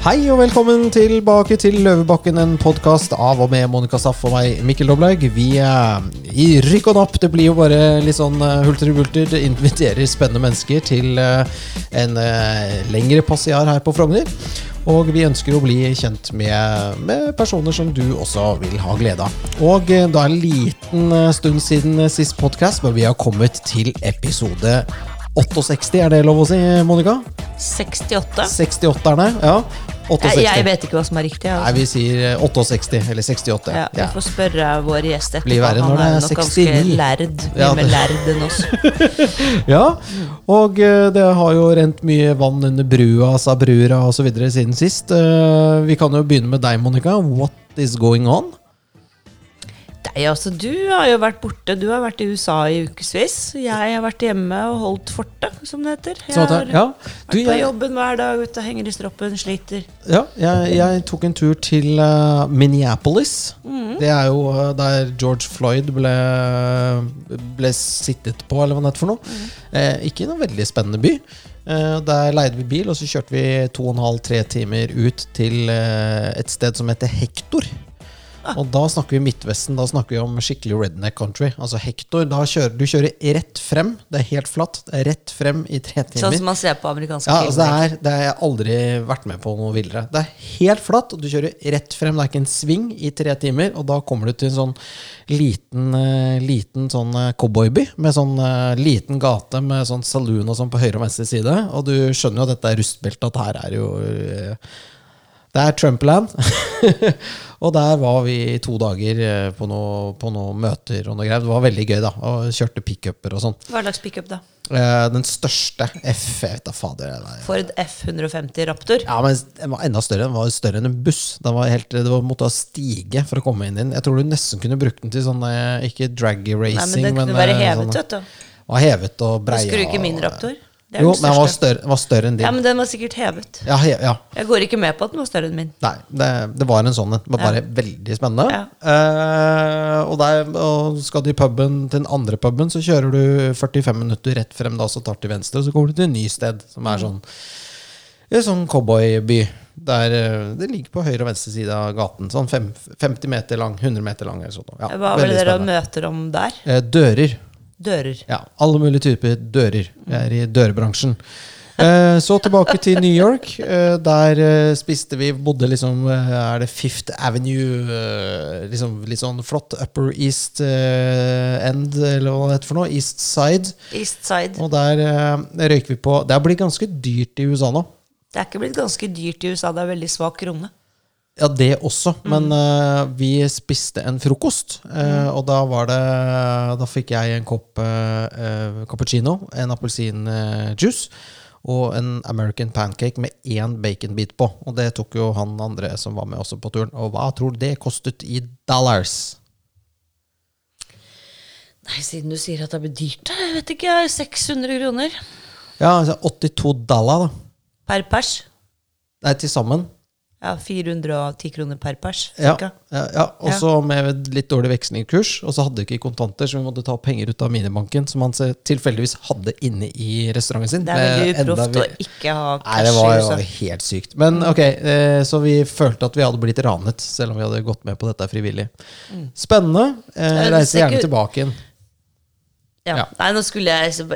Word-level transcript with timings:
Hei 0.00 0.22
og 0.32 0.38
velkommen 0.40 0.86
tilbake 0.88 1.58
til 1.60 1.74
Løvebakken, 1.84 2.38
en 2.40 2.54
podkast 2.56 3.12
av 3.12 3.42
og 3.44 3.50
med 3.52 3.66
Monica 3.68 3.98
Staff 4.00 4.22
og 4.24 4.32
meg, 4.32 4.62
Mikkel 4.64 4.88
Doblaug. 4.88 5.26
Vi 5.34 5.58
er 5.60 6.00
i 6.32 6.46
rykk 6.64 6.88
og 6.88 6.96
napp. 6.96 7.18
Det 7.20 7.28
blir 7.28 7.50
jo 7.50 7.56
bare 7.58 7.98
litt 8.00 8.16
sånn 8.16 8.40
eh, 8.40 8.62
hulter 8.64 8.94
og 8.94 9.02
bulter. 9.02 9.28
Det 9.28 9.42
inviterer 9.44 10.08
spennende 10.08 10.40
mennesker 10.46 10.80
til 10.88 11.20
eh, 11.20 11.60
en 12.00 12.16
eh, 12.16 12.80
lengre 12.88 13.20
passiar 13.28 13.68
her 13.68 13.84
på 13.84 13.92
Frogner. 13.92 14.24
Og 14.88 15.12
vi 15.12 15.26
ønsker 15.28 15.52
å 15.52 15.60
bli 15.60 15.76
kjent 15.92 16.32
med, 16.32 17.04
med 17.04 17.34
personer 17.36 17.76
som 17.76 17.92
du 17.92 18.06
også 18.14 18.54
vil 18.64 18.80
ha 18.80 18.96
glede 18.96 19.28
av. 19.28 19.38
Og 19.60 19.84
da 19.84 20.00
er 20.00 20.08
det 20.08 20.24
en 20.24 20.40
liten 20.48 21.16
stund 21.36 21.60
siden 21.60 22.06
sist 22.08 22.40
podkast, 22.40 22.88
men 22.88 22.96
vi 22.96 23.04
har 23.04 23.20
kommet 23.20 23.60
til 23.68 23.92
episode 24.00 24.78
68, 25.48 26.00
er 26.04 26.08
det 26.10 26.24
lov 26.26 26.42
å 26.42 26.46
si, 26.48 26.58
Monica? 26.84 27.20
68. 27.60 28.44
68-erne, 28.50 29.30
ja. 29.42 29.62
68. 30.10 30.40
Jeg, 30.42 30.42
jeg 30.58 30.64
vet 30.66 30.84
ikke 30.88 30.96
hva 30.98 31.02
som 31.06 31.18
er 31.20 31.22
riktig. 31.28 31.46
Nei, 31.52 31.58
Altså. 31.60 31.74
vi 31.76 31.84
sier 31.86 32.22
eh, 32.32 32.40
68, 32.42 33.10
eller 33.12 33.22
68. 33.22 33.74
Ja, 33.76 33.84
vi 33.94 34.00
Ja. 34.00 34.08
får 34.10 34.24
spørre 34.26 34.70
vår 34.82 35.06
gjest 35.06 35.34
etterpå. 35.38 35.44
Blir 35.46 35.60
verre 35.62 35.84
Han 35.84 35.90
når 35.92 35.96
det 36.00 36.06
er 36.06 36.10
er 36.10 36.20
nok 36.20 36.30
69. 36.30 36.40
ganske 36.40 36.96
lærd. 36.98 37.22
Mye 37.54 37.60
Ja, 37.62 37.74
mer 37.74 37.82
det- 37.84 37.92
lærd 37.92 38.28
enn 38.32 38.42
oss. 38.42 38.58
ja. 39.74 39.84
Og 40.50 40.80
eh, 40.82 41.10
det 41.14 41.22
har 41.40 41.52
jo 41.54 41.68
rent 41.78 42.02
mye 42.02 42.34
vann 42.34 42.64
under 42.64 42.84
brua, 42.84 43.38
sa 43.38 43.54
brura 43.54 44.00
osv. 44.08 44.26
siden 44.50 44.74
sist. 44.74 45.12
Eh, 45.12 45.80
Vi 45.86 45.94
kan 45.96 46.10
jo 46.10 46.24
begynne 46.24 46.48
med 46.50 46.60
deg, 46.60 46.80
Monica. 46.82 47.16
What 47.18 47.52
is 47.76 47.94
going 47.96 48.26
on? 48.26 48.50
Nei, 50.10 50.24
altså, 50.26 50.50
du 50.50 50.72
har 50.90 51.06
jo 51.10 51.18
vært 51.22 51.40
borte. 51.42 51.76
Du 51.78 51.86
har 51.92 52.02
vært 52.02 52.22
i 52.24 52.28
USA 52.30 52.58
i 52.70 52.82
ukevis. 52.88 53.36
Jeg 53.58 53.94
har 53.94 54.02
vært 54.04 54.24
hjemme 54.26 54.58
og 54.72 54.80
holdt 54.84 55.12
fortet, 55.14 55.60
som 55.68 55.84
det 55.86 55.96
heter. 55.96 56.22
Jeg 56.28 56.50
har 56.50 56.72
ja. 56.72 56.84
du, 56.96 57.38
vært 57.38 57.52
på 57.52 57.58
jobben 57.60 57.98
hver 57.98 58.20
dag, 58.20 58.42
ute 58.42 58.64
henger 58.64 58.90
i 58.90 58.94
stroppen, 58.94 59.38
sliter. 59.40 59.86
ja, 60.10 60.24
jeg, 60.40 60.74
jeg 60.80 61.04
tok 61.10 61.28
en 61.28 61.36
tur 61.36 61.54
til 61.62 62.02
uh, 62.02 62.50
Minneapolis. 62.50 63.54
Det 64.00 64.08
er 64.08 64.30
jo 64.30 64.48
eh, 64.54 64.72
der 64.78 65.12
George 65.20 65.50
Floyd 65.50 65.92
ble, 65.94 66.14
ble 67.58 67.72
sittet 67.76 68.44
på, 68.48 68.62
eller 68.62 68.76
hva 68.76 68.84
det 68.84 68.92
heter 68.92 69.04
for 69.04 69.12
noe. 69.12 69.38
Eh, 69.76 70.08
ikke 70.10 70.28
noen 70.28 70.42
veldig 70.46 70.66
spennende 70.68 71.00
by. 71.02 71.12
Eh, 71.70 71.98
der 72.06 72.32
leide 72.36 72.60
vi 72.60 72.66
bil, 72.74 72.90
og 72.90 72.98
så 72.98 73.08
kjørte 73.10 73.36
vi 73.36 73.44
to 73.76 73.86
og 73.86 73.94
en 73.94 74.04
halv, 74.06 74.22
tre 74.24 74.42
timer 74.56 74.94
ut 74.96 75.26
til 75.36 75.70
et 75.70 76.52
sted 76.52 76.80
som 76.80 76.90
heter 76.92 77.12
Hector. 77.20 77.68
Og 78.58 78.68
da 78.72 78.82
snakker 78.90 79.18
vi 79.18 79.22
Midtvesten. 79.28 79.76
Da 79.78 79.86
snakker 79.88 80.16
vi 80.16 80.20
om 80.22 80.38
skikkelig 80.42 80.78
redneck 80.80 81.16
country. 81.18 81.50
Altså 81.60 81.80
Hector, 81.82 82.24
da 82.28 82.40
kjører 82.48 82.72
du 82.76 82.84
kjører 82.88 83.36
rett 83.36 83.60
frem. 83.62 83.92
Det 84.10 84.22
er 84.22 84.28
helt 84.30 84.50
flatt. 84.50 84.80
Det 84.86 84.96
er 84.96 85.06
rett 85.10 85.34
frem 85.34 85.62
i 85.68 85.80
tre 85.84 86.04
timer. 86.04 86.24
Sånn 86.24 86.38
som 86.38 86.50
man 86.50 86.58
ser 86.58 86.78
på 86.80 86.90
amerikanske 86.90 87.30
Ja, 87.30 87.46
altså 87.46 87.60
det, 87.60 87.68
er, 87.68 87.96
det 88.00 88.14
har 88.14 88.24
jeg 88.24 88.36
aldri 88.48 88.78
vært 89.10 89.28
med 89.30 89.42
på 89.44 89.54
noe 89.58 89.74
villere. 89.76 90.04
Det 90.12 90.22
er 90.22 90.44
helt 90.60 90.84
flatt, 90.84 91.14
og 91.14 91.22
du 91.22 91.28
kjører 91.32 91.56
rett 91.76 91.96
frem. 91.96 92.16
Det 92.16 92.24
er 92.24 92.32
ikke 92.32 92.42
en 92.42 92.52
sving 92.54 92.86
i 92.96 93.12
tre 93.22 93.36
timer. 93.44 93.74
Og 93.76 93.88
da 93.90 94.00
kommer 94.06 94.30
du 94.30 94.36
til 94.36 94.50
en 94.50 94.56
sånn 94.56 94.76
liten, 95.30 95.90
eh, 95.96 96.38
liten 96.44 96.88
sånn 96.92 97.12
eh, 97.16 97.32
cowboyby 97.40 97.90
med 98.00 98.16
sånn 98.16 98.38
eh, 98.40 98.80
liten 98.80 99.20
gate 99.22 99.60
med 99.64 99.88
sånn 99.88 100.06
saloon 100.06 100.48
og 100.48 100.56
sånn 100.58 100.72
på 100.72 100.80
høyre 100.80 100.96
og 100.98 101.04
venstre 101.06 101.28
side. 101.28 101.56
Og 101.76 101.84
du 101.88 101.94
skjønner 102.16 102.42
jo 102.42 102.48
at 102.48 102.54
dette 102.56 102.72
er 102.72 102.80
rustbeltet, 102.80 103.28
at 103.30 103.44
her 103.44 103.60
er 103.66 103.76
jo 103.76 103.90
det 105.50 105.62
er 105.66 105.74
Trumpland. 105.74 106.30
og 107.60 107.72
der 107.76 107.96
var 108.00 108.22
vi 108.24 108.36
i 108.54 108.58
to 108.64 108.78
dager 108.80 109.18
eh, 109.20 109.50
på 109.56 109.66
noen 109.68 110.32
noe 110.34 110.54
møter 110.56 111.10
og 111.10 111.18
noe 111.18 111.26
greier. 111.28 111.42
Det 111.44 111.50
var 111.50 111.60
veldig 111.66 111.84
gøy, 111.90 111.98
da. 112.04 112.12
Og 112.24 112.48
kjørte 112.56 112.80
pickuper 112.86 113.36
og 113.36 113.42
sånn. 113.44 113.56
Hva 113.68 113.82
slags 113.84 114.00
pickup, 114.00 114.30
da? 114.30 114.38
Eh, 114.70 115.06
Den 115.12 115.24
største 115.26 115.88
F... 116.08 116.22
Jeg 116.44 116.54
vet 116.54 116.64
da 116.68 116.72
fader. 116.72 117.12
er- 117.18 117.42
Ford 117.44 117.72
F150 117.76 118.68
Raptor? 118.70 119.04
Ja, 119.04 119.18
men 119.24 119.36
den 119.58 119.74
var 119.74 119.84
enda 119.84 120.00
større. 120.04 120.28
Den 120.30 120.36
var 120.38 120.48
større 120.54 120.80
enn 120.80 120.88
en 120.88 120.96
buss. 121.04 121.22
Den 121.44 121.56
var 121.58 121.68
helt, 121.68 121.88
det 121.92 122.06
var 122.08 122.24
måtte 122.24 122.48
stige 122.54 123.24
for 123.28 123.42
å 123.42 123.44
komme 123.50 123.68
inn 123.68 123.76
i 123.76 123.82
den. 123.82 123.92
Jeg 123.98 124.06
tror 124.06 124.20
du 124.22 124.30
nesten 124.30 124.62
kunne 124.62 124.78
brukt 124.80 125.02
den 125.04 125.12
til 125.12 125.26
sånn 125.26 125.42
ikke 125.44 125.90
Ikke 125.90 126.10
draggy 126.16 126.54
Nei, 126.56 126.72
men 126.78 127.06
den 127.10 127.18
kunne 127.18 127.36
være 127.36 127.58
eh, 127.58 127.64
hevet, 127.66 127.90
sånn- 127.90 128.00
vet 128.00 128.16
du. 128.16 128.34
Var 128.70 128.84
hevet 128.86 129.22
og 129.26 129.40
breia. 129.44 129.66
Husker 129.66 129.82
du 129.82 129.88
ikke 129.88 130.00
min 130.02 130.20
Raptor? 130.22 130.54
Det 130.90 130.98
er 130.98 131.04
Jo, 131.06 131.12
den 131.14 131.22
men 131.22 131.30
den 131.30 131.38
var 131.38 131.50
større, 131.52 131.82
var 131.86 131.98
større 132.02 132.26
enn 132.32 132.36
din. 132.40 132.44
Ja, 132.44 132.50
men 132.50 132.64
den 132.66 132.80
var 132.82 132.88
sikkert 132.90 133.14
hevet. 133.14 133.60
Ja, 133.62 133.76
he, 133.78 133.92
ja. 133.94 134.16
Jeg 134.34 134.48
går 134.48 134.64
ikke 134.66 134.78
med 134.82 134.96
på 134.98 135.06
at 135.06 135.12
den 135.14 135.20
var 135.22 135.28
større 135.28 135.46
enn 135.46 135.54
min. 135.54 135.68
Nei, 135.84 135.92
det, 136.10 136.30
det 136.58 136.66
var 136.66 136.82
en 136.82 136.96
sånn 136.96 137.14
en. 137.14 137.22
Var 137.30 137.42
bare 137.44 137.60
Ja. 137.62 137.66
veldig 137.78 138.16
spennende. 138.18 138.58
Eh, 138.82 140.00
og, 140.02 140.16
der, 140.18 140.50
og 140.58 140.98
skal 141.06 141.22
du 141.22 141.30
i 141.30 141.36
puben, 141.38 141.84
til 141.88 142.02
den 142.02 142.10
andre 142.10 142.36
puben, 142.42 142.72
så 142.74 142.82
kjører 142.82 143.14
du 143.14 143.22
45 143.54 143.94
minutter 144.02 144.34
rett 144.40 144.56
frem, 144.56 144.74
da, 144.80 144.88
så 144.90 145.02
tar 145.06 145.14
du 145.20 145.26
til 145.28 145.34
venstre, 145.36 145.62
og 145.62 145.68
så 145.68 145.74
kommer 145.74 145.92
du 145.94 146.00
til 146.00 146.08
en 146.08 146.16
ny 146.18 146.26
sted, 146.32 146.64
som 146.74 146.90
er 146.90 147.02
sånn 147.04 147.20
en 148.30 148.44
sånn 148.46 148.66
cowboyby. 148.70 149.40
Der 149.80 150.12
eh, 150.14 150.48
det 150.58 150.68
ligger 150.70 150.90
på 150.98 151.02
høyre 151.06 151.22
og 151.24 151.30
venstre 151.30 151.52
side 151.54 151.74
av 151.74 151.94
gaten. 151.96 152.28
Sånn 152.34 152.50
fem, 152.50 152.68
50 153.00 153.30
meter 153.32 153.58
lang, 153.62 153.78
100 153.80 154.02
meter 154.04 154.28
lang. 154.28 154.42
Eller 154.42 154.54
sånt. 154.54 154.74
Ja, 154.78 154.90
Hva 154.92 155.14
var 155.16 155.22
det 155.26 155.38
dere 155.38 155.56
møter 155.62 156.06
om 156.10 156.26
der? 156.34 156.58
Eh, 156.66 156.82
dører. 156.84 157.38
Dører. 157.80 158.18
Ja, 158.28 158.42
alle 158.60 158.80
mulige 158.82 159.06
typer 159.08 159.38
dører. 159.40 159.88
Jeg 159.88 160.20
er 160.20 160.36
i 160.36 160.44
dørbransjen. 160.46 161.16
Eh, 161.80 162.18
så 162.20 162.36
tilbake 162.42 162.76
til 162.82 162.98
New 163.00 163.12
York. 163.14 163.54
Eh, 163.60 163.94
der 164.04 164.40
eh, 164.44 164.72
spiste 164.76 165.16
vi 165.16 165.30
Bodde 165.32 165.68
liksom 165.70 166.02
eh, 166.12 166.32
Er 166.36 166.60
det 166.60 166.68
Fifth 166.68 167.14
Avenue? 167.16 167.86
Liksom 168.68 168.98
Litt 169.08 169.22
sånn 169.22 169.40
flott 169.46 169.78
Upper 169.80 170.10
East 170.12 170.60
End, 170.60 171.96
eller 171.96 172.34
hva 172.34 172.50
det 172.50 172.58
heter 172.58 172.72
for 172.72 172.82
noe. 172.82 172.90
East 172.92 173.24
Side. 173.24 173.72
East 173.96 174.26
Side. 174.28 174.60
Og 174.60 174.68
der 174.74 175.00
røyker 175.72 175.94
vi 175.94 176.00
på 176.04 176.20
Det 176.26 176.36
har 176.36 176.44
blitt 176.44 176.60
ganske 176.60 176.90
dyrt 176.90 177.40
i 177.40 177.48
USA 177.48 177.72
nå. 177.72 177.86
Det 178.30 178.42
er 178.42 178.46
ikke 178.46 178.60
blitt 178.62 178.76
ganske 178.78 179.08
dyrt 179.10 179.48
i 179.48 179.54
USA. 179.54 179.72
Det 179.72 179.86
er 179.86 179.94
veldig 179.94 180.12
svak 180.12 180.36
krone. 180.42 180.68
Ja, 181.40 181.48
det 181.48 181.70
også, 181.80 182.12
men 182.28 182.50
uh, 182.52 183.06
vi 183.16 183.40
spiste 183.48 184.02
en 184.04 184.18
frokost. 184.20 184.80
eh, 184.92 185.28
Og 185.32 185.46
da 185.48 185.62
var 185.64 185.86
det 185.88 186.00
Da 186.82 186.84
fikk 186.88 187.14
jeg 187.14 187.38
en 187.38 187.46
kopp 187.48 187.80
eh, 187.80 188.82
cappuccino, 188.90 189.38
en 189.56 189.72
appelsinjuice 189.72 191.08
og 191.70 191.94
en 191.96 192.22
American 192.28 192.70
pancake 192.72 193.20
med 193.20 193.32
én 193.44 193.74
baconbit 193.80 194.34
på. 194.36 194.46
Og 194.66 194.76
det 194.76 194.94
tok 194.96 195.16
jo 195.16 195.30
han 195.36 195.58
andre 195.60 195.90
som 196.00 196.14
var 196.16 196.24
med 196.28 196.38
også 196.40 196.56
på 196.60 196.70
turen. 196.72 196.92
Og 196.96 197.12
hva 197.12 197.26
tror 197.36 197.52
du 197.52 197.58
det 197.60 197.74
kostet 197.80 198.24
i 198.24 198.40
dollars? 198.68 199.36
Nei, 201.88 202.00
siden 202.04 202.32
du 202.32 202.36
sier 202.40 202.62
at 202.64 202.72
det 202.72 202.80
blir 202.84 202.94
dyrt. 202.96 203.32
Jeg 203.32 203.54
vet 203.58 203.72
ikke. 203.76 203.96
600 204.12 204.76
kroner 204.80 205.10
Ja, 205.80 205.94
altså 205.98 206.16
82 206.22 206.74
dollar, 206.88 207.26
da. 207.26 207.30
per 207.88 208.04
pers. 208.12 208.34
Nei, 209.24 209.34
til 209.40 209.52
sammen. 209.52 209.84
Ja, 210.42 210.54
410 210.56 211.50
kroner 211.52 211.76
per 211.76 211.94
pers, 212.00 212.30
Ja, 212.38 212.54
cirka. 212.54 212.70
ja, 212.88 213.02
ja. 213.12 213.24
Og 213.44 213.52
så 213.52 213.74
med 213.84 214.30
litt 214.32 214.48
dårlig 214.48 214.70
vekslingskurs. 214.72 215.42
Og 215.44 215.52
så 215.52 215.66
hadde 215.66 215.82
vi 215.82 215.84
ikke 215.84 215.98
kontanter, 216.06 216.48
så 216.48 216.56
vi 216.56 216.64
måtte 216.64 216.82
ta 216.86 216.96
penger 216.96 217.28
ut 217.28 217.42
av 217.44 217.50
minibanken, 217.52 218.06
som 218.08 218.22
han 218.24 218.32
tilfeldigvis 218.32 219.18
hadde 219.28 219.52
inne 219.60 219.90
i 219.92 220.32
restauranten 220.32 220.68
sin. 220.72 220.84
Det 220.88 220.96
er 220.96 221.34
veldig 221.34 221.44
uproft 221.44 221.74
vi- 221.76 221.80
å 221.84 222.06
ikke 222.06 222.32
ha 222.38 222.56
Nei, 222.64 222.78
det 222.82 222.88
cash 222.88 223.02
var 223.02 223.12
i 223.12 223.20
jo 223.20 223.48
helt 223.66 223.82
sykt. 223.82 224.16
Men 224.16 224.42
ok, 224.42 224.58
eh, 224.60 225.20
så 225.28 225.42
vi 225.42 225.62
følte 225.68 226.04
at 226.08 226.16
vi 226.16 226.22
hadde 226.24 226.40
blitt 226.40 226.64
ranet, 226.64 226.98
selv 227.04 227.32
om 227.32 227.36
vi 227.36 227.42
hadde 227.44 227.62
gått 227.62 227.84
med 227.84 227.98
på 227.98 228.06
dette 228.08 228.26
frivillig. 228.32 228.70
Spennende. 229.34 229.98
Eh, 230.16 230.30
Mm. 230.30 230.52
reiser 230.52 230.66
ser 230.66 230.88
gjerne 230.88 231.00
tilbake 231.04 231.34
igjen. 231.36 231.52
Ja. 232.88 232.94
Ja. 232.96 233.04
Nei, 233.18 233.26
nå 233.36 233.42
skulle 233.44 233.68
jeg 233.70 234.08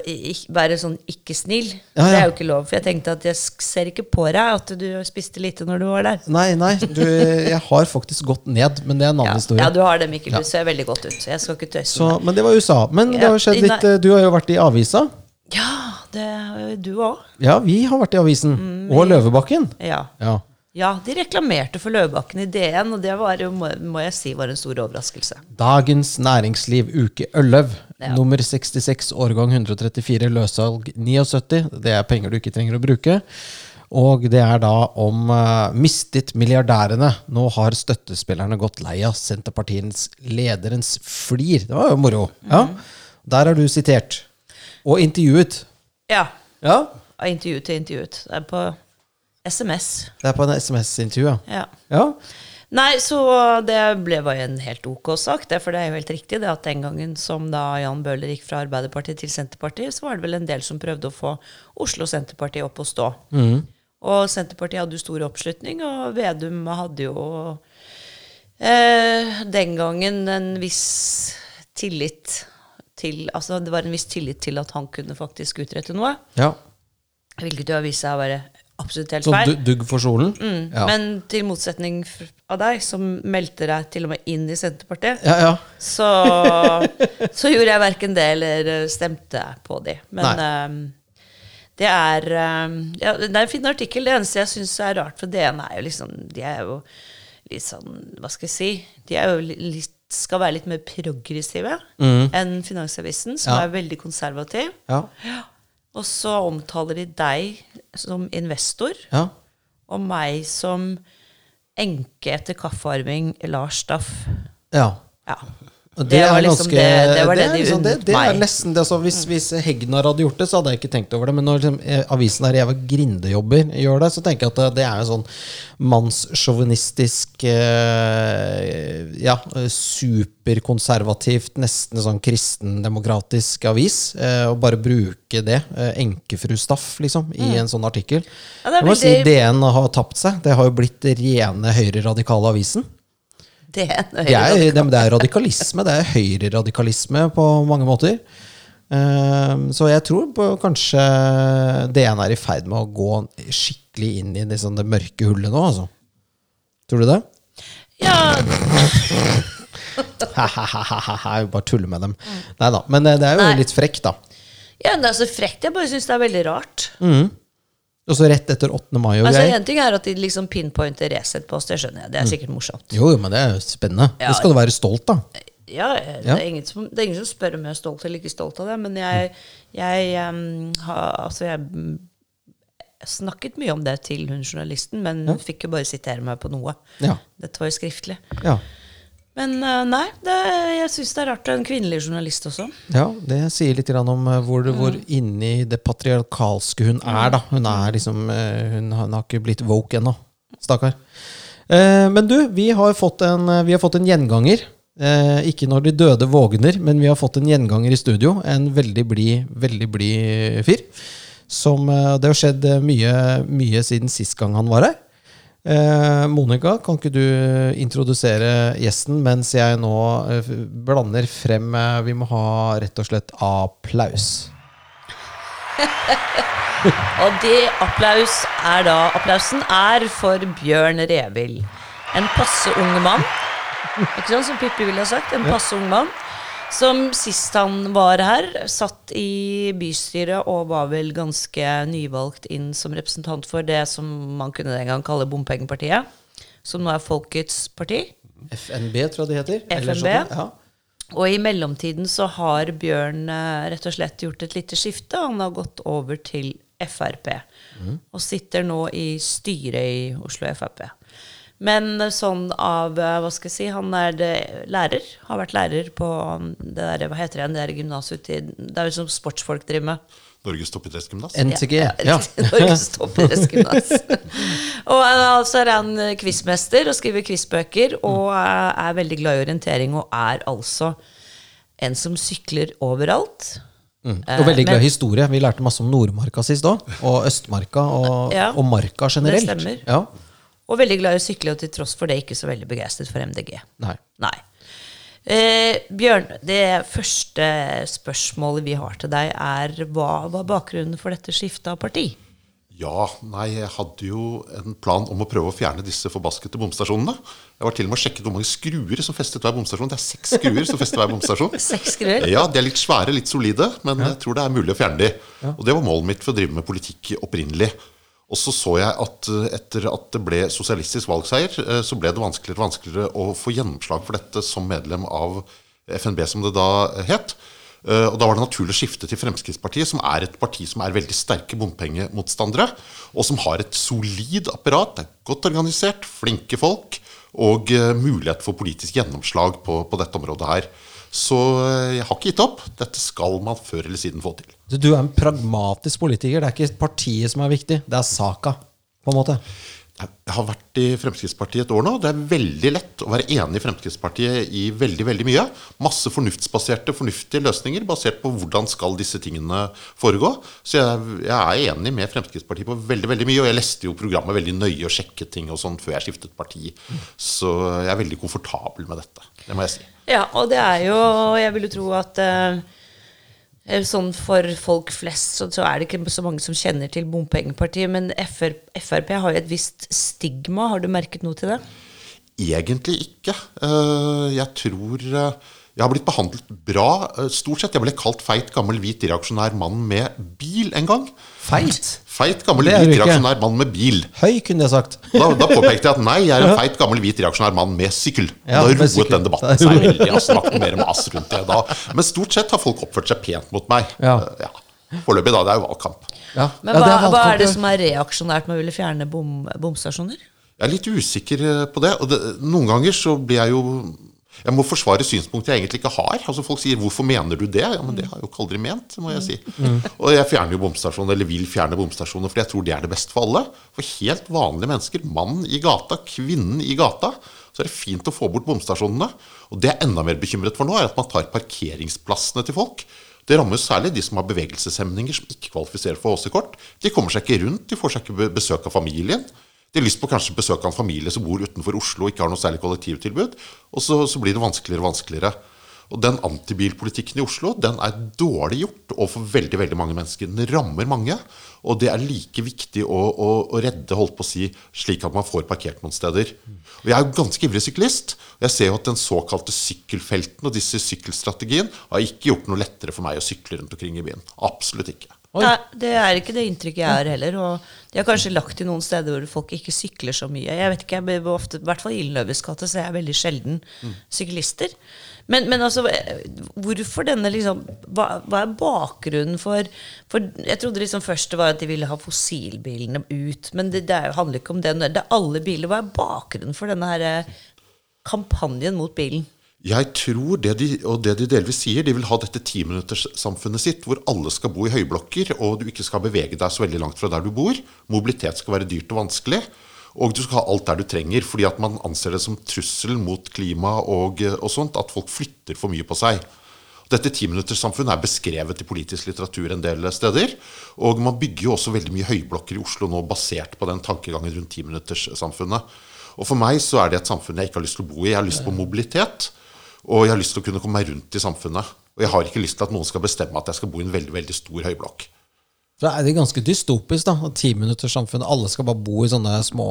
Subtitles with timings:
[0.48, 1.66] være sånn ikke snill.
[1.94, 2.62] Ja, Det er jo ikke lov.
[2.70, 5.86] For jeg tenkte at jeg ser ikke på deg at du spiste lite når du
[5.90, 6.22] var der.
[6.32, 9.60] Nei, nei, du, jeg har faktisk gått ned, men det er en annen historie.
[9.62, 10.32] ja du har det, Mikkel.
[10.40, 11.18] Du ser veldig godt ut.
[11.28, 12.80] Jeg skal ikke tøyse så, men det var USA.
[12.90, 15.04] Men det har jo skjedd litt eh, Du har jo vært i avisa.
[15.52, 15.68] Ja,
[16.16, 17.20] det er du òg.
[17.44, 18.56] Ja, vi har vært i avisen.
[18.56, 19.68] Mm, Og Løvebakken.
[19.84, 20.06] Ja.
[20.24, 20.38] Ja.
[20.74, 24.32] ja, de reklamerte for Løvebakken i DN, og det var jo, må, må jeg si,
[24.34, 25.36] var en stor overraskelse.
[25.60, 27.76] Dagens Næringsliv uke 11.
[28.04, 28.14] Ja.
[28.18, 31.70] Nummer 66, årgang 134, løssalg 79.
[31.80, 33.20] Det er penger du ikke trenger å bruke.
[33.94, 37.10] Og det er da om uh, mistet milliardærene.
[37.32, 41.66] Nå har støttespillerne gått lei av Senterpartiets lederens flir.
[41.68, 42.24] Det var jo moro.
[42.50, 42.66] Ja.
[43.30, 44.24] Der er du sitert.
[44.84, 45.62] Og intervjuet.
[46.12, 46.26] Ja.
[46.64, 46.80] Ja.
[47.16, 48.24] Av intervju til intervjuet.
[48.26, 48.64] Det er på
[49.48, 49.88] SMS.
[50.20, 51.38] Det er på en SMS-intervju, ja.
[51.60, 51.64] Ja.
[51.92, 52.04] ja.
[52.74, 53.18] Nei, så
[53.62, 56.48] det ble bare en helt ok sak, det, for det er jo helt riktig det
[56.50, 60.24] at den gangen som da Jan Bøhler gikk fra Arbeiderpartiet til Senterpartiet, så var det
[60.26, 61.36] vel en del som prøvde å få
[61.84, 63.06] Oslo Senterparti opp å stå.
[64.04, 67.14] Og Senterpartiet hadde jo stor oppslutning, og Vedum hadde jo
[68.58, 70.82] eh, den gangen en viss
[71.78, 72.42] tillit
[72.98, 76.12] til Altså det var en viss tillit til at han kunne faktisk utrette noe.
[76.38, 76.52] Ja.
[77.40, 78.36] Hvilket jo har vist seg å være
[78.78, 79.56] absolutt helt Sånn feil.
[79.56, 80.30] du- dugg for solen?
[80.72, 80.84] Ja.
[80.86, 82.04] Men til motsetning
[82.52, 85.52] av deg, som meldte deg til og med inn i Senterpartiet, ja, ja.
[85.80, 86.08] så,
[87.38, 89.94] så gjorde jeg verken det eller eh, stemte på de.
[90.14, 90.76] Men eh,
[91.80, 94.04] det er eh, ja, Det er en fin artikkel.
[94.06, 96.76] Det eneste jeg syns er rart for DN, er jo liksom De er jo
[97.50, 98.68] litt sånn Hva skal jeg si?
[99.08, 103.58] De er jo litt, skal være litt mer progressive enn Finansavisen, som Mm.
[103.58, 103.64] Ja.
[103.64, 104.68] er veldig konservativ.
[104.92, 105.00] Ja.
[105.96, 107.58] Og så omtaler de deg
[107.98, 109.24] som investor ja.
[109.88, 110.92] og meg som
[111.74, 114.26] enke etter kaffearving Lars Staff.
[114.72, 115.00] ja.
[115.26, 115.38] Ja.
[115.96, 118.32] Og Det var liksom det- det var det er de liksom- det, unnet det er
[118.32, 118.40] meg.
[118.40, 121.26] nesten det, altså, hvis, hvis Hegnar hadde gjort det, så hadde jeg ikke tenkt over
[121.26, 121.34] det.
[121.36, 124.74] Men når liksom, eh, avisen her Eva Grindejobber gjør det, så tenker jeg at det,
[124.74, 125.24] det er en sånn
[125.78, 134.14] mannssjåvinistisk eh, Ja, eh, superkonservativt, nesten sånn kristendemokratisk avis.
[134.18, 138.22] Eh, og bare bruke det, eh, enkefru Staff, liksom, i en sånn artikkel.
[138.24, 138.64] Mm.
[138.64, 140.42] Ja, det er jeg må si DN har tapt seg.
[140.42, 142.84] Det har jo blitt rene høyreradikale avisen.
[143.74, 145.84] Det er, Det er, det, det er radikalisme.
[145.86, 148.18] Det er høyreradikalisme på mange måter.
[148.94, 151.02] Ehm, så jeg tror på, kanskje
[151.94, 153.10] DN er i ferd med å gå
[153.48, 155.88] skikkelig inn i sånn, det mørke hullet nå, altså.
[156.90, 157.20] Tror du det?
[158.02, 158.16] Ja,
[160.34, 162.14] Jeg bare tuller med dem.
[162.60, 162.80] Nei da.
[162.90, 163.58] Men eh, det er jo Nei.
[163.60, 164.14] litt frekt, da.
[164.82, 165.64] ja, det er så frekt.
[165.66, 166.88] Jeg bare syns det er veldig rart.
[168.04, 169.00] Og så rett etter 8.
[169.00, 169.42] mai og Altså.
[169.56, 172.12] En ting er at de liksom pinpointer Resett-post, det skjønner jeg.
[172.12, 172.84] Det er sikkert morsomt.
[172.92, 174.10] Jo, jo, men det er jo spennende.
[174.20, 174.28] Ja.
[174.28, 175.22] Det skal du være stolt av.
[175.74, 176.36] Ja, det Ja.
[176.36, 178.68] er, som, det er ingen som spør om jeg er stolt eller ikke stolt av
[178.68, 179.30] det, men jeg,
[179.72, 181.94] jeg um, har Altså, jeg mm,
[183.08, 186.76] snakket mye om det til hun journalisten, men fikk jo bare sitere meg på noe.
[187.04, 187.16] Ja.
[187.40, 188.18] Dette var jo skriftlig.
[188.44, 188.58] Ja.
[189.34, 190.34] Men eh, nei, det,
[190.78, 192.68] jeg syns det er rart en kvinnelig journalist også.
[192.94, 197.40] Ja, det sier litt om eh, hvor, hvor inni det patriarkalske hun er, da.
[197.50, 200.14] Hun er liksom eh, Hun, har- hun har ikke blitt woke ennå.
[200.62, 200.94] Stakkar.
[201.66, 204.62] Eh, men du, vi har fått en, vi har fått en gjenganger.
[205.02, 208.36] Eh, ikke når de døde vågner, men vi har fått en gjenganger i studio.
[208.46, 210.86] En veldig blid, veldig blid fyr.
[211.50, 213.10] Som Det har skjedd mye,
[213.44, 214.94] mye siden sist gang han var her.
[215.64, 217.24] Eh, Monica, kan ikke du
[217.80, 219.92] introdusere gjesten mens jeg nå
[220.28, 220.50] eh,
[220.84, 222.42] blander frem eh, Vi må ha
[222.82, 224.26] rett og slett applaus.
[227.24, 231.64] Og det applaus er da Applausen er for Bjørn Revild.
[232.12, 233.24] En passe ung mann.
[234.04, 235.32] Ikke sånn som Pippi ville ha sagt.
[235.32, 236.12] En passe ung mann.
[236.74, 242.96] Som sist han var her, satt i bystyret og var vel ganske nyvalgt inn som
[242.96, 244.08] representant for det som
[244.40, 246.08] man kunne den gang kalle Bompengepartiet.
[246.66, 248.02] Som nå er Folkets parti.
[248.50, 249.64] FNB, tror jeg det heter.
[249.70, 250.02] FNB?
[250.02, 250.50] sånn, Ja.
[251.12, 255.20] Og i mellomtiden så har Bjørn eh, rett og slett gjort et lite skifte.
[255.20, 257.28] Han har gått over til Frp.
[258.10, 260.88] Og sitter nå i styret i Oslo Frp.
[261.64, 263.70] Men sånn av eh, Hva skal jeg si?
[263.72, 264.34] Han er det,
[264.72, 265.06] lærer.
[265.30, 266.10] Har vært lærer på
[266.60, 270.20] det der, hva heter det, det der gymnaset Det er jo som sportsfolk driver med.
[270.44, 271.36] Norges toppidrettsgymnas.
[271.40, 271.74] NTG.
[272.04, 272.18] Ja.
[272.52, 273.92] Norges toppidrettsgymnas.
[274.92, 279.38] og eh, så er han eh, quizmester og skriver quizbøker og eh, er veldig glad
[279.38, 280.92] i orientering og er altså
[281.84, 283.54] en som sykler overalt.
[284.04, 284.20] Mm.
[284.20, 285.24] Og veldig glad i historie.
[285.32, 286.84] Vi lærte masse om Nordmarka sist òg.
[287.08, 289.48] Og Østmarka, og, Ja, og Marka generelt.
[289.48, 289.80] det stemmer.
[289.88, 290.02] Ja.
[290.70, 293.10] Og veldig glad i å sykle, og til tross for det ikke så veldig begeistret
[293.12, 293.58] for MDG.
[293.84, 293.96] Nei.
[294.24, 294.34] Nei.
[295.24, 297.46] Eh, Bjørn, det første
[297.88, 302.10] spørsmålet vi har til deg, er hva var bakgrunnen for dette skiftet av parti?
[302.74, 304.22] Ja, nei, jeg hadde jo
[304.58, 307.14] en plan om å prøve å fjerne disse forbaskede bomstasjonene.
[307.54, 309.92] Jeg var til og med og sjekket hvor mange skruer som festet hver bomstasjon.
[309.92, 311.54] Det er seks skruer som fester hver bomstasjon.
[311.70, 312.26] Seks skruer?
[312.32, 314.98] Ja, De er litt svære, litt solide, men jeg tror det er mulig å fjerne
[315.04, 315.12] de.
[315.54, 317.70] Og det var målet mitt for å drive med politikk opprinnelig.
[318.34, 322.10] Og så så jeg at eh, etter at det ble sosialistisk valgseier, eh, så ble
[322.10, 325.44] det vanskeligere og vanskeligere å få gjennomslag for dette som medlem av
[325.86, 326.66] FNB, som det da
[327.06, 327.36] het.
[327.86, 330.82] Eh, Og da var det naturlig å skifte til Fremskrittspartiet, som er et parti som
[330.82, 332.72] er veldig sterke bompengemotstandere,
[333.14, 336.98] og som har et solid apparat, er godt organisert, flinke folk,
[337.34, 337.66] og
[337.98, 340.68] mulighet for politisk gjennomslag på, på dette området her.
[341.14, 342.64] Så eh, jeg har ikke gitt opp.
[342.80, 344.50] Dette skal man før eller siden få til.
[344.72, 346.42] Du, du er en pragmatisk politiker.
[346.42, 348.56] Det er ikke partiet som er viktig, det er saka.
[349.04, 349.38] på en måte.
[349.94, 351.92] Jeg har vært i Fremskrittspartiet et år nå.
[352.02, 355.44] Det er veldig lett å være enig i Fremskrittspartiet i veldig veldig mye.
[355.86, 360.32] Masse fornuftsbaserte, fornuftige løsninger basert på hvordan skal disse tingene foregå.
[360.66, 363.40] Så jeg, jeg er enig med Fremskrittspartiet på veldig veldig mye.
[363.44, 366.34] Og jeg leste jo programmet veldig nøye og sjekket ting og sånn før jeg skiftet
[366.34, 366.74] parti.
[367.14, 367.54] Så
[367.86, 369.30] jeg er veldig komfortabel med dette.
[369.44, 369.90] Det må jeg si.
[370.10, 370.96] Ja, og det er jo
[371.38, 372.58] Jeg vil jo tro at eh,
[373.64, 377.88] Sånn For folk flest så, så er det ikke så mange som kjenner til bompengepartiet.
[377.88, 380.68] Men FR, Frp har jo et visst stigma.
[380.74, 381.60] Har du merket noe til det?
[382.44, 383.32] Egentlig ikke.
[383.64, 387.74] Eh, Jeg tror eh, jeg har blitt behandlet bra, eh, stort sett.
[387.74, 391.08] Jeg ble kalt feit, gammel, hvit reaksjonær mann med bil en gang.
[391.42, 391.96] Feit?
[392.14, 394.04] Feit, gammel, hvit reaksjonær mann med bil.
[394.20, 395.00] Høy, kunne jeg sagt.
[395.10, 397.90] Da, da påpekte jeg at nei, jeg er en feit, gammel, hvit reaksjonær mann med
[397.94, 398.28] sykkel.
[398.46, 399.16] Ja, da roet sykkel.
[399.16, 400.06] den debatten seg veldig.
[400.12, 401.56] Jeg snakket mer mas rundt det da.
[401.90, 403.90] Men stort sett har folk oppført seg pent mot meg.
[403.98, 404.20] Ja.
[404.38, 404.52] Ja.
[405.02, 405.42] Foreløpig, da.
[405.42, 406.06] Det er jo valgkamp.
[406.36, 406.48] Ja.
[406.62, 409.34] Men hva, er hva er det som er reaksjonært med å ville fjerne bom,
[409.66, 410.22] bomstasjoner?
[410.54, 411.96] Jeg er litt usikker eh, på det.
[411.98, 413.64] Og det, noen ganger så blir jeg jo
[414.44, 416.18] Jeg må forsvare synspunkter jeg egentlig ikke har.
[416.28, 418.58] Altså Folk sier 'hvorfor mener du det?' Ja, men det har jeg jo ikke aldri
[418.60, 419.38] ment, må jeg si.
[419.98, 422.90] Og jeg fjerner jo bomstasjoner, eller vil fjerne bomstasjoner, fordi jeg tror det er det
[422.90, 423.46] beste for alle.
[423.72, 427.14] For helt vanlige mennesker, mannen i gata, kvinnen i gata,
[427.54, 429.08] så er det fint å få bort bomstasjonene.
[429.50, 432.54] Og det jeg er enda mer bekymret for nå, er at man tar parkeringsplassene til
[432.54, 432.84] folk.
[433.24, 436.58] Det rammer særlig de som har bevegelseshemninger som ikke kvalifiserer for HC-kort.
[436.82, 439.24] De kommer seg ikke rundt, de får seg ikke besøk av familien.
[439.74, 442.22] De har lyst på kanskje besøk av en familie som bor utenfor Oslo og ikke
[442.22, 443.32] har noe særlig kollektivtilbud.
[443.74, 445.32] Og så, så blir det vanskeligere og vanskeligere.
[445.90, 450.30] Og den antibilpolitikken i Oslo den er dårlig gjort overfor veldig veldig mange mennesker.
[450.30, 451.16] Den rammer mange.
[451.66, 455.16] Og det er like viktig å, å, å redde, holdt på å si, slik at
[455.16, 456.30] man får parkert noen steder.
[456.84, 458.16] Og Jeg er jo ganske ivrig syklist.
[458.38, 462.62] og Jeg ser jo at den såkalte sykkelfelten og disse sykkelstrategien har ikke gjort noe
[462.62, 464.22] lettere for meg å sykle rundt omkring i byen.
[464.38, 465.10] Absolutt ikke.
[465.42, 467.36] Nei, det er ikke det inntrykket jeg har heller.
[467.42, 470.46] Og de har kanskje lagt til noen steder hvor folk ikke sykler så mye.
[470.46, 473.16] Jeg vet ikke, jeg blir ofte, I hvert fall i Gyldenløves gate ser jeg veldig
[473.18, 473.58] sjelden
[474.14, 474.76] syklister.
[475.26, 475.86] Men, men altså,
[476.60, 477.62] hvorfor denne liksom
[477.96, 479.64] hva, hva er bakgrunnen for
[480.12, 483.50] For jeg trodde liksom først det var at de ville ha fossilbilene ut.
[483.56, 484.76] Men det, det er handler ikke om det.
[484.84, 485.70] Det er alle biler.
[485.72, 487.32] Hva er bakgrunnen for denne her eh,
[488.06, 489.24] kampanjen mot bilen?
[489.64, 493.86] Jeg tror det de, og det de delvis sier, de vil ha dette timinutterssamfunnet sitt,
[493.88, 497.00] hvor alle skal bo i høyblokker, og du ikke skal bevege deg så veldig langt
[497.00, 497.56] fra der du bor.
[497.88, 499.40] Mobilitet skal være dyrt og vanskelig.
[499.94, 502.98] Og du skal ha alt der du trenger, fordi at man anser det som trussel
[503.00, 506.18] mot klima og, og sånt, at folk flytter for mye på seg.
[506.92, 510.34] Dette timinutterssamfunnet er beskrevet i politisk litteratur en del steder.
[510.84, 514.34] Og man bygger jo også veldig mye høyblokker i Oslo nå basert på den tankegangen
[514.34, 515.72] rundt timinutterssamfunnet.
[516.20, 518.04] Og for meg så er det et samfunn jeg ikke har lyst til å bo
[518.04, 518.10] i.
[518.12, 519.30] Jeg har lyst på mobilitet.
[519.88, 521.72] Og jeg har lyst til å kunne komme meg rundt i samfunnet.
[521.94, 523.84] Og jeg har ikke lyst til at noen skal bestemme at jeg skal bo i
[523.86, 525.04] en veldig veldig stor høyblokk.
[525.80, 527.14] Så er det ganske dystopisk, da.
[527.34, 528.26] Timinutterssamfunnet.
[528.30, 529.66] Alle skal bare bo i sånne små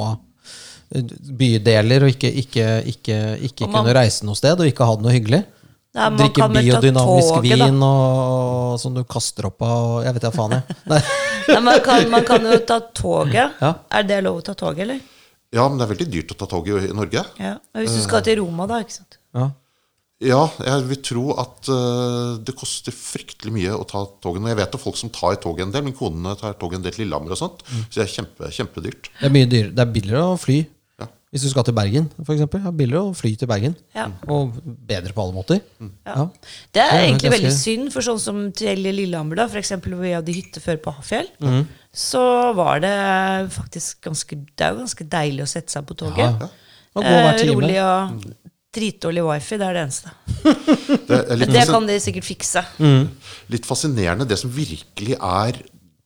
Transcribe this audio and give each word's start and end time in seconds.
eh, 0.94 1.02
bydeler 1.40 2.06
og 2.06 2.14
ikke, 2.14 2.30
ikke, 2.44 2.68
ikke, 2.94 3.18
ikke 3.50 3.66
Og 3.66 3.72
man- 3.72 3.84
kunne 3.86 3.96
reise 3.98 4.28
noe 4.28 4.36
sted 4.40 4.60
og 4.60 4.68
ikke 4.70 4.86
ha 4.88 4.96
det 5.00 5.06
noe 5.08 5.16
hyggelig. 5.16 5.42
Nei, 5.94 6.06
man 6.10 6.18
Drikke 6.18 6.48
biodynamisk 6.50 7.34
toget, 7.36 7.60
da. 7.60 7.66
vin 7.70 7.84
og, 7.86 8.80
som 8.82 8.96
du 8.98 9.04
kaster 9.06 9.46
opp 9.46 9.62
av 9.62 9.84
og 9.92 9.98
Jeg 10.08 10.16
vet 10.16 10.24
da 10.26 10.32
faen, 10.34 10.56
jeg. 10.58 10.78
Nei. 10.92 11.02
Nei, 11.50 11.60
man, 11.68 11.80
kan, 11.86 12.06
man 12.10 12.24
kan 12.26 12.48
jo 12.50 12.56
ta 12.66 12.80
toget. 12.98 13.60
Ja. 13.62 13.74
Er 13.94 14.08
det 14.10 14.22
lov 14.26 14.40
å 14.40 14.46
ta 14.48 14.56
toget, 14.58 14.88
eller? 14.88 15.02
Ja, 15.54 15.68
men 15.70 15.78
det 15.78 15.86
er 15.86 15.92
veldig 15.94 16.08
dyrt 16.10 16.32
å 16.34 16.38
ta 16.40 16.48
toget 16.50 16.88
i 16.90 16.96
Norge. 16.98 17.22
Ja. 17.38 17.58
Hvis 17.78 17.94
du 18.00 18.02
skal 18.08 18.24
til 18.26 18.40
Roma, 18.42 18.66
da. 18.72 18.80
ikke 18.82 18.96
sant? 18.96 19.20
Ja. 19.38 19.52
Ja, 20.24 20.44
jeg 20.64 20.86
vil 20.88 21.00
tro 21.04 21.24
at 21.42 21.68
uh, 21.68 22.38
det 22.40 22.54
koster 22.56 22.96
fryktelig 22.96 23.52
mye 23.56 23.74
å 23.76 23.84
ta 23.90 24.06
toget. 24.24 24.42
Og 24.44 24.52
jeg 24.54 24.60
vet 24.62 24.78
om 24.78 24.82
folk 24.86 25.00
som 25.00 25.12
tar 25.14 25.36
toget 25.44 25.66
en 25.68 25.74
del. 25.76 25.84
Min 25.84 25.96
kone 25.98 26.36
tar 26.40 26.54
toget 26.62 26.80
en 26.80 26.86
del 26.86 26.96
til 26.96 27.04
Lillehammer 27.06 27.36
og 27.36 27.40
sånt. 27.42 27.66
Så 27.90 27.98
det 28.00 28.06
er 28.06 28.14
kjempe, 28.14 28.52
kjempedyrt. 28.56 29.10
Det 29.20 29.28
er 29.28 29.34
mye 29.36 29.50
dyr. 29.52 29.74
Det 29.76 29.84
er 29.84 29.92
billigere 29.98 30.24
å 30.32 30.38
fly. 30.40 30.62
Ja. 31.02 31.08
Hvis 31.34 31.44
du 31.44 31.50
skal 31.52 31.66
til 31.68 31.76
Bergen, 31.76 32.08
for 32.22 32.36
eksempel. 32.38 32.62
Det 32.64 32.70
er 32.72 32.78
billigere 32.80 33.10
å 33.10 33.16
fly 33.18 33.32
til 33.42 33.50
Bergen. 33.52 33.76
Ja. 33.98 34.06
Og 34.32 34.54
bedre 34.88 35.12
på 35.18 35.26
alle 35.26 35.36
måter. 35.36 35.60
Ja. 36.08 36.28
Det 36.72 36.84
er 36.86 36.94
egentlig 37.02 37.32
ganske- 37.32 37.34
veldig 37.36 37.54
synd, 37.58 37.92
for 37.96 38.06
sånn 38.06 38.22
som 38.22 38.40
til 38.56 38.80
Lillehammer, 38.86 39.42
da, 39.42 39.48
for 39.52 39.60
eksempel 39.60 39.98
hvor 39.98 40.06
vi 40.08 40.14
hadde 40.16 40.38
hytte 40.38 40.62
før 40.64 40.78
på 40.86 40.94
Hafjell, 41.02 41.28
mm. 41.42 41.64
så 42.06 42.24
var 42.56 42.80
det 42.86 42.94
faktisk 43.58 44.00
ganske 44.08 44.38
Det 44.46 44.62
er 44.70 44.72
jo 44.78 44.84
ganske 44.86 45.10
deilig 45.18 45.44
å 45.44 45.52
sette 45.58 45.74
seg 45.76 45.90
på 45.90 45.98
toget. 46.06 46.40
Ja. 46.40 46.52
Og 46.94 47.02
gå 47.04 47.10
hver 47.10 47.34
Eh, 47.34 47.40
time. 47.42 47.54
rolig 47.58 47.78
og 47.82 48.30
dritdårlig 48.74 49.24
wifi, 49.28 49.58
det 49.60 49.68
er 49.68 49.78
det 49.78 49.84
eneste. 49.88 50.14
Det 51.08 51.18
er 51.20 51.44
Det 51.44 51.66
kan 51.70 51.86
de 51.88 52.00
sikkert 52.02 52.26
fikse. 52.28 52.64
litt 53.54 53.68
fascinerende 53.68 54.28
det 54.30 54.38
som 54.42 54.52
virkelig 54.54 55.18
er 55.18 55.60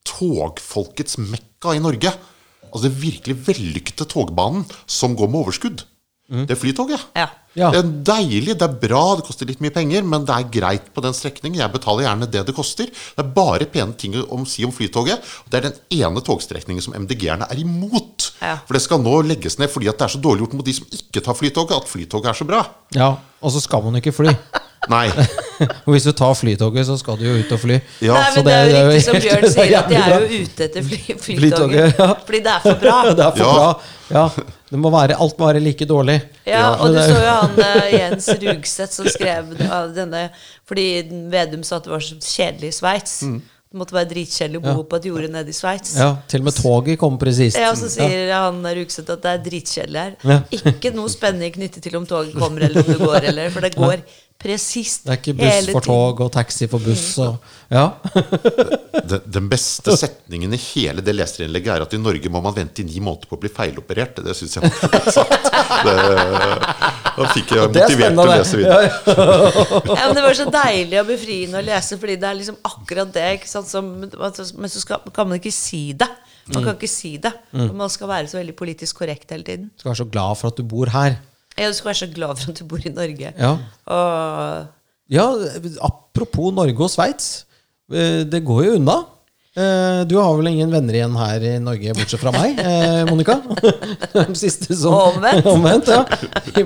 togfolkets 0.07 1.17
mekka 1.21 1.75
i 1.75 1.83
Norge. 1.83 2.11
Altså 2.67 2.87
det 2.87 2.97
virkelig 3.01 3.37
vellykkede 3.47 4.07
togbanen 4.11 4.65
som 4.85 5.15
går 5.17 5.31
med 5.31 5.45
overskudd. 5.45 5.83
Det 6.27 6.51
er 6.51 6.59
Flytoget. 6.59 6.99
Ja. 7.15 7.29
Ja. 7.55 7.69
Det 7.71 7.79
er 7.79 7.91
deilig, 8.05 8.53
det 8.59 8.65
er 8.65 8.73
bra, 8.81 9.15
det 9.15 9.23
koster 9.25 9.47
litt 9.47 9.61
mye 9.63 9.71
penger, 9.73 10.03
men 10.03 10.25
det 10.27 10.33
er 10.35 10.49
greit 10.51 10.89
på 10.93 11.01
den 11.01 11.15
strekningen. 11.15 11.61
Jeg 11.61 11.71
betaler 11.73 12.03
gjerne 12.03 12.27
det 12.29 12.41
det 12.49 12.53
koster. 12.57 12.89
Det 12.91 13.23
er 13.23 13.29
bare 13.33 13.65
pene 13.71 13.95
ting 13.97 14.13
å 14.19 14.39
si 14.45 14.65
om 14.67 14.73
Flytoget. 14.75 15.23
og 15.23 15.49
Det 15.49 15.57
er 15.61 15.69
den 15.69 15.79
ene 16.03 16.21
togstrekningen 16.27 16.83
som 16.83 16.93
MDG-erne 16.99 17.47
er 17.49 17.61
imot. 17.63 18.27
Ja. 18.43 18.57
For 18.67 18.75
det 18.75 18.83
skal 18.83 18.99
nå 19.01 19.21
legges 19.25 19.55
ned 19.57 19.71
fordi 19.71 19.87
at 19.87 19.97
det 19.97 20.05
er 20.09 20.15
så 20.17 20.21
dårlig 20.21 20.43
gjort 20.43 20.57
mot 20.59 20.67
de 20.67 20.75
som 20.77 20.85
ikke 20.99 21.23
tar 21.25 21.39
Flytoget, 21.39 21.77
at 21.79 21.87
Flytoget 21.95 22.29
er 22.33 22.39
så 22.43 22.45
bra. 22.51 22.65
ja. 22.95 23.13
Og 23.37 23.51
så 23.53 23.59
skal 23.61 23.83
man 23.85 23.93
ikke 23.99 24.09
fly. 24.11 24.31
Nei. 24.89 25.07
Og 25.85 25.89
hvis 25.93 26.05
du 26.07 26.11
tar 26.11 26.33
flytoget, 26.33 26.87
så 26.87 26.95
skal 26.97 27.17
du 27.19 27.25
jo 27.27 27.35
ut 27.37 27.51
og 27.53 27.59
fly. 27.61 27.75
Ja, 28.01 28.15
Nei, 28.17 28.31
så 28.33 28.41
men 28.41 28.45
det 28.47 28.53
er 28.53 28.69
jo 28.71 28.87
riktig 28.89 29.03
som 29.05 29.19
Bjørn 29.25 29.43
er 29.45 29.51
sier, 29.53 29.73
at 29.77 29.89
de 29.91 29.97
er 29.99 30.13
jo 30.15 30.39
ute 30.47 30.65
etter 30.65 30.85
fly, 30.87 30.97
Flytoget, 31.05 31.37
flytoget. 31.37 31.99
ja. 32.01 32.07
Fordi 32.25 32.39
det 32.47 32.53
er 32.55 32.63
for 32.65 32.79
bra. 32.81 32.95
Det 33.13 33.25
er 33.27 33.35
for 33.37 33.43
Ja. 33.45 33.53
bra. 33.53 33.67
Ja. 34.09 34.23
Det 34.67 34.79
må 34.83 34.89
være, 34.91 35.15
alt 35.15 35.37
må 35.39 35.47
være 35.47 35.61
like 35.63 35.85
dårlig. 35.87 36.17
Ja, 36.47 36.73
og 36.75 36.91
du 36.91 36.97
så 37.07 37.13
jo 37.15 37.35
han 37.41 37.59
eh, 37.63 37.91
Jens 37.93 38.27
Rugseth 38.41 38.91
som 38.97 39.07
skrev 39.07 39.53
av 39.71 39.93
denne 39.95 40.25
Fordi 40.67 40.87
Vedum 41.31 41.63
sa 41.63 41.77
at 41.79 41.87
det 41.87 41.93
var 41.93 42.03
så 42.03 42.17
kjedelig 42.19 42.73
i 42.73 42.75
Sveits. 42.81 43.13
Det 43.67 43.75
måtte 43.79 43.95
være 43.97 44.07
dritkjedelig 44.13 44.59
å 44.59 44.63
bo 44.63 44.69
Mm. 44.71 44.77
Ja. 44.79 44.83
på 44.91 44.95
et 44.99 45.05
jorde 45.09 45.29
nede 45.31 45.51
i 45.51 45.55
Sveits. 45.55 45.95
Ja, 45.99 46.09
til 46.31 46.39
og 46.43 46.45
med 46.47 46.55
toget 46.55 46.99
kom 46.99 47.17
presist. 47.19 47.57
Ja, 47.59 47.71
og 47.73 47.79
så 47.79 47.89
sier 47.91 48.31
han 48.31 48.61
Rugseth 48.63 49.11
at 49.15 49.23
det 49.25 49.33
er 49.33 49.41
dritkjedelig 49.47 50.03
her. 50.03 50.13
Ja. 50.23 50.37
Ikke 50.71 50.91
noe 50.95 51.11
spenning 51.11 51.51
knyttet 51.55 51.83
til 51.83 51.97
om 51.99 52.05
toget 52.07 52.35
kommer 52.39 52.63
eller 52.67 52.83
om 52.83 52.91
det 52.93 52.99
går, 53.01 53.27
eller, 53.33 53.51
for 53.51 53.67
det 53.67 53.73
går 53.75 54.03
presist 54.39 55.05
Det 55.07 55.13
er 55.15 55.19
ikke 55.21 55.33
buss 55.39 55.69
for 55.73 55.85
tog 55.87 56.19
og 56.27 56.31
taxi 56.35 56.67
for 56.71 56.79
buss 56.83 57.07
og 57.23 57.37
Ja. 57.73 57.85
Den, 59.07 59.21
den 59.31 59.45
beste 59.51 59.93
setningen 59.95 60.51
i 60.55 60.57
hele 60.59 61.03
det 61.05 61.13
leserinnlegget 61.15 61.69
er 61.77 61.83
at 61.85 61.93
i 61.95 61.99
Norge 62.01 62.29
må 62.33 62.41
man 62.43 62.55
vente 62.55 62.81
i 62.81 62.85
ni 62.87 62.99
måneder 63.03 63.29
på 63.29 63.37
å 63.37 63.39
bli 63.39 63.49
feiloperert. 63.53 64.17
Det 64.25 64.33
syns 64.35 64.57
jeg 64.57 64.63
var 64.65 65.05
sant. 65.15 65.45
Da 67.17 67.27
fikk 67.33 67.53
jeg 67.53 67.61
er 67.61 67.71
motivert 67.71 68.15
til 68.17 68.21
å 68.23 68.27
lese 68.29 68.59
videre. 68.59 68.89
Ja, 69.87 70.07
men 70.09 70.15
Det 70.17 70.23
var 70.25 70.35
så 70.39 70.47
deilig 70.53 70.99
og 71.01 71.07
befriende 71.11 71.61
å 71.61 71.65
lese, 71.65 71.97
fordi 72.01 72.17
det 72.21 72.27
er 72.29 72.39
liksom 72.41 72.57
akkurat 72.67 73.13
det. 73.15 73.25
Ikke 73.39 73.51
sant? 73.51 73.69
Som, 73.71 73.93
men 74.03 74.73
så 74.73 74.83
skal, 74.83 75.07
kan 75.15 75.29
man 75.29 75.39
ikke 75.41 75.53
si 75.55 75.85
det. 75.97 76.09
Man 76.47 76.61
Mm. 76.61 76.67
kan 76.69 76.75
ikke 76.77 76.87
si 76.87 77.09
det. 77.19 77.33
Og 77.59 77.73
Man 77.75 77.89
skal 77.91 78.07
være 78.07 78.27
så 78.31 78.37
veldig 78.39 78.53
politisk 78.55 79.01
korrekt 79.01 79.31
hele 79.35 79.43
tiden. 79.43 79.65
Skal 79.77 79.89
være 79.91 79.99
så 79.99 80.09
glad 80.11 80.37
for 80.39 80.47
at 80.47 80.55
du 80.59 80.63
bor 80.63 80.87
her. 80.93 81.17
Ja, 81.57 81.67
Du 81.69 81.73
skal 81.73 81.89
være 81.91 82.01
så 82.03 82.09
glad 82.13 82.37
for 82.37 82.53
at 82.53 82.59
du 82.61 82.65
bor 82.69 82.79
i 82.85 82.93
Norge. 82.93 83.33
Ja. 83.37 83.53
Og 83.87 84.73
Ja, 85.09 85.27
apropos 85.81 86.53
Norge 86.53 86.81
og 86.83 86.89
Sveits. 86.91 87.45
eh, 87.93 88.23
Det 88.23 88.43
går 88.45 88.65
jo 88.65 88.73
unna. 88.81 88.97
Eh, 89.57 90.03
Du 90.05 90.17
har 90.21 90.35
vel 90.37 90.47
ingen 90.51 90.69
venner 90.69 90.93
igjen 90.93 91.15
her 91.17 91.41
i 91.41 91.57
Norge, 91.59 91.93
bortsett 91.97 92.19
fra 92.21 92.29
meg, 92.31 92.59
eh, 92.59 93.05
Monica? 93.09 93.39
Siste 94.35 94.75
som 94.77 94.93
Omvendt. 94.93 95.45
Omvendt, 95.55 95.87
ja. 95.87 96.03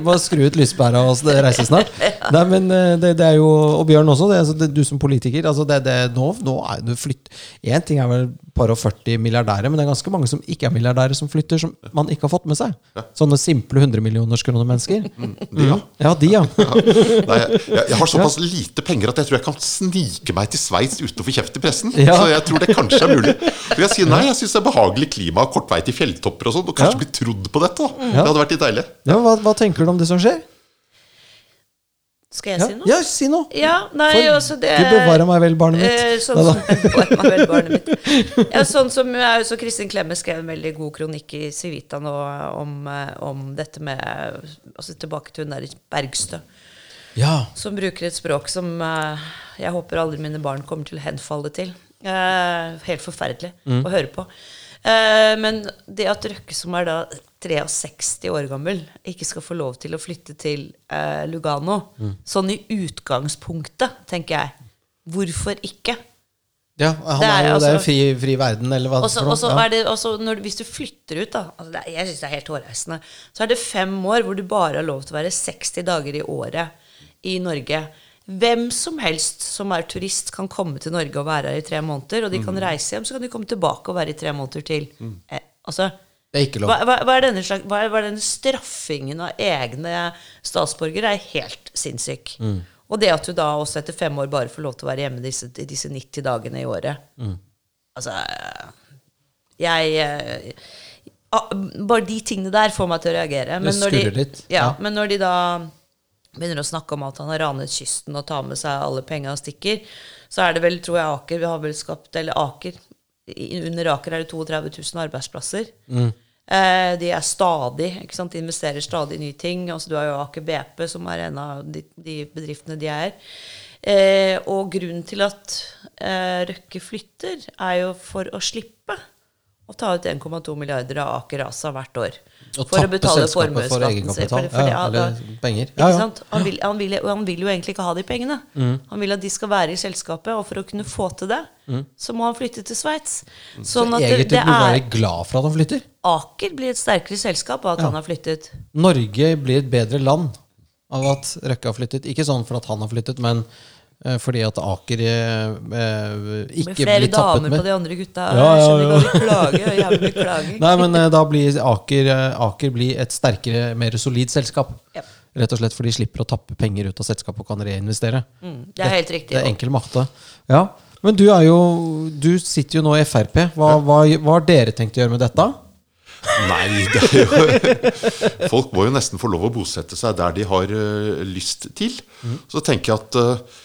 Må 0.04 0.18
skru 0.20 0.44
ut 0.48 0.58
lyspæra 0.60 1.00
og 1.08 1.16
reise 1.24 1.64
snart. 1.70 1.88
Nei, 2.36 2.44
men 2.52 2.68
det, 3.00 3.14
det 3.18 3.26
er 3.30 3.38
jo 3.40 3.48
Og 3.80 3.86
Bjørn 3.88 4.10
også, 4.12 4.28
det, 4.32 4.40
altså, 4.44 4.58
det, 4.60 4.74
du 4.76 4.84
som 4.84 5.00
politiker. 5.00 5.48
Altså 5.48 5.64
det, 5.70 5.84
det, 5.86 5.96
nå, 6.18 6.34
nå 6.44 6.58
er 6.74 6.82
du 6.84 6.92
flytt 7.00 7.30
Én 7.64 7.86
ting 7.86 8.00
er 8.04 8.08
vel 8.12 8.28
par 8.62 8.72
og 8.74 8.78
40 8.78 9.18
milliardærer, 9.26 9.68
men 9.70 9.80
det 9.80 9.86
er 9.88 9.90
ganske 9.92 10.14
mange 10.14 10.30
som 10.30 10.42
ikke 10.46 10.68
er 10.70 10.74
milliardærer, 10.76 11.18
som 11.18 11.30
flytter, 11.32 11.58
som 11.66 11.74
man 11.98 12.10
ikke 12.14 12.28
har 12.28 12.34
fått 12.36 12.46
med 12.50 12.60
seg. 12.60 12.76
Sånne 13.18 13.40
simple 13.42 13.82
100 13.82 14.04
millioners 14.06 14.44
kroner 14.46 14.68
mennesker. 14.70 15.08
De, 15.18 15.66
ja. 15.66 15.80
Ja, 16.06 16.14
de, 16.22 16.30
ja. 16.36 16.44
Nei, 17.32 17.40
jeg, 17.42 17.62
jeg 17.90 17.98
har 18.00 18.12
såpass 18.14 18.38
lite 18.42 18.86
penger 18.86 19.12
at 19.12 19.22
jeg 19.24 19.30
tror 19.32 19.40
jeg 19.40 19.46
kan 19.50 19.58
snike 19.66 20.36
meg 20.38 20.52
til 20.54 20.62
Sveits 20.62 21.02
uten 21.02 21.24
å 21.24 21.28
få 21.28 21.34
kjeft 21.40 21.58
i 21.58 21.64
pressen. 21.64 21.96
Ja. 21.98 22.16
Så 22.22 22.30
jeg 22.32 22.46
tror 22.48 22.62
det 22.64 22.72
kanskje 22.78 23.02
er 23.08 23.16
mulig. 23.18 23.36
for 23.72 23.82
jeg 23.88 23.92
sier 23.96 24.10
nei, 24.12 24.22
jeg 24.30 24.38
syns 24.42 24.54
det 24.56 24.62
er 24.62 24.68
behagelig 24.70 25.10
klima 25.18 25.48
kort 25.54 25.72
vei 25.74 25.82
til 25.88 25.98
fjelltopper 25.98 26.52
og 26.52 26.58
sånn. 26.60 26.68
Og 26.70 26.78
kanskje 26.78 26.96
Ja. 26.96 27.02
bli 27.02 27.10
trodd 27.18 27.50
på 27.52 27.66
dette. 27.66 27.88
da. 27.90 28.12
Det 28.12 28.22
hadde 28.22 28.40
vært 28.44 28.56
litt 28.56 28.64
deilig. 28.68 28.86
ja 29.10 29.20
hva, 29.26 29.36
hva 29.42 29.54
tenker 29.58 29.86
du 29.88 29.94
om 29.96 30.00
det 30.02 30.08
som 30.10 30.20
skjer? 30.22 30.42
Skal 32.32 32.54
jeg 32.54 32.60
Ja, 32.62 32.68
si 32.68 32.76
noe? 32.78 32.88
ja 32.88 33.00
si 33.04 33.28
noe! 33.28 33.46
Ja, 33.60 33.74
nei, 33.98 34.12
For 34.16 34.36
altså 34.38 34.56
det 34.62 34.72
Gud 34.80 34.92
bevare 34.94 35.26
meg 35.28 35.42
vel, 35.44 35.56
barnet 35.60 35.82
mitt. 35.84 36.00
Eh, 36.00 36.16
sånn 36.24 36.40
som, 36.48 36.62
meg 36.64 37.26
vel, 37.28 37.44
barnet 37.50 37.90
mitt. 37.92 38.48
Ja, 38.56 38.62
sånn 38.68 38.90
som 38.94 39.12
er 39.16 39.44
så 39.48 39.58
Kristin 39.60 39.92
Klemme 39.92 40.16
skrev 40.16 40.40
en 40.40 40.48
veldig 40.54 40.72
god 40.78 40.94
kronikk 40.96 41.36
i 41.36 41.44
Civita 41.56 42.00
nå 42.00 42.14
om, 42.62 42.78
eh, 42.88 43.12
om 43.28 43.44
dette 43.58 43.84
med 43.84 44.00
altså 44.78 44.96
Tilbake 44.96 45.36
til 45.36 45.46
hun 45.46 45.56
der 45.58 45.68
Bergstø, 45.92 46.40
Ja. 47.20 47.48
som 47.60 47.76
bruker 47.76 48.08
et 48.08 48.16
språk 48.16 48.48
som 48.48 48.78
eh, 48.82 49.20
jeg 49.60 49.76
håper 49.76 50.00
aldri 50.00 50.18
mine 50.24 50.40
barn 50.40 50.64
kommer 50.64 50.88
til 50.88 50.98
å 51.02 51.04
henfalle 51.04 51.52
til. 51.52 51.74
Eh, 52.02 52.80
helt 52.88 53.04
forferdelig 53.04 53.52
Mm. 53.68 53.84
å 53.86 53.92
høre 53.94 54.08
på. 54.16 54.24
Eh, 54.84 55.36
men 55.38 55.62
det 55.88 56.08
at 56.10 56.24
Røkke, 56.26 56.56
som 56.58 56.74
er 56.80 56.86
da 56.86 56.96
63 57.42 58.30
år 58.34 58.48
gammel, 58.50 58.80
ikke 59.06 59.26
skal 59.26 59.44
få 59.46 59.58
lov 59.58 59.76
til 59.82 59.94
å 59.94 60.00
flytte 60.02 60.34
til 60.38 60.72
eh, 60.90 61.26
Lugano, 61.30 61.94
Mm. 62.00 62.16
sånn 62.26 62.50
i 62.50 62.60
utgangspunktet, 62.70 64.06
tenker 64.08 64.38
jeg. 64.40 64.52
Hvorfor 65.10 65.58
ikke? 65.62 65.98
ja 66.82 66.94
han 66.94 67.20
Det 67.20 67.28
er, 67.30 67.44
jo 67.52 67.60
det 67.60 67.68
er 67.68 67.76
altså- 67.76 67.84
fri, 67.86 68.16
fri 68.18 68.36
verden, 68.38 68.74
eller 68.74 68.90
hva 68.90 69.02
også, 69.04 69.20
for 69.20 69.26
noe. 69.26 69.52
og 69.52 69.58
Ja. 69.60 69.66
er 69.66 69.70
det 69.70 69.86
også 69.86 70.18
når, 70.20 70.36
Hvis 70.42 70.56
du 70.58 70.64
flytter 70.64 71.22
ut, 71.22 71.32
da 71.32 71.52
altså 71.60 71.72
det, 71.74 71.84
Jeg 71.94 72.08
syns 72.08 72.20
det 72.22 72.24
er 72.24 72.36
helt 72.40 72.48
hårreisende. 72.48 73.02
Så 73.34 73.42
er 73.44 73.48
det 73.48 73.58
fem 73.60 74.04
år 74.06 74.24
hvor 74.24 74.36
du 74.36 74.44
bare 74.44 74.76
har 74.76 74.84
lov 74.84 75.04
til 75.06 75.16
å 75.16 75.20
være 75.22 75.32
60 75.32 75.84
dager 75.84 76.16
i 76.16 76.22
året 76.24 76.72
i 77.24 77.38
Norge. 77.40 77.88
Hvem 78.40 78.70
som 78.72 78.98
helst 79.02 79.42
som 79.42 79.72
er 79.76 79.82
turist, 79.90 80.32
kan 80.32 80.48
komme 80.48 80.80
til 80.80 80.92
Norge 80.94 81.16
og 81.20 81.26
være 81.26 81.50
her 81.52 81.58
i 81.60 81.62
tre 81.68 81.82
måneder. 81.82 82.26
Og 82.26 82.32
de 82.32 82.40
Mm. 82.40 82.46
kan 82.46 82.56
reise 82.64 82.96
hjem, 82.96 83.04
så 83.06 83.14
kan 83.14 83.22
de 83.22 83.30
komme 83.30 83.46
tilbake 83.46 83.90
og 83.90 83.96
være 83.96 84.10
i 84.10 84.14
tre 84.20 84.32
måneder 84.32 84.62
til. 84.64 84.88
Eh, 85.30 85.40
altså, 85.68 85.92
Det 86.34 86.40
er 86.42 86.48
ikke 86.48 86.60
lov. 86.62 86.70
hva, 86.70 86.86
hva, 86.86 87.04
hva, 87.04 87.18
er 87.18 87.22
denne 87.22 87.44
slags, 87.44 87.64
hva, 87.66 87.84
er, 87.84 87.90
denne 88.02 88.22
straffingen 88.22 89.20
av 89.20 89.32
egne 89.38 90.14
statsborgere? 90.44 91.14
er 91.14 91.18
helt 91.34 91.72
sinnssyk. 91.74 92.38
Mm. 92.40 92.62
Og 92.90 93.00
det 93.00 93.10
at 93.12 93.24
du 93.26 93.34
da 93.34 93.56
også 93.58 93.80
etter 93.80 93.94
fem 93.94 94.18
år 94.20 94.28
bare 94.30 94.48
får 94.50 94.62
lov 94.64 94.76
til 94.78 94.88
å 94.88 94.92
være 94.92 95.10
hjemme 95.10 95.22
disse, 95.22 95.48
disse 95.54 95.90
90 95.90 96.22
dagene 96.22 96.62
i 96.62 96.66
året 96.66 96.98
Mm. 97.20 97.38
Altså 97.98 98.12
Jeg 99.60 99.96
eh, 99.96 100.52
Bare 101.88 102.02
de 102.06 102.18
tingene 102.28 102.52
der 102.52 102.70
får 102.76 102.88
meg 102.92 103.02
til 103.02 103.14
å 103.14 103.16
reagere. 103.16 103.60
Det 103.64 103.74
når 103.80 103.94
de, 103.94 104.00
skurrer 104.02 104.16
litt, 104.18 104.42
Ja, 104.50 104.62
ja. 104.66 104.76
Men 104.80 104.94
når 104.96 105.08
de 105.14 105.18
da 105.22 105.32
begynner 106.38 106.62
å 106.62 106.68
snakke 106.68 106.96
om 106.96 107.04
at 107.08 107.20
han 107.22 107.30
har 107.34 107.44
ranet 107.44 107.74
kysten 107.74 108.16
og 108.16 108.26
tar 108.30 108.46
med 108.48 108.60
seg 108.60 108.86
alle 108.86 109.04
penga 109.08 109.34
og 109.34 109.42
stikker, 109.42 109.82
så 110.32 110.46
er 110.46 110.56
det 110.56 110.64
vel, 110.64 110.80
tror 110.84 110.98
jeg, 110.98 111.14
Aker 111.18 111.42
Vi 111.42 111.50
har 111.52 111.60
vel 111.60 111.74
skapt 111.76 112.16
Eller 112.16 112.38
Aker 112.40 112.78
Under 113.68 113.90
Aker 113.94 114.16
er 114.16 114.24
det 114.24 114.32
32 114.32 114.72
000 114.80 115.02
arbeidsplasser. 115.04 115.68
Mm. 115.92 116.12
Eh, 116.52 116.94
de 117.00 117.12
er 117.14 117.24
stadig, 117.24 117.92
ikke 118.02 118.18
sant, 118.18 118.34
de 118.34 118.42
investerer 118.42 118.84
stadig 118.84 119.20
i 119.20 119.22
nye 119.22 119.38
ting. 119.40 119.70
Altså, 119.72 119.92
du 119.92 119.96
har 119.96 120.10
jo 120.10 120.18
Aker 120.24 120.44
BP, 120.48 120.82
som 120.90 121.06
er 121.12 121.28
en 121.28 121.38
av 121.40 121.62
de, 121.64 121.84
de 121.96 122.18
bedriftene 122.34 122.80
de 122.82 122.90
er. 122.92 123.14
Eh, 123.82 124.36
og 124.52 124.74
grunnen 124.74 125.06
til 125.08 125.24
at 125.26 125.56
eh, 126.02 126.44
Røkke 126.50 126.82
flytter, 126.84 127.48
er 127.56 127.78
jo 127.84 127.94
for 127.98 128.28
å 128.34 128.42
slippe 128.44 128.98
å 129.70 129.76
ta 129.78 129.94
ut 129.96 130.04
1,2 130.04 130.56
milliarder 130.58 130.98
av 131.00 131.22
Aker 131.22 131.46
ASA 131.46 131.72
hvert 131.72 131.98
år. 132.02 132.16
Og 132.60 132.68
for 132.68 132.84
å 132.84 132.90
betale 132.92 133.28
formuesskatten 133.32 134.10
sin. 134.14 134.28
For- 134.28 134.50
for 134.50 134.64
det- 134.66 134.72
ja, 134.74 134.88
eller 134.88 135.16
penger. 135.42 135.70
Ja, 135.78 135.90
ja. 135.90 136.10
Han, 136.32 136.44
vil, 136.44 136.58
han, 136.62 136.78
vil, 136.78 136.98
han 137.08 137.24
vil 137.26 137.40
jo 137.40 137.48
egentlig 137.48 137.76
ikke 137.76 137.84
ha 137.86 137.94
de 137.94 138.04
pengene. 138.04 138.42
Han 138.56 139.00
vil 139.00 139.12
at 139.16 139.22
de 139.22 139.30
skal 139.30 139.48
være 139.50 139.72
i 139.72 139.80
selskapet, 139.80 140.34
og 140.36 140.46
for 140.46 140.56
å 140.60 140.66
kunne 140.68 140.84
få 140.84 141.08
til 141.18 141.28
det, 141.32 141.40
så 141.96 142.14
må 142.14 142.26
han 142.28 142.36
flytte 142.36 142.66
til 142.68 142.76
Sveits. 142.76 143.24
Sånn 143.64 143.94
at 143.96 144.02
det, 144.04 144.10
Egentlig 144.12 144.30
det 144.30 144.44
burde 144.44 144.46
du 144.46 144.52
er 144.52 144.72
være 144.82 144.90
glad 144.98 145.28
for 145.28 145.38
at 145.40 145.44
han 145.48 145.56
flytter. 145.56 145.82
Aker 146.04 146.56
blir 146.58 146.70
et 146.74 146.78
sterkere 146.82 147.18
selskap 147.18 147.64
av 147.66 147.78
at 147.80 147.86
han 147.86 147.94
har 147.94 148.04
flyttet. 148.04 148.52
Norge 148.76 149.36
blir 149.38 149.58
et 149.64 149.70
bedre 149.72 150.00
land 150.04 150.36
av 150.92 151.06
at 151.14 151.38
Røkke 151.48 151.64
har 151.72 151.74
flyttet. 151.78 152.04
Ikke 152.12 152.26
sånn 152.28 152.44
for 152.46 152.58
at 152.58 152.66
han 152.66 152.80
har 152.84 152.90
flyttet, 152.92 153.20
men 153.24 153.46
fordi 154.02 154.42
at 154.42 154.58
Aker 154.58 155.02
eh, 155.06 155.52
eh, 155.78 156.14
ikke 156.64 156.74
blir 156.74 156.88
flere 156.88 157.02
med 157.04 157.06
Flere 157.06 157.10
damer 157.14 157.54
på 157.54 157.66
de 157.68 157.74
andre 157.76 157.98
gutta. 158.00 158.28
Ja, 158.34 158.46
ja, 158.48 158.54
Jeg 158.58 158.64
skjønner 158.66 159.04
ikke 159.06 159.26
hva 159.30 159.90
de 160.02 160.12
klager. 160.18 160.56
Nei, 160.64 160.72
men 160.82 160.98
eh, 160.98 161.10
da 161.14 161.22
blir 161.30 161.60
Aker, 161.70 162.10
eh, 162.16 162.40
Aker 162.48 162.74
blir 162.74 163.02
et 163.04 163.14
sterkere, 163.14 163.68
mer 163.78 163.98
solid 164.02 164.34
selskap. 164.34 164.74
Ja. 164.98 165.06
Rett 165.38 165.54
og 165.54 165.62
slett 165.62 165.78
fordi 165.78 165.94
de 165.94 165.98
slipper 166.00 166.26
å 166.26 166.28
tappe 166.34 166.58
penger 166.60 166.90
ut 166.90 167.04
av 167.04 167.08
selskapet 167.08 167.46
og 167.46 167.52
kan 167.54 167.62
reinvestere. 167.64 168.24
Mm, 168.42 168.60
det 168.76 168.88
er 168.88 168.96
helt 168.98 169.14
riktig. 169.14 169.36
Det 169.36 169.44
er 169.44 169.52
enkel 169.54 169.72
matte. 169.74 170.08
Ja. 170.50 170.66
Men 171.02 171.18
du 171.18 171.24
er 171.34 171.48
jo 171.48 171.58
Du 172.14 172.36
sitter 172.38 172.78
jo 172.78 172.84
nå 172.86 172.98
i 172.98 173.06
Frp. 173.06 173.38
Hva, 173.54 173.76
hva, 173.82 174.04
hva 174.18 174.38
har 174.40 174.46
dere 174.50 174.74
tenkt 174.76 174.98
å 174.98 175.06
gjøre 175.06 175.14
med 175.14 175.22
dette? 175.24 175.46
Nei, 176.50 176.86
det 176.94 177.02
er 177.02 177.16
jo 177.22 178.50
Folk 178.54 178.74
må 178.76 178.86
jo 178.86 178.94
nesten 178.94 179.22
få 179.22 179.30
lov 179.32 179.48
å 179.48 179.54
bosette 179.56 179.98
seg 179.98 180.18
der 180.20 180.36
de 180.36 180.46
har 180.46 180.74
uh, 180.74 181.22
lyst 181.26 181.72
til. 181.78 181.96
Så 182.52 182.62
tenker 182.66 182.94
jeg 182.94 183.00
at 183.00 183.18
eh, 183.18 183.62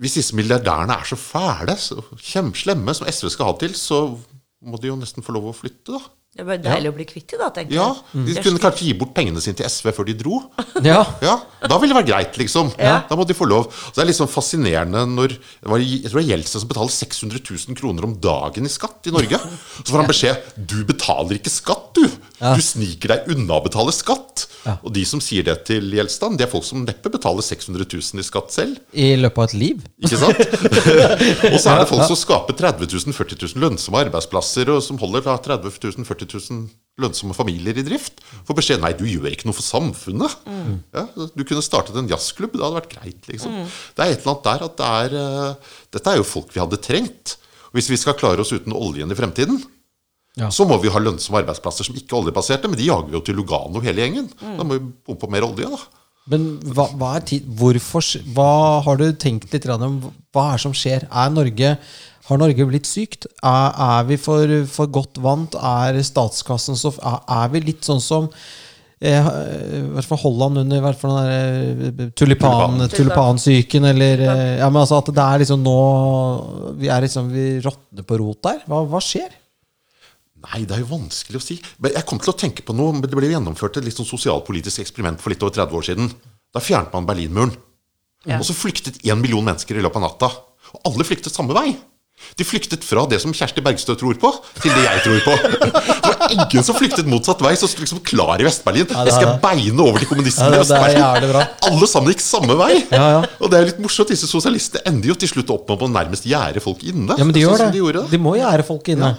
hvis 0.00 0.16
disse 0.16 0.36
milliardærene 0.36 0.96
er 0.96 1.08
så 1.08 1.18
fæle, 1.20 1.76
så 1.80 2.00
kjempeslemme, 2.16 2.94
som 2.96 3.08
SV 3.10 3.32
skal 3.34 3.50
ha 3.50 3.56
til, 3.60 3.74
så 3.76 4.00
må 4.64 4.80
de 4.80 4.90
jo 4.90 4.96
nesten 5.00 5.24
få 5.24 5.34
lov 5.36 5.50
å 5.50 5.56
flytte, 5.56 5.96
da. 5.96 6.00
Det 6.30 6.44
var 6.46 6.60
deilig 6.62 6.70
deilig 6.70 6.90
å 6.92 6.94
bli 6.94 7.04
kvitt 7.10 7.32
det, 7.32 7.38
da, 7.40 7.48
tenker 7.50 7.74
Ja, 7.74 7.88
jeg. 8.14 8.24
De 8.28 8.34
kunne 8.44 8.60
kanskje 8.62 8.86
gi 8.86 8.92
bort 9.00 9.10
pengene 9.16 9.40
sine 9.42 9.58
til 9.58 9.66
SV 9.66 9.90
før 9.96 10.06
de 10.06 10.14
dro. 10.20 10.36
Ja. 10.80 11.00
Ja, 11.20 11.34
Da 11.68 11.76
ville 11.82 11.92
det 11.92 11.98
vært 11.98 12.08
greit, 12.08 12.36
liksom. 12.40 12.70
Ja. 12.78 13.00
Da 13.08 13.16
må 13.18 13.26
de 13.28 13.34
få 13.36 13.48
lov. 13.50 13.66
Så 13.74 13.98
det 13.98 14.04
er 14.04 14.08
litt 14.08 14.16
sånn 14.16 14.30
fascinerende 14.30 15.02
når 15.10 15.34
det 15.34 15.68
var, 15.68 15.82
Jeg 15.82 16.06
tror 16.06 16.20
det 16.20 16.24
er 16.24 16.30
Jeltsin 16.30 16.62
som 16.62 16.70
betaler 16.70 16.94
600 16.94 17.42
000 17.42 17.76
kroner 17.80 18.06
om 18.06 18.14
dagen 18.22 18.64
i 18.64 18.72
skatt 18.72 19.10
i 19.10 19.12
Norge. 19.12 19.42
Så 19.82 19.90
får 19.90 20.00
han 20.00 20.10
beskjed 20.14 20.54
Du 20.70 20.78
betaler 20.88 21.36
ikke 21.40 21.52
skatt, 21.52 21.90
du! 21.98 22.06
Du 22.40 22.62
sniker 22.64 23.12
deg 23.12 23.26
unna 23.34 23.58
å 23.58 23.64
betale 23.66 23.92
skatt. 23.92 24.46
Og 24.80 24.88
de 24.94 25.02
som 25.08 25.20
sier 25.24 25.44
det 25.44 25.58
til 25.68 25.90
Gjelstad, 25.92 26.38
det 26.40 26.46
er 26.46 26.52
folk 26.52 26.64
som 26.64 26.86
neppe 26.86 27.12
betaler 27.12 27.44
600 27.44 27.84
000 27.84 28.22
i 28.22 28.24
skatt 28.24 28.54
selv. 28.54 28.78
I 28.96 29.10
løpet 29.20 29.42
av 29.42 29.50
et 29.50 29.56
liv? 29.60 29.82
Ikke 30.00 30.20
sant? 30.22 30.40
og 31.52 31.58
så 31.60 31.74
er 31.74 31.82
det 31.82 31.88
folk 31.90 32.06
som 32.08 32.18
skaper 32.18 32.56
30 32.56 32.88
000, 32.94 33.16
40 33.16 33.42
000 33.44 33.64
lønnsomme 33.66 34.00
arbeidsplasser, 34.06 34.72
og 34.72 34.80
som 34.84 35.00
holder 35.02 35.26
da 35.26 35.36
30 35.50 35.76
000, 35.90 36.08
40 36.20 36.52
000 36.52 36.68
lønnsomme 37.00 37.32
familier 37.32 37.78
i 37.80 37.84
drift. 37.86 38.18
Får 38.44 38.56
beskjed 38.58 38.82
nei, 38.82 38.90
du 38.98 39.06
gjør 39.08 39.32
ikke 39.32 39.48
noe 39.48 39.56
for 39.56 39.64
samfunnet. 39.64 40.34
Ja, 40.92 41.06
du 41.32 41.44
kunne 41.48 41.64
startet 41.64 41.96
en 41.96 42.10
jazzklubb, 42.10 42.52
det 42.58 42.64
hadde 42.64 42.76
vært 42.76 42.92
greit. 42.92 43.28
liksom. 43.30 43.54
Det 43.96 44.04
er 44.04 44.12
et 44.12 44.20
eller 44.20 44.34
annet 44.34 44.48
der 44.50 44.64
at 44.66 44.74
det 44.80 44.88
er 44.98 45.14
uh, 45.16 45.76
Dette 45.96 46.12
er 46.12 46.20
jo 46.20 46.26
folk 46.28 46.52
vi 46.52 46.60
hadde 46.60 46.80
trengt. 46.84 47.38
Og 47.70 47.78
hvis 47.78 47.88
vi 47.92 47.96
skal 48.02 48.18
klare 48.20 48.42
oss 48.44 48.52
uten 48.52 48.74
oljen 48.76 49.10
i 49.14 49.16
fremtiden, 49.16 49.62
Ja. 50.38 50.46
så 50.54 50.62
må 50.68 50.76
vi 50.82 50.90
ha 50.92 51.00
lønnsomme 51.02 51.40
arbeidsplasser 51.40 51.88
som 51.88 51.96
ikke 51.98 52.14
er 52.14 52.20
oljebaserte. 52.20 52.68
Men 52.68 52.78
de 52.78 52.86
jager 52.90 53.08
vi 53.08 53.16
jo 53.16 53.22
til 53.26 53.34
Lugano 53.40 53.80
hele 53.82 54.04
gjengen. 54.04 54.28
Da 54.40 54.62
må 54.62 54.76
vi 54.76 54.84
pumpe 55.08 55.30
mer 55.32 55.42
olje, 55.48 55.66
da. 55.72 55.80
Men 56.30 56.44
hva, 56.76 56.84
hva 57.00 57.14
er 57.16 57.24
tid, 57.26 57.46
hvorfor, 57.58 58.04
hva 58.36 58.50
har 58.84 59.00
du 59.00 59.08
tenkt 59.18 59.50
litt 59.54 59.66
om? 59.72 59.96
Hva 60.34 60.44
er 60.54 60.62
som 60.62 60.74
skjer? 60.76 61.08
Er 61.10 61.32
Norge, 61.34 61.72
har 62.30 62.40
Norge 62.40 62.66
blitt 62.70 62.88
sykt? 62.88 63.26
Er, 63.42 63.70
er 63.84 64.08
vi 64.08 64.16
for, 64.20 64.50
for 64.70 64.90
godt 64.92 65.20
vant? 65.22 65.54
Er 65.58 65.98
statskassen 66.06 66.78
så 66.78 66.92
Er, 66.98 67.20
er 67.42 67.52
vi 67.54 67.62
litt 67.68 67.86
sånn 67.86 68.00
som 68.02 68.28
eh, 69.02 69.18
I 69.18 69.82
hvert 69.96 70.08
fall 70.08 70.22
Holland 70.22 70.62
under 70.62 70.82
hvert 70.84 71.00
fall 71.00 71.16
den 71.18 71.28
der, 71.28 72.06
eh, 72.06 72.14
tulipan, 72.14 72.78
Tulipan. 72.78 72.94
tulipansyken, 72.96 73.90
eller 73.92 74.24
eh, 74.26 74.56
Ja, 74.62 74.70
men 74.70 74.82
altså 74.84 75.00
at 75.02 75.12
det 75.16 75.26
er 75.26 75.44
liksom 75.44 75.62
nå 75.66 75.76
Vi 76.80 76.90
er 76.92 77.06
liksom 77.06 77.30
Vi 77.34 77.46
råtner 77.64 78.06
på 78.06 78.18
rot 78.22 78.42
der. 78.48 78.62
Hva, 78.70 78.82
hva 78.88 79.02
skjer? 79.04 79.30
Nei, 80.40 80.62
det 80.64 80.72
er 80.72 80.80
jo 80.80 80.94
vanskelig 80.94 81.36
å 81.36 81.44
si. 81.44 81.58
Men 81.84 81.92
jeg 81.98 82.06
kom 82.08 82.20
til 82.22 82.32
å 82.32 82.38
tenke 82.40 82.64
på 82.64 82.72
noe, 82.72 82.96
Det 83.04 83.12
ble 83.12 83.28
jo 83.28 83.34
gjennomført 83.36 83.76
et 83.76 83.84
litt 83.84 83.98
sånn 83.98 84.08
sosialpolitisk 84.08 84.80
eksperiment 84.80 85.20
for 85.20 85.34
litt 85.34 85.42
over 85.44 85.52
30 85.58 85.76
år 85.76 85.84
siden. 85.90 86.14
Da 86.54 86.62
fjernet 86.64 86.94
man 86.96 87.08
Berlinmuren. 87.08 87.52
Ja. 88.28 88.38
Og 88.40 88.46
så 88.48 88.56
flyktet 88.56 89.02
én 89.04 89.20
million 89.20 89.44
mennesker 89.44 89.76
i 89.76 89.84
løpet 89.84 90.00
av 90.00 90.06
natta. 90.06 90.30
Og 90.76 90.88
alle 90.88 91.04
flyktet 91.08 91.34
samme 91.34 91.56
vei. 91.56 91.74
De 92.38 92.46
flyktet 92.46 92.84
fra 92.86 93.04
det 93.10 93.18
som 93.22 93.32
Kjersti 93.36 93.62
Bergstø 93.64 93.96
tror 93.98 94.18
på, 94.20 94.30
til 94.62 94.74
det 94.74 94.84
jeg 94.86 95.02
tror 95.04 95.20
på. 95.26 95.34
Det 95.60 96.12
var 96.12 96.34
ingen 96.36 96.66
som 96.66 96.78
flyktet 96.78 97.08
motsatt 97.10 97.42
vei, 97.44 97.54
som 97.58 97.70
sto 97.70 97.84
liksom 97.84 98.02
klar 98.06 98.40
i 98.40 98.46
Vest-Berlin. 98.46 98.86
er 98.88 99.10
Jeg 99.10 99.16
skal 99.18 99.34
beine 99.42 99.84
over 99.84 100.02
til 100.02 100.10
kommunistene 100.10 100.54
i 100.54 100.58
er 100.58 100.64
Vest-Berlin. 100.64 101.40
Alle 101.70 101.90
sammen 101.90 102.14
gikk 102.14 102.24
samme 102.24 102.56
vei. 102.60 102.72
Ja. 102.92 103.24
Og 103.40 103.50
det 103.52 103.58
er 103.60 103.70
litt 103.72 103.82
morsomt. 103.82 104.12
Disse 104.12 104.28
sosialistene 104.30 104.84
ender 104.90 105.12
jo 105.12 105.18
til 105.20 105.30
slutt 105.34 105.50
opp 105.54 105.68
med 105.70 105.88
å 105.88 105.90
nærmest 105.92 106.28
gjerde 106.28 106.62
folk 106.64 106.84
inne. 106.86 107.18
Ja, 107.18 107.26
men 107.26 107.36
de 107.36 107.44
sånn 107.44 107.52
gjør 107.52 107.66
det. 107.66 107.72
De 107.74 107.82
gjorde. 107.84 108.06
De 108.12 108.22
må 108.22 108.36
gjerde 108.38 108.66
folk 108.68 108.94
inne. 108.94 109.14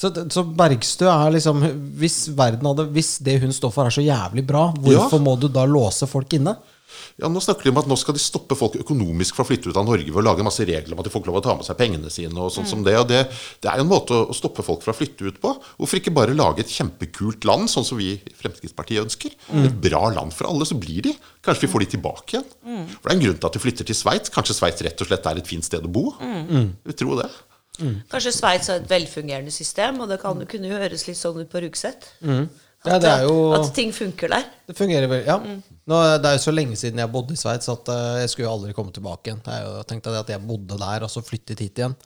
Så, 0.00 0.08
så 0.32 0.44
Bergstø 0.56 1.10
er 1.12 1.34
liksom 1.34 1.60
Hvis 2.00 2.22
verden 2.32 2.64
hadde 2.70 2.86
Hvis 2.94 3.18
det 3.20 3.34
hun 3.42 3.50
står 3.52 3.72
for, 3.74 3.84
er 3.84 3.92
så 3.92 4.00
jævlig 4.00 4.46
bra, 4.48 4.70
hvorfor 4.72 5.20
må 5.20 5.34
du 5.36 5.44
da 5.52 5.66
låse 5.68 6.08
folk 6.08 6.38
inne? 6.38 6.54
Ja, 7.20 7.28
Nå 7.28 7.40
snakker 7.42 7.64
de 7.68 7.72
om 7.74 7.78
at 7.82 7.88
nå 7.90 7.96
skal 8.00 8.14
de 8.16 8.22
stoppe 8.22 8.56
folk 8.58 8.76
økonomisk 8.80 9.36
fra 9.36 9.44
å 9.44 9.48
flytte 9.48 9.70
ut 9.70 9.76
av 9.80 9.86
Norge 9.88 10.06
ved 10.08 10.20
å 10.22 10.24
lage 10.24 10.44
masse 10.46 10.64
regler 10.66 10.94
om 10.94 11.02
at 11.02 11.08
de 11.08 11.12
får 11.12 11.22
ikke 11.22 11.30
lov 11.32 11.40
å 11.40 11.44
ta 11.44 11.54
med 11.58 11.66
seg 11.68 11.76
pengene 11.80 12.10
sine. 12.12 12.34
og 12.38 12.50
sånn 12.54 12.66
som 12.66 12.82
Det 12.86 12.96
og 12.98 13.08
det, 13.08 13.20
det 13.60 13.70
er 13.70 13.76
jo 13.80 13.86
en 13.86 13.90
måte 13.92 14.14
å 14.16 14.34
stoppe 14.36 14.62
folk 14.66 14.82
fra 14.82 14.94
å 14.94 14.98
flytte 14.98 15.26
ut 15.28 15.40
på. 15.42 15.52
Hvorfor 15.78 16.00
ikke 16.00 16.14
bare 16.16 16.34
lage 16.36 16.60
et 16.64 16.72
kjempekult 16.72 17.44
land, 17.44 17.68
sånn 17.70 17.84
som 17.86 17.98
vi 18.00 18.12
i 18.16 18.34
Fremskrittspartiet 18.40 19.04
ønsker? 19.04 19.36
Et 19.64 19.76
bra 19.84 20.08
land 20.14 20.32
for 20.36 20.48
alle, 20.50 20.64
så 20.66 20.78
blir 20.80 21.02
de. 21.02 21.14
Kanskje 21.44 21.66
vi 21.66 21.72
får 21.74 21.84
de 21.86 21.90
tilbake 21.96 22.36
igjen. 22.38 22.48
For 23.00 23.08
Det 23.08 23.12
er 23.12 23.18
en 23.18 23.24
grunn 23.26 23.38
til 23.40 23.46
at 23.50 23.52
de 23.58 23.62
flytter 23.66 23.84
til 23.90 23.94
Sveits. 23.98 24.30
Kanskje 24.34 24.56
Sveits 24.56 24.82
rett 24.82 25.00
og 25.00 25.06
slett 25.10 25.26
er 25.26 25.38
et 25.40 25.46
fint 25.46 25.64
sted 25.64 25.84
å 25.84 25.92
bo. 25.92 26.10
Vi 26.20 26.92
tror 26.98 27.22
det. 27.22 27.30
Kanskje 28.10 28.32
Sveits 28.36 28.68
har 28.68 28.80
et 28.82 28.88
velfungerende 28.90 29.52
system, 29.54 30.00
og 30.04 30.08
det 30.10 30.18
kan, 30.20 30.36
kunne 30.46 30.68
jo 30.68 30.76
høres 30.80 31.06
litt 31.08 31.16
sånn 31.16 31.38
ut 31.40 31.48
på 31.52 31.62
Rugset. 31.64 32.10
Ja, 32.84 32.96
det 32.98 33.08
er 33.12 33.28
At 33.58 33.74
ting 33.76 33.90
funker 33.92 34.28
der. 34.32 34.44
Det 34.68 34.76
fungerer 34.76 35.08
vel, 35.08 35.24
ja. 35.28 35.36
Nå, 35.90 35.98
det 36.22 36.28
er 36.28 36.38
jo 36.38 36.44
så 36.44 36.54
lenge 36.54 36.78
siden 36.78 37.02
jeg 37.02 37.10
bodde 37.10 37.34
i 37.34 37.40
Sveits 37.40 37.70
at 37.72 37.90
uh, 37.90 38.20
jeg 38.22 38.30
skulle 38.30 38.46
jo 38.46 38.54
aldri 38.54 38.76
komme 38.76 38.94
tilbake 38.94 39.30
igjen. 39.32 39.42
Jeg 39.42 39.66
jo 39.66 39.82
tenkte 39.88 40.14
at 40.14 40.30
jeg 40.30 40.46
bodde 40.46 40.78
der, 40.78 41.06
og 41.06 41.10
så 41.10 41.22
flyttet 41.24 41.62
hit 41.64 41.82
igjen. 41.82 41.96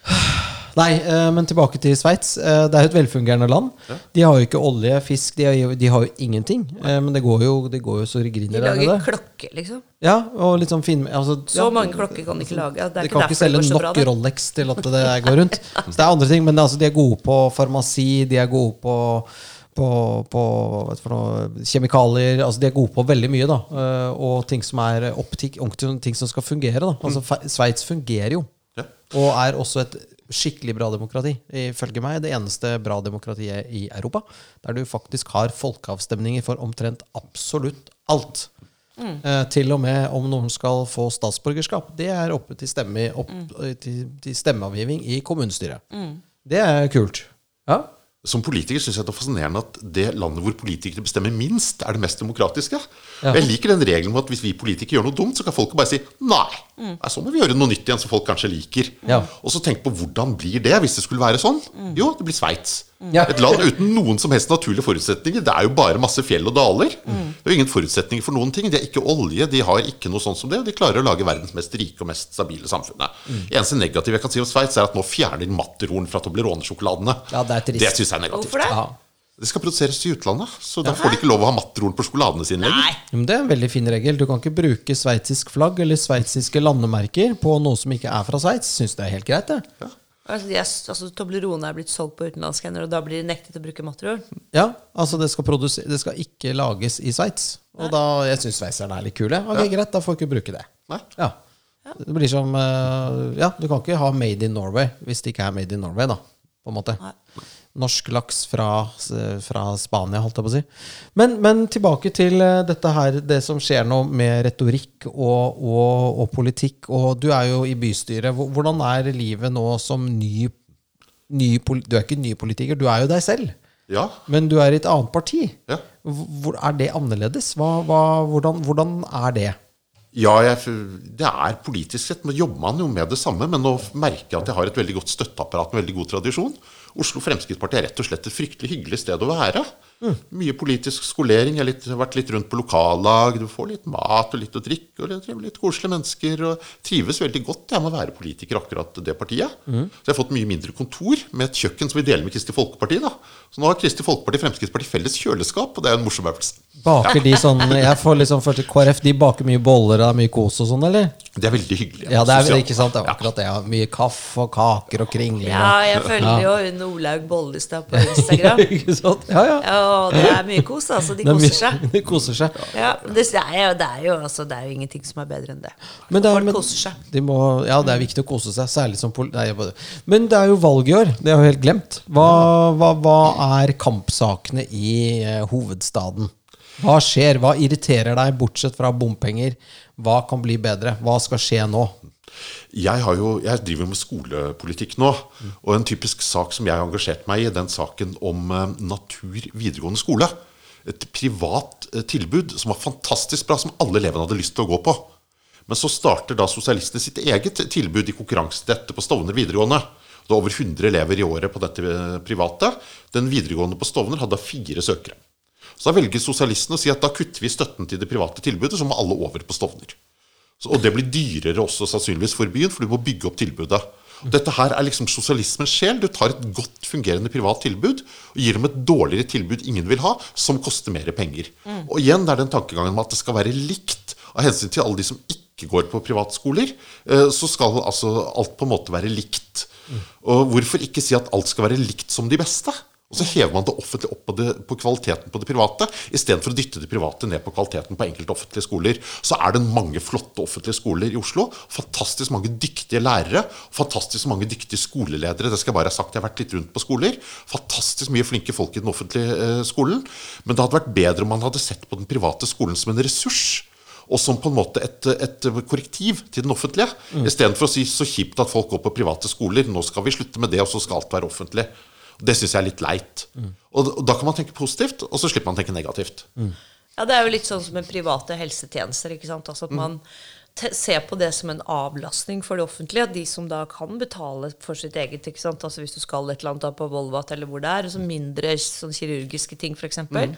Nei, 0.78 1.00
uh, 1.02 1.28
men 1.34 1.48
tilbake 1.48 1.80
til 1.82 1.96
Sveits. 1.98 2.36
Uh, 2.38 2.66
det 2.70 2.76
er 2.76 2.84
jo 2.84 2.90
et 2.90 2.96
velfungerende 2.98 3.48
land. 3.50 3.70
De 4.14 4.22
har 4.22 4.36
jo 4.36 4.46
ikke 4.46 4.60
olje, 4.60 5.00
fisk, 5.06 5.38
de 5.40 5.46
har 5.48 5.56
jo, 5.56 5.72
de 5.80 5.88
har 5.90 6.04
jo 6.04 6.12
ingenting. 6.22 6.66
Eh, 6.78 6.98
men 7.02 7.16
det 7.16 7.22
går 7.24 7.44
jo, 7.46 7.54
det 7.72 7.80
går 7.82 8.02
jo 8.02 8.08
så 8.10 8.22
griner 8.22 8.58
De 8.58 8.62
lager 8.66 8.84
klokker, 8.84 9.16
klokke, 9.16 9.50
liksom. 9.56 9.80
Ja, 10.04 10.16
og 10.36 10.58
litt 10.60 10.72
sånn 10.72 10.84
fin 10.84 11.02
altså, 11.04 11.40
Så 11.50 11.64
ja, 11.64 11.66
mange 11.74 11.92
klokker 11.92 12.24
kan 12.24 12.38
de 12.40 12.46
ikke 12.46 12.56
lage. 12.56 12.78
Det 12.78 12.86
er 12.86 13.08
De 13.08 13.10
ikke 13.10 13.18
kan 13.18 13.26
ikke 13.26 13.40
selge 13.40 13.64
nok 13.66 13.82
bra. 13.82 13.94
Rolex 14.10 14.50
til 14.56 14.72
at 14.76 14.82
det 14.86 15.06
går 15.26 15.40
rundt. 15.42 15.58
Så 15.58 15.96
det 15.96 16.04
er 16.04 16.10
andre 16.10 16.28
ting, 16.30 16.44
men 16.46 16.62
altså, 16.62 16.78
de 16.80 16.88
er 16.88 16.94
gode 16.94 17.18
på 17.24 17.40
farmasi, 17.56 18.10
de 18.30 18.38
er 18.40 18.52
gode 18.52 18.76
på, 18.84 18.94
på, 19.80 19.88
på 20.32 20.44
vet 20.90 21.00
for 21.02 21.14
noe, 21.16 21.64
kjemikalier. 21.72 22.44
Altså, 22.44 22.60
de 22.62 22.68
er 22.70 22.76
gode 22.76 22.92
på 22.94 23.04
veldig 23.08 23.32
mye, 23.32 23.48
da. 23.50 23.58
eh, 23.72 24.20
Og 24.30 24.44
ting 24.52 24.62
som 24.66 24.82
er 24.84 25.08
optikk, 25.16 25.56
ting 26.04 26.14
som 26.18 26.28
skal 26.30 26.44
fungere. 26.46 26.80
Da. 26.84 26.92
Altså, 27.00 27.24
Fe- 27.24 27.42
Sveits 27.48 27.84
fungerer 27.88 28.36
jo. 28.38 28.44
Ja. 28.78 28.84
Og 29.16 29.30
er 29.46 29.58
også 29.58 29.82
et 29.86 29.98
skikkelig 30.30 30.76
bra 30.78 30.86
demokrati. 30.94 31.32
Ifølge 31.66 31.98
meg 32.04 32.20
det 32.22 32.30
eneste 32.36 32.76
bra 32.84 33.00
demokratiet 33.02 33.66
i 33.74 33.88
Europa. 33.90 34.20
Der 34.62 34.76
du 34.78 34.84
faktisk 34.86 35.32
har 35.34 35.50
folkeavstemninger 35.50 36.44
for 36.46 36.60
omtrent 36.62 37.02
absolutt 37.18 37.88
alt. 38.14 38.44
Eh, 39.00 39.44
til 39.50 39.72
og 39.74 39.80
med 39.80 40.10
om 40.14 40.26
noen 40.30 40.50
skal 40.52 40.84
få 40.86 41.08
statsborgerskap. 41.10 41.90
Det 41.98 42.10
er 42.14 42.30
oppe 42.36 42.54
til, 42.60 42.68
stemme, 42.70 43.08
opp, 43.18 43.30
til, 43.82 44.04
til 44.22 44.36
stemmeavgivning 44.36 45.00
i 45.08 45.18
kommunestyret. 45.24 45.80
Det 46.46 46.60
er 46.62 46.86
kult. 46.92 47.24
Ja. 47.70 47.80
Som 48.20 48.42
politiker 48.44 48.82
syns 48.82 48.98
jeg 48.98 49.06
det 49.08 49.14
er 49.14 49.16
fascinerende 49.16 49.60
at 49.62 49.78
det 49.96 50.10
landet 50.12 50.44
hvor 50.44 50.56
politikere 50.60 51.04
bestemmer 51.06 51.32
minst, 51.32 51.80
er 51.80 51.96
det 51.96 52.02
mest 52.02 52.20
demokratiske. 52.20 52.76
Ja. 53.22 53.32
Jeg 53.32 53.46
liker 53.46 53.72
den 53.72 53.84
regelen 53.86 54.12
om 54.12 54.20
at 54.20 54.28
hvis 54.28 54.42
vi 54.44 54.52
politikere 54.60 54.98
gjør 54.98 55.08
noe 55.08 55.16
dumt, 55.16 55.40
så 55.40 55.46
kan 55.46 55.56
folk 55.56 55.72
bare 55.78 55.88
si 55.88 56.02
nei. 56.28 56.50
Nei 56.80 57.10
så 57.12 57.22
må 57.22 57.32
vi 57.34 57.42
gjøre 57.42 57.56
noe 57.56 57.70
nytt 57.70 57.84
igjen 57.86 58.00
som 58.00 58.10
folk 58.10 58.24
kanskje 58.28 58.50
liker. 58.52 58.88
Ja. 59.08 59.20
Og 59.44 59.52
så 59.52 59.60
tenk 59.64 59.82
på 59.84 59.92
hvordan 59.92 60.36
blir 60.40 60.62
det 60.64 60.76
hvis 60.82 60.96
det 60.98 61.04
skulle 61.04 61.22
være 61.22 61.40
sånn? 61.42 61.60
Jo, 61.98 62.14
det 62.16 62.26
blir 62.26 62.36
Sveits. 62.36 62.86
Ja. 63.14 63.24
Et 63.32 63.38
land 63.40 63.62
uten 63.64 63.94
noen 63.96 64.18
som 64.20 64.32
helst 64.34 64.50
naturlige 64.52 64.84
forutsetninger. 64.84 65.40
Det 65.44 65.52
er 65.54 65.64
jo 65.64 65.72
bare 65.76 66.00
masse 66.02 66.20
fjell 66.26 66.48
og 66.50 66.56
daler. 66.56 66.92
Det 67.00 67.48
er 67.48 67.54
jo 67.54 67.58
ingen 67.60 67.70
forutsetninger 67.70 68.24
for 68.24 68.36
noen 68.36 68.52
ting. 68.52 68.68
De 68.72 68.76
er 68.76 68.84
ikke 68.88 69.00
olje, 69.00 69.48
de 69.48 69.62
har 69.64 69.84
ikke 69.88 70.12
noe 70.12 70.20
sånt 70.20 70.40
som 70.40 70.52
det. 70.52 70.60
Og 70.60 70.68
de 70.68 70.76
klarer 70.76 71.00
å 71.00 71.06
lage 71.06 71.24
verdens 71.24 71.54
mest 71.56 71.76
rike 71.80 72.04
og 72.04 72.10
mest 72.12 72.36
stabile 72.36 72.68
samfunn. 72.68 73.00
Eneste 73.48 73.78
negative 73.80 74.18
jeg 74.18 74.24
kan 74.24 74.34
si 74.34 74.42
om 74.42 74.48
Sveits, 74.48 74.76
er 74.76 74.88
at 74.88 74.96
nå 74.98 75.04
fjerner 75.06 75.46
de 75.46 75.48
Matterhorn 75.56 76.08
fra 76.12 76.20
Toblerone-sjokoladene. 76.24 77.16
Ja, 77.32 77.44
det 77.48 77.56
er 77.56 77.70
trist. 77.70 77.84
Det 77.86 77.94
syns 77.96 78.12
jeg 78.12 78.18
er 78.20 78.26
negativt. 78.28 78.50
Hvorfor 78.50 78.64
det? 78.66 78.72
ja. 78.76 78.88
Det 79.40 79.48
skal 79.48 79.62
produseres 79.64 79.98
i 80.04 80.10
utlandet, 80.12 80.52
så 80.60 80.82
da 80.84 80.92
får 80.92 81.14
de 81.14 81.16
ikke 81.16 81.28
lov 81.30 81.40
å 81.40 81.48
ha 81.48 81.54
matterhorn 81.56 81.94
på 81.96 82.04
sjokoladene 82.04 82.44
sine 82.44 82.66
lenger. 82.66 82.82
Nei! 82.84 83.14
Men 83.14 83.22
det 83.24 83.36
er 83.36 83.44
en 83.46 83.48
veldig 83.48 83.70
fin 83.72 83.86
regel. 83.88 84.18
Du 84.20 84.26
kan 84.28 84.42
ikke 84.42 84.52
bruke 84.52 84.96
sveitsisk 84.96 85.52
flagg 85.54 85.80
eller 85.80 85.96
sveitsiske 85.96 86.60
landemerker 86.60 87.32
på 87.40 87.54
noe 87.64 87.78
som 87.80 87.94
ikke 87.96 88.12
er 88.12 88.26
fra 88.26 88.40
Sveits. 88.42 88.68
Syns 88.76 88.98
det 88.98 89.06
er 89.06 89.14
helt 89.14 89.28
greit, 89.30 89.48
det. 89.48 89.88
Altså, 90.30 90.46
de 90.46 90.58
er, 90.60 90.68
altså, 90.92 91.08
Toblerone 91.16 91.70
er 91.70 91.78
blitt 91.78 91.90
solgt 91.90 92.18
på 92.18 92.28
utenlandske 92.28 92.68
hender, 92.68 92.84
og 92.84 92.92
da 92.92 93.00
blir 93.02 93.22
de 93.22 93.30
nektet 93.30 93.56
å 93.56 93.62
bruke 93.64 93.84
Matterhorn. 93.86 94.20
Ja, 94.54 94.66
altså 94.92 95.18
det 95.18 95.30
skal, 95.32 95.48
det 95.56 96.00
skal 96.02 96.20
ikke 96.20 96.52
lages 96.54 97.00
i 97.00 97.14
Sveits. 97.16 97.54
Og 97.80 97.88
da, 97.94 98.02
jeg 98.28 98.42
syns 98.42 98.58
sveitserne 98.60 98.98
er 98.98 99.06
litt 99.08 99.16
kule. 99.16 99.40
Ok, 99.48 99.62
greit, 99.72 99.88
da 99.94 100.02
får 100.04 100.14
jeg 100.14 100.20
ikke 100.20 100.34
bruke 100.34 100.54
det. 100.58 100.66
Nei. 100.92 101.00
Ja. 101.16 101.30
Det 101.96 102.12
blir 102.12 102.28
som 102.28 102.52
eh, 102.54 103.38
Ja, 103.40 103.54
du 103.56 103.64
kan 103.64 103.80
ikke 103.80 103.96
ha 103.96 104.10
Made 104.12 104.44
in 104.44 104.52
Norway 104.52 104.90
hvis 105.06 105.22
det 105.24 105.32
ikke 105.32 105.46
er 105.48 105.54
Made 105.56 105.74
in 105.74 105.80
Norway, 105.80 106.04
da. 106.10 106.18
På 106.60 106.70
en 106.74 106.76
måte. 106.76 106.94
Nei. 107.00 107.14
Norsk 107.80 108.10
laks 108.14 108.42
fra, 108.50 108.68
fra 109.44 109.64
Spania, 109.80 110.20
holdt 110.22 110.38
jeg 110.38 110.46
på 110.46 110.50
å 110.50 110.54
si. 110.54 110.62
Men, 111.18 111.38
men 111.42 111.64
tilbake 111.72 112.12
til 112.16 112.40
eh, 112.44 112.60
dette 112.68 112.92
her, 112.96 113.20
det 113.24 113.40
som 113.46 113.60
skjer 113.62 113.88
nå 113.88 114.02
med 114.06 114.44
retorikk 114.48 115.08
og, 115.10 115.58
og, 115.58 116.20
og 116.24 116.30
politikk. 116.34 116.90
Og 116.92 117.14
du 117.22 117.30
er 117.34 117.50
jo 117.50 117.64
i 117.68 117.76
bystyret. 117.78 118.36
Hvordan 118.36 118.82
er 118.90 119.10
livet 119.16 119.52
nå 119.54 119.64
som 119.82 120.04
ny, 120.06 120.50
ny 121.30 121.50
Du 121.86 121.96
er 121.96 122.04
ikke 122.04 122.20
ny 122.20 122.36
politiker, 122.38 122.78
du 122.78 122.86
er 122.90 123.04
jo 123.04 123.10
deg 123.10 123.24
selv. 123.24 123.56
Ja, 123.90 124.06
Men 124.30 124.46
du 124.46 124.60
er 124.62 124.70
i 124.70 124.78
et 124.78 124.86
annet 124.86 125.10
parti. 125.10 125.48
ja. 125.70 125.80
Hvor, 126.00 126.54
er 126.56 126.76
det 126.78 126.94
annerledes? 126.96 127.50
Hva, 127.58 127.82
hva, 127.84 128.22
hvordan, 128.24 128.62
hvordan 128.64 128.92
er 129.04 129.34
det? 129.36 129.50
Ja, 130.16 130.32
jeg, 130.42 130.72
det 131.20 131.28
er 131.28 131.58
politisk 131.62 132.02
sett. 132.02 132.24
Nå 132.26 132.34
jobber 132.34 132.62
man 132.64 132.80
jo 132.82 132.88
med 132.90 133.10
det 133.12 133.18
samme, 133.20 133.46
men 133.50 133.62
nå 133.62 133.76
merker 133.94 134.32
jeg 134.32 134.40
at 134.40 134.48
jeg 134.50 134.56
har 134.56 134.70
et 134.70 134.80
veldig 134.80 134.96
godt 134.96 135.12
støtteapparat 135.12 135.74
med 135.74 135.82
veldig 135.82 135.96
god 136.00 136.08
tradisjon. 136.14 136.54
Oslo 136.98 137.22
Fremskrittsparti 137.22 137.78
er 137.78 137.88
rett 137.88 138.02
og 138.02 138.08
slett 138.08 138.26
et 138.26 138.34
fryktelig 138.34 138.72
hyggelig 138.74 139.02
sted 139.04 139.22
å 139.22 139.30
være. 139.30 139.62
Mye 140.32 140.54
politisk 140.56 141.04
skolering. 141.04 141.58
Jeg 141.58 141.60
har 141.60 141.68
litt, 141.68 141.86
vært 142.00 142.16
litt 142.16 142.30
rundt 142.32 142.48
på 142.48 142.56
lokallag. 142.56 143.36
Du 143.40 143.44
får 143.50 143.68
litt 143.68 143.88
mat 143.92 144.32
og 144.32 144.40
litt 144.40 144.56
å 144.56 144.62
drikke. 144.64 145.04
Og 145.04 145.10
det 145.12 145.36
litt 145.44 145.60
koselige 145.60 145.92
mennesker. 145.92 146.44
Og 146.48 146.70
trives 146.86 147.20
veldig 147.20 147.42
godt 147.44 147.74
jeg 147.76 147.84
med 147.84 147.92
å 147.92 147.98
være 147.98 148.16
politiker 148.16 148.60
akkurat 148.62 149.02
det 149.04 149.14
partiet. 149.18 149.58
Så 149.68 150.08
jeg 150.08 150.14
har 150.14 150.18
fått 150.22 150.32
mye 150.34 150.48
mindre 150.48 150.72
kontor 150.76 151.20
med 151.36 151.50
et 151.50 151.60
kjøkken 151.62 151.92
som 151.92 152.00
vi 152.00 152.06
deler 152.08 152.24
med 152.24 152.32
Kristelig 152.32 152.56
Folkeparti. 152.56 153.00
da. 153.04 153.12
Så 153.50 153.58
nå 153.58 153.66
har 153.66 153.74
Kristelig 153.80 154.06
Folkeparti 154.06 154.38
og 154.38 154.44
Fremskrittspartiet 154.44 154.92
felles 154.92 155.16
kjøleskap, 155.18 155.74
og 155.74 155.82
det 155.82 155.90
er 155.90 155.96
jo 155.96 156.00
en 156.02 156.04
morsom 156.06 156.28
øvelse. 156.30 156.60
Baker 156.80 157.18
de 157.20 157.32
sånn 157.36 157.58
Jeg 157.76 157.96
får 158.00 158.14
liksom 158.16 158.40
først 158.40 158.62
KrF, 158.70 159.00
de 159.04 159.12
baker 159.20 159.44
mye 159.44 159.60
boller 159.60 160.00
og 160.00 160.12
er 160.14 160.16
mye 160.16 160.30
kos 160.32 160.60
og 160.62 160.68
sånn, 160.70 160.84
eller? 160.86 161.10
Det 161.34 161.46
er 161.48 161.52
veldig 161.52 161.76
hyggelig. 161.76 162.06
Ja, 162.10 162.22
det 162.26 162.32
er 162.34 162.46
Sosialt. 162.46 162.62
ikke 162.64 162.76
sant? 162.78 162.94
Det 162.94 163.00
er 163.02 163.10
akkurat 163.12 163.36
det. 163.38 163.44
Ja. 163.44 163.56
Mye 163.70 163.88
kaffe 163.92 164.44
og 164.46 164.48
kaker 164.54 165.02
og 165.04 165.10
kringler. 165.12 165.50
Ja, 165.50 165.66
jeg 165.86 166.00
følger 166.06 166.40
jo 166.46 166.54
hun 166.64 166.80
Olaug 166.86 167.26
Bollestad 167.30 167.84
på 167.90 168.00
Instagram. 168.00 168.62
ikke 168.64 168.96
sant? 168.96 169.26
Ja, 169.28 169.42
ja. 169.50 169.58
Ja, 169.66 169.76
og 170.06 170.14
det 170.16 170.24
er 170.30 170.48
mye 170.48 170.64
kos, 170.70 170.88
altså. 170.96 171.14
De 171.18 171.26
er 171.26 171.30
koser 171.36 171.54
seg. 171.58 171.84
De 171.92 172.02
koser 172.06 172.38
seg. 172.40 172.56
Ja, 172.78 172.94
det, 173.04 173.26
er 173.28 173.60
jo, 173.60 173.74
det, 173.82 173.90
er 173.90 174.06
jo, 174.08 174.16
altså, 174.30 174.46
det 174.50 174.58
er 174.58 174.70
jo 174.70 174.74
ingenting 174.78 175.04
som 175.06 175.22
er 175.22 175.28
bedre 175.34 175.54
enn 175.54 175.60
det. 175.66 175.74
Men 176.08 176.22
det 176.24 176.30
er, 176.32 176.38
Folk 176.40 176.48
men, 176.48 176.56
koser 176.58 176.82
seg. 176.86 177.04
de 177.14 177.24
må, 177.28 177.38
ja, 177.68 177.78
det 177.86 177.94
er 177.94 178.02
viktig 178.06 178.24
å 178.24 178.28
kose 178.32 178.54
seg, 178.56 178.70
særlig 178.72 178.98
som 179.02 179.12
pol... 179.14 179.30
Nei, 179.34 179.46
jeg 179.50 179.58
bare- 179.60 179.76
men 180.10 180.26
det 180.32 180.38
er 180.40 180.50
jo 180.54 180.58
valg 180.64 180.88
i 180.90 180.96
år. 181.02 181.12
Det 181.20 181.34
har 181.34 181.44
jeg 181.44 181.52
helt 181.54 181.62
glemt. 181.68 182.00
Hva, 182.10 182.26
hva, 182.80 182.92
hva 183.04 183.18
er 183.40 183.74
kampsakene 183.80 184.66
i 184.70 184.92
eh, 185.24 185.42
hovedstaden? 185.50 186.30
Hva 186.80 186.96
skjer? 187.04 187.40
Hva 187.40 187.54
irriterer 187.60 188.16
deg, 188.16 188.36
bortsett 188.40 188.76
fra 188.78 188.92
bompenger? 188.92 189.56
Hva 190.00 190.22
kan 190.28 190.40
bli 190.44 190.56
bedre? 190.60 190.96
Hva 191.04 191.18
skal 191.20 191.40
skje 191.42 191.66
nå? 191.68 191.84
Jeg, 192.70 193.02
jo, 193.18 193.34
jeg 193.42 193.62
driver 193.66 193.88
med 193.90 193.98
skolepolitikk 193.98 194.96
nå. 195.02 195.10
Og 195.66 195.74
en 195.74 195.86
typisk 195.86 196.22
sak 196.24 196.54
som 196.56 196.68
jeg 196.68 196.76
har 196.76 196.86
engasjert 196.86 197.26
meg 197.30 197.44
i, 197.44 197.52
den 197.54 197.68
saken 197.72 198.16
om 198.24 198.54
eh, 198.54 198.76
Natur 198.80 199.50
videregående 199.52 200.00
skole. 200.00 200.28
Et 200.88 201.08
privat 201.12 201.88
eh, 201.92 202.06
tilbud 202.08 202.56
som 202.56 202.72
var 202.72 202.80
fantastisk 202.80 203.48
bra, 203.48 203.58
som 203.60 203.74
alle 203.82 204.00
elevene 204.00 204.24
hadde 204.24 204.38
lyst 204.40 204.56
til 204.56 204.64
å 204.66 204.72
gå 204.72 204.82
på. 204.86 204.96
Men 205.70 205.78
så 205.78 205.90
starter 205.92 206.38
da 206.38 206.48
sosialistene 206.50 207.02
sitt 207.02 207.20
eget 207.22 207.60
tilbud 207.70 208.08
i 208.08 208.16
konkurranse 208.16 208.64
til 208.64 208.72
dette 208.72 208.96
på 208.96 209.04
Stovner 209.04 209.36
videregående. 209.36 209.78
Det 210.22 210.32
var 210.32 210.40
over 210.40 210.54
100 210.54 210.88
elever 210.90 211.20
i 211.20 211.26
året 211.26 211.52
på 211.52 211.62
dette 211.62 211.84
eh, 211.84 212.18
private. 212.26 212.72
Den 213.16 213.30
videregående 213.32 213.78
på 213.80 213.88
Stovner 213.88 214.20
hadde 214.22 214.40
fire 214.40 214.84
søkere. 214.84 215.18
Så 215.76 215.88
da 215.88 215.96
velger 215.96 216.20
sosialistene 216.20 216.76
å 216.76 216.80
si 216.80 216.92
at 216.92 217.00
da 217.02 217.12
kutter 217.14 217.40
vi 217.42 217.50
støtten 217.52 217.88
til 217.88 218.00
det 218.00 218.08
private 218.10 218.42
tilbudet, 218.44 218.76
så 218.78 218.86
må 218.86 218.98
alle 219.00 219.16
over 219.16 219.42
på 219.46 219.56
Stovner. 219.56 219.96
Så, 220.60 220.68
og 220.74 220.82
det 220.84 220.92
blir 220.92 221.08
dyrere 221.08 221.62
også 221.62 221.88
sannsynligvis 221.88 222.36
for 222.36 222.52
byen, 222.52 222.72
for 222.72 222.84
du 222.84 222.92
må 222.92 223.00
bygge 223.00 223.30
opp 223.30 223.38
tilbudet. 223.40 223.80
Og 224.20 224.32
dette 224.34 224.52
her 224.52 224.74
er 224.76 224.84
liksom 224.84 225.08
sosialismens 225.08 225.72
sjel. 225.72 226.00
Du 226.02 226.08
tar 226.12 226.34
et 226.34 226.42
godt 226.56 226.84
fungerende 226.88 227.32
privat 227.32 227.62
tilbud 227.64 228.02
og 228.04 228.40
gir 228.40 228.58
dem 228.58 228.68
et 228.68 228.76
dårligere 228.88 229.28
tilbud 229.32 229.64
ingen 229.64 229.88
vil 229.88 230.02
ha, 230.04 230.14
som 230.36 230.60
koster 230.62 230.92
mer 230.92 231.08
penger. 231.16 231.48
Og 231.88 231.96
igjen 232.02 232.26
det 232.26 232.34
er 232.34 232.42
den 232.42 232.52
tankegangen 232.52 232.96
med 232.96 233.06
at 233.06 233.14
det 233.14 233.20
skal 233.22 233.38
være 233.38 233.54
likt 233.56 234.16
av 234.34 234.44
hensyn 234.46 234.72
til 234.72 234.84
alle 234.84 235.00
de 235.00 235.06
som 235.06 235.20
ikke 235.28 235.68
går 235.70 235.90
på 235.92 236.02
privatskoler. 236.04 236.74
eh, 237.06 237.28
Så 237.30 237.48
skal 237.50 237.82
altså 237.82 238.32
alt 238.34 238.56
på 238.56 238.68
en 238.68 238.74
måte 238.76 238.94
være 238.94 239.12
likt. 239.12 239.66
Og 240.22 240.52
hvorfor 240.52 240.82
ikke 240.84 241.02
si 241.02 241.16
at 241.18 241.28
alt 241.34 241.50
skal 241.50 241.66
være 241.68 241.80
likt 241.80 242.10
som 242.14 242.28
de 242.30 242.38
beste? 242.38 242.72
Og 243.10 243.18
så 243.18 243.24
hever 243.26 243.50
man 243.50 243.64
det 243.66 243.72
offentlige 243.74 244.12
opp 244.14 244.20
på, 244.28 244.34
det, 244.38 244.52
på 244.70 244.76
kvaliteten 244.78 245.32
på 245.34 245.40
det 245.42 245.48
private, 245.48 245.88
istedenfor 246.14 246.52
å 246.52 246.54
dytte 246.54 246.78
det 246.78 246.86
private 246.86 247.26
ned 247.26 247.42
på 247.42 247.50
kvaliteten 247.50 247.98
på 247.98 248.06
enkelte 248.06 248.30
offentlige 248.30 248.62
skoler. 248.62 249.00
Så 249.02 249.34
er 249.34 249.56
det 249.56 249.64
mange 249.66 249.98
flotte 249.98 250.44
offentlige 250.44 250.78
skoler 250.78 251.10
i 251.10 251.18
Oslo. 251.18 251.48
Fantastisk 251.74 252.30
mange 252.30 252.52
dyktige 252.62 253.02
lærere. 253.02 253.42
Fantastisk 253.74 254.30
mange 254.30 254.46
dyktige 254.46 254.78
skoleledere. 254.78 255.50
Det 255.50 255.58
skal 255.58 255.72
jeg 255.72 255.78
bare 255.80 255.90
ha 255.90 255.96
sagt, 255.96 256.14
jeg 256.14 256.22
har 256.22 256.28
vært 256.28 256.44
litt 256.44 256.54
rundt 256.54 256.70
på 256.70 256.84
skoler. 256.84 257.18
Fantastisk 257.50 258.14
mye 258.14 258.28
flinke 258.30 258.54
folk 258.54 258.78
i 258.78 258.84
den 258.84 258.92
offentlige 258.94 259.34
eh, 259.34 259.64
skolen. 259.66 260.06
Men 260.44 260.54
det 260.54 260.62
hadde 260.62 260.78
vært 260.78 260.94
bedre 260.94 261.26
om 261.26 261.34
man 261.34 261.42
hadde 261.42 261.58
sett 261.58 261.90
på 261.90 261.98
den 261.98 262.06
private 262.06 262.46
skolen 262.46 262.78
som 262.78 262.94
en 262.94 263.02
ressurs 263.02 263.64
og 264.10 264.18
som 264.18 264.38
på 264.42 264.50
en 264.50 264.56
måte 264.58 264.82
et, 264.82 265.06
et 265.22 265.46
korrektiv 265.70 266.24
til 266.34 266.44
den 266.44 266.54
offentlige. 266.54 266.88
Mm. 267.14 267.28
Istedenfor 267.30 267.68
å 267.68 267.70
si 267.70 267.84
så 267.86 268.06
kjipt 268.08 268.42
at 268.42 268.50
folk 268.50 268.72
går 268.72 268.82
på 268.82 268.94
private 268.96 269.30
skoler. 269.30 269.68
Nå 269.70 269.84
skal 269.86 270.04
vi 270.06 270.14
slutte 270.16 270.42
med 270.42 270.50
det, 270.50 270.58
og 270.64 270.68
så 270.70 270.82
skal 270.82 270.98
alt 270.98 271.14
være 271.14 271.28
offentlig. 271.30 271.68
Det 272.20 272.34
syns 272.36 272.56
jeg 272.56 272.60
er 272.60 272.66
litt 272.66 272.82
leit. 272.84 273.24
Mm. 273.38 273.52
Og, 273.70 273.92
og, 273.94 274.02
da 274.08 274.16
kan 274.18 274.28
man 274.28 274.36
tenke 274.36 274.56
positivt, 274.56 275.06
og 275.06 275.14
så 275.22 275.30
slipper 275.30 275.50
man 275.50 275.58
å 275.58 275.60
tenke 275.62 275.76
negativt. 275.76 276.26
Mm. 276.34 276.50
Ja, 276.96 277.06
det 277.06 277.16
er 277.16 277.24
jo 277.24 277.32
litt 277.36 277.46
sånn 277.48 277.62
som 277.64 277.78
med 277.78 277.86
private 277.88 278.34
helsetjenester. 278.36 279.14
ikke 279.14 279.30
sant? 279.30 279.48
Altså 279.52 279.70
at 279.70 279.76
man 279.78 280.00
ser 280.58 281.04
på 281.06 281.16
det 281.16 281.30
som 281.32 281.52
en 281.54 281.62
avlastning 281.70 282.42
for 282.44 282.58
det 282.58 282.66
offentlige. 282.66 283.06
At 283.06 283.14
de 283.14 283.22
som 283.30 283.46
da 283.48 283.62
kan 283.70 283.94
betale 284.02 284.50
for 284.60 284.76
sitt 284.76 284.98
eget, 284.98 285.30
ikke 285.30 285.40
sant? 285.40 285.62
altså 285.64 285.84
hvis 285.84 285.94
du 285.94 286.02
skal 286.02 286.26
et 286.34 286.42
eller 286.42 286.56
annet 286.56 286.66
da 286.66 286.74
på 286.74 286.90
Volvat 286.90 287.30
eller 287.30 287.48
hvor 287.48 287.62
det 287.62 287.70
er, 287.70 287.86
altså 287.86 288.02
mindre 288.02 288.58
sånn 288.58 288.96
kirurgiske 288.96 289.60
ting 289.62 289.78
f.eks. 289.78 290.02
Mm 290.10 290.34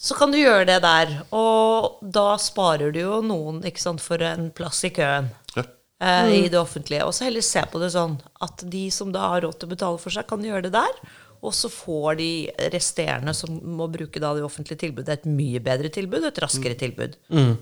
så 0.00 0.16
kan 0.16 0.32
du 0.32 0.38
gjøre 0.40 0.64
det 0.68 0.78
der. 0.84 1.12
Og 1.36 2.00
da 2.00 2.32
sparer 2.40 2.92
du 2.94 3.02
jo 3.02 3.20
noen 3.24 3.60
ikke 3.68 3.82
sant, 3.82 4.00
for 4.00 4.22
en 4.24 4.48
plass 4.56 4.80
i 4.88 4.92
køen 4.96 5.28
ja. 5.56 5.64
eh, 6.00 6.30
i 6.38 6.44
det 6.48 6.56
offentlige. 6.60 7.04
Og 7.04 7.12
så 7.16 7.26
heller 7.28 7.44
se 7.44 7.64
på 7.68 7.82
det 7.82 7.92
sånn 7.92 8.16
at 8.40 8.64
de 8.72 8.86
som 8.94 9.12
da 9.12 9.26
har 9.34 9.44
råd 9.44 9.58
til 9.60 9.68
å 9.68 9.74
betale 9.74 10.00
for 10.00 10.14
seg, 10.14 10.28
kan 10.30 10.46
gjøre 10.46 10.68
det 10.68 10.72
der. 10.78 11.02
Og 11.44 11.52
så 11.56 11.68
får 11.72 12.16
de 12.20 12.30
resterende 12.72 13.36
som 13.36 13.60
må 13.76 13.88
bruke 13.92 14.20
da 14.20 14.32
det 14.36 14.44
offentlige 14.44 14.86
tilbudet, 14.86 15.20
et 15.20 15.28
mye 15.28 15.60
bedre 15.64 15.92
tilbud, 15.92 16.24
et 16.28 16.42
raskere 16.44 16.76
mm. 16.76 16.80
tilbud. 16.80 17.20
Mm. 17.32 17.54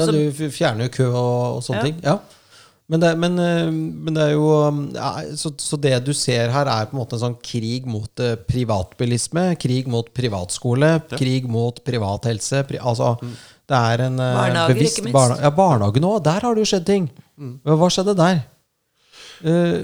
Ja, 0.00 0.06
du 0.08 0.48
fjerner 0.52 0.88
jo 0.88 0.94
kø 0.94 1.08
og, 1.10 1.58
og 1.58 1.64
sånne 1.64 1.80
ja. 1.80 1.88
ting. 1.88 1.98
Ja. 2.04 2.41
Men 2.90 3.00
det, 3.00 3.12
men, 3.16 3.38
eh, 3.38 3.70
men 3.70 4.16
det, 4.16 4.24
er 4.24 4.32
jo 4.34 4.48
ja, 4.92 5.12
så, 5.38 5.52
så, 5.60 5.78
det 5.80 5.94
du 6.04 6.12
ser 6.16 6.50
her, 6.52 6.68
er 6.68 6.88
på 6.90 6.96
en 6.96 7.00
måte 7.00 7.16
en 7.16 7.22
sånn 7.22 7.38
krig 7.44 7.86
mot 7.88 8.22
uh, 8.22 8.34
privatbilisme, 8.48 9.46
krig 9.62 9.88
mot 9.90 10.10
privatskole, 10.12 10.90
ja. 10.98 11.18
krig 11.20 11.46
mot 11.50 11.78
privathelse. 11.86 12.64
Pri, 12.68 12.82
altså, 12.82 13.14
mm. 13.22 13.34
Det 13.72 13.78
er 13.78 14.04
en 14.08 14.18
uh, 14.18 14.26
Barnehager, 14.36 14.74
bevisst, 14.74 14.98
ikke 14.98 15.06
minst. 15.06 15.16
Barna, 15.16 15.38
ja, 15.40 15.52
barnehagen 15.56 16.08
òg. 16.10 16.18
Der 16.26 16.44
har 16.44 16.58
det 16.58 16.64
jo 16.64 16.70
skjedd 16.72 16.88
ting. 16.90 17.08
Mm. 17.40 17.54
Hva 17.70 17.90
skjedde 17.94 18.16
der? 18.18 18.42
Uh, 19.42 19.78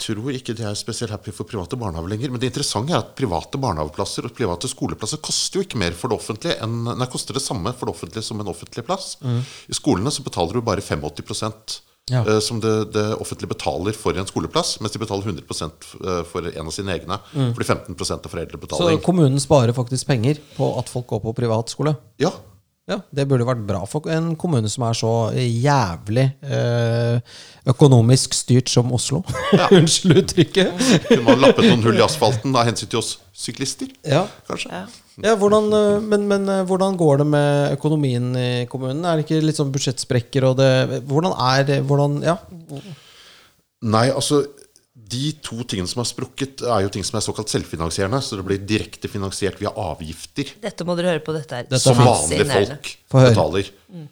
tror 0.00 0.34
ikke 0.34 0.54
de 0.56 0.66
er 0.68 0.76
spesielt 0.78 1.12
happy 1.14 1.32
for 1.34 1.48
private 1.48 1.78
barnehager 1.80 2.10
lenger. 2.10 2.32
Men 2.32 2.42
det 2.42 2.50
interessante 2.52 2.94
er 2.94 3.02
at 3.02 3.14
private 3.18 3.60
barnehageplasser 3.60 4.28
og 4.28 4.34
private 4.36 4.70
skoleplasser 4.70 5.22
koster 5.24 5.60
jo 5.60 5.64
ikke 5.66 5.80
mer 5.80 5.96
for 5.98 6.12
det 6.12 6.18
offentlige 6.20 6.58
enn, 6.64 6.82
nei, 6.90 7.08
koster 7.10 7.36
det 7.36 7.44
samme 7.44 7.72
for 7.76 7.88
det 7.88 7.96
offentlige 7.96 8.26
som 8.26 8.40
en 8.42 8.52
offentlig 8.52 8.86
plass. 8.86 9.14
Mm. 9.24 9.42
I 9.42 9.76
skolene 9.78 10.12
så 10.14 10.24
betaler 10.26 10.58
du 10.58 10.64
bare 10.66 10.84
85 10.84 11.82
ja. 12.12 12.20
Uh, 12.20 12.38
som 12.44 12.58
det, 12.60 12.72
det, 12.92 13.04
offentlige 13.16 13.48
betaler 13.54 13.96
for 13.96 14.16
en 14.20 14.28
skoleplass, 14.28 14.76
mens 14.84 14.92
de 14.92 15.00
betaler 15.00 15.24
100 15.24 15.70
eh, 16.04 16.18
for 16.28 16.50
en 16.50 16.66
av 16.68 16.74
sine 16.74 16.92
egne. 16.92 17.16
Mm. 17.32 17.54
Fordi 17.56 17.68
15% 17.70 18.26
av 18.28 18.34
foreldrebetaling. 18.34 18.98
Så 18.98 19.04
kommunen 19.06 19.40
sparer 19.40 19.72
faktisk 19.76 20.10
penger 20.10 20.42
på 20.58 20.68
at 20.78 20.92
folk 20.92 21.08
går 21.14 21.24
på 21.24 21.38
privatskole? 21.40 21.96
Ja. 22.20 22.34
Ja. 22.90 22.98
Det 23.16 23.24
burde 23.24 23.46
vært 23.48 23.62
bra 23.64 23.78
for 23.88 24.10
en 24.12 24.34
kommune 24.36 24.68
som 24.68 24.84
er 24.84 24.96
så 24.98 25.12
jævlig 25.32 26.26
eh, 26.44 27.36
økonomisk 27.72 28.36
styrt 28.36 28.68
som 28.72 28.92
Oslo. 28.92 29.22
Ja. 29.56 29.70
Unnskyld 29.78 30.18
uttrykket. 30.20 30.82
Kunne 31.06 31.24
man 31.24 31.40
lappet 31.40 31.64
noen 31.64 31.84
hull 31.86 31.96
i 31.96 32.04
asfalten 32.04 32.52
av 32.52 32.68
hensyn 32.68 32.90
til 32.92 33.00
oss 33.00 33.14
syklister? 33.32 33.88
Ja. 34.04 34.26
Kanskje. 34.50 34.68
Ja. 34.74 34.84
Ja, 35.22 35.36
hvordan, 35.38 35.70
eh, 35.72 36.02
men, 36.02 36.26
men, 36.28 36.44
eh, 36.50 36.64
hvordan 36.68 36.98
går 37.00 37.22
det 37.22 37.28
med 37.30 37.78
økonomien 37.78 38.28
i 38.36 38.50
kommunen? 38.68 39.04
Er 39.06 39.16
det 39.16 39.24
ikke 39.24 39.40
litt 39.46 39.60
sånn 39.60 39.72
budsjettsprekker 39.72 40.48
og 40.50 40.58
det 40.58 41.00
Hvordan 41.08 41.36
er 41.54 41.64
det 41.68 41.80
hvordan, 41.86 42.18
ja. 42.26 42.36
Nei, 43.84 44.08
altså 44.10 44.42
De 45.10 45.30
to 45.44 45.60
tingene 45.68 45.90
som 45.90 46.00
har 46.00 46.08
sprukket, 46.08 46.64
er 46.64 46.84
jo 46.84 46.90
ting 46.94 47.04
som 47.06 47.18
er 47.18 47.24
såkalt 47.26 47.52
selvfinansierende. 47.52 48.20
Så 48.24 48.38
det 48.38 48.46
blir 48.46 48.62
direkte 48.64 49.10
finansiert 49.10 49.60
via 49.60 49.72
avgifter. 49.72 50.54
Dette 50.62 50.86
må 50.86 50.96
dere 50.98 51.14
høre 51.14 51.24
på. 51.24 51.34
dette 51.36 51.60
her 51.60 51.80
Som 51.82 52.00
vanlige 52.00 52.46
folk 52.50 52.90
betaler. 53.14 53.72
Mm. 53.92 54.10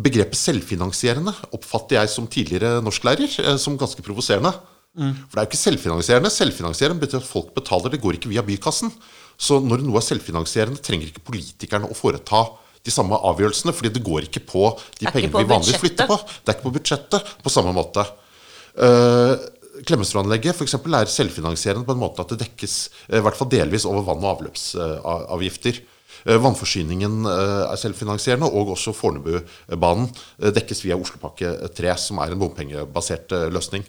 begrepet 0.00 0.38
selvfinansierende 0.40 1.34
oppfatter 1.54 1.98
jeg 2.00 2.10
som 2.10 2.26
tidligere 2.26 2.82
norsklærer 2.82 3.28
eh, 3.44 3.56
som 3.60 3.76
ganske 3.78 4.02
provoserende. 4.02 4.54
Mm. 4.98 5.12
For 5.28 5.34
det 5.34 5.40
er 5.40 5.46
jo 5.46 5.50
ikke 5.50 5.64
selvfinansierende. 5.64 6.32
Selvfinansierende 6.34 7.02
betyr 7.04 7.20
at 7.20 7.28
folk 7.28 7.52
betaler. 7.56 7.92
Det 7.92 8.02
går 8.02 8.18
ikke 8.18 8.32
via 8.32 8.44
bykassen. 8.46 8.92
Så 9.38 9.60
når 9.62 9.84
noe 9.86 10.00
er 10.00 10.06
selvfinansierende, 10.06 10.82
trenger 10.82 11.10
ikke 11.10 11.26
politikerne 11.28 11.90
å 11.90 11.96
foreta 11.96 12.46
de 12.86 12.94
samme 12.94 13.18
avgjørelsene, 13.28 13.74
fordi 13.74 13.92
det 13.94 14.04
går 14.06 14.26
ikke 14.28 14.42
på 14.48 14.64
de 15.00 15.10
pengene 15.10 15.34
vi 15.34 15.50
vanligvis 15.50 15.82
flytter 15.82 16.08
på. 16.08 16.16
Det 16.42 16.52
er 16.52 16.56
ikke 16.56 16.68
på 16.68 16.74
budsjettet 16.78 17.32
på 17.44 17.52
samme 17.52 17.74
måte. 17.76 18.04
Uh, 18.78 19.34
Klemetsrudanlegget 19.86 20.56
for 20.56 20.66
eksempel, 20.66 20.96
er 20.96 21.10
selvfinansierende 21.12 21.86
på 21.86 21.94
en 21.94 22.02
måte 22.02 22.24
at 22.24 22.34
det 22.34 22.42
dekkes 22.46 22.80
uh, 23.10 23.18
i 23.20 23.22
hvert 23.24 23.38
fall 23.38 23.50
delvis 23.52 23.86
over 23.88 24.06
vann- 24.08 24.24
og 24.24 24.34
avløpsavgifter. 24.36 25.82
Eh, 26.26 26.38
vannforsyningen 26.42 27.26
eh, 27.28 27.64
er 27.68 27.78
selvfinansierende, 27.78 28.48
og 28.48 28.72
også 28.74 28.94
Fornebubanen 28.96 30.08
eh, 30.08 30.52
dekkes 30.54 30.82
via 30.84 30.98
Oslopakke 30.98 31.52
3, 31.76 31.94
som 32.00 32.20
er 32.22 32.34
en 32.34 32.42
bompengebasert 32.42 33.34
løsning. 33.52 33.84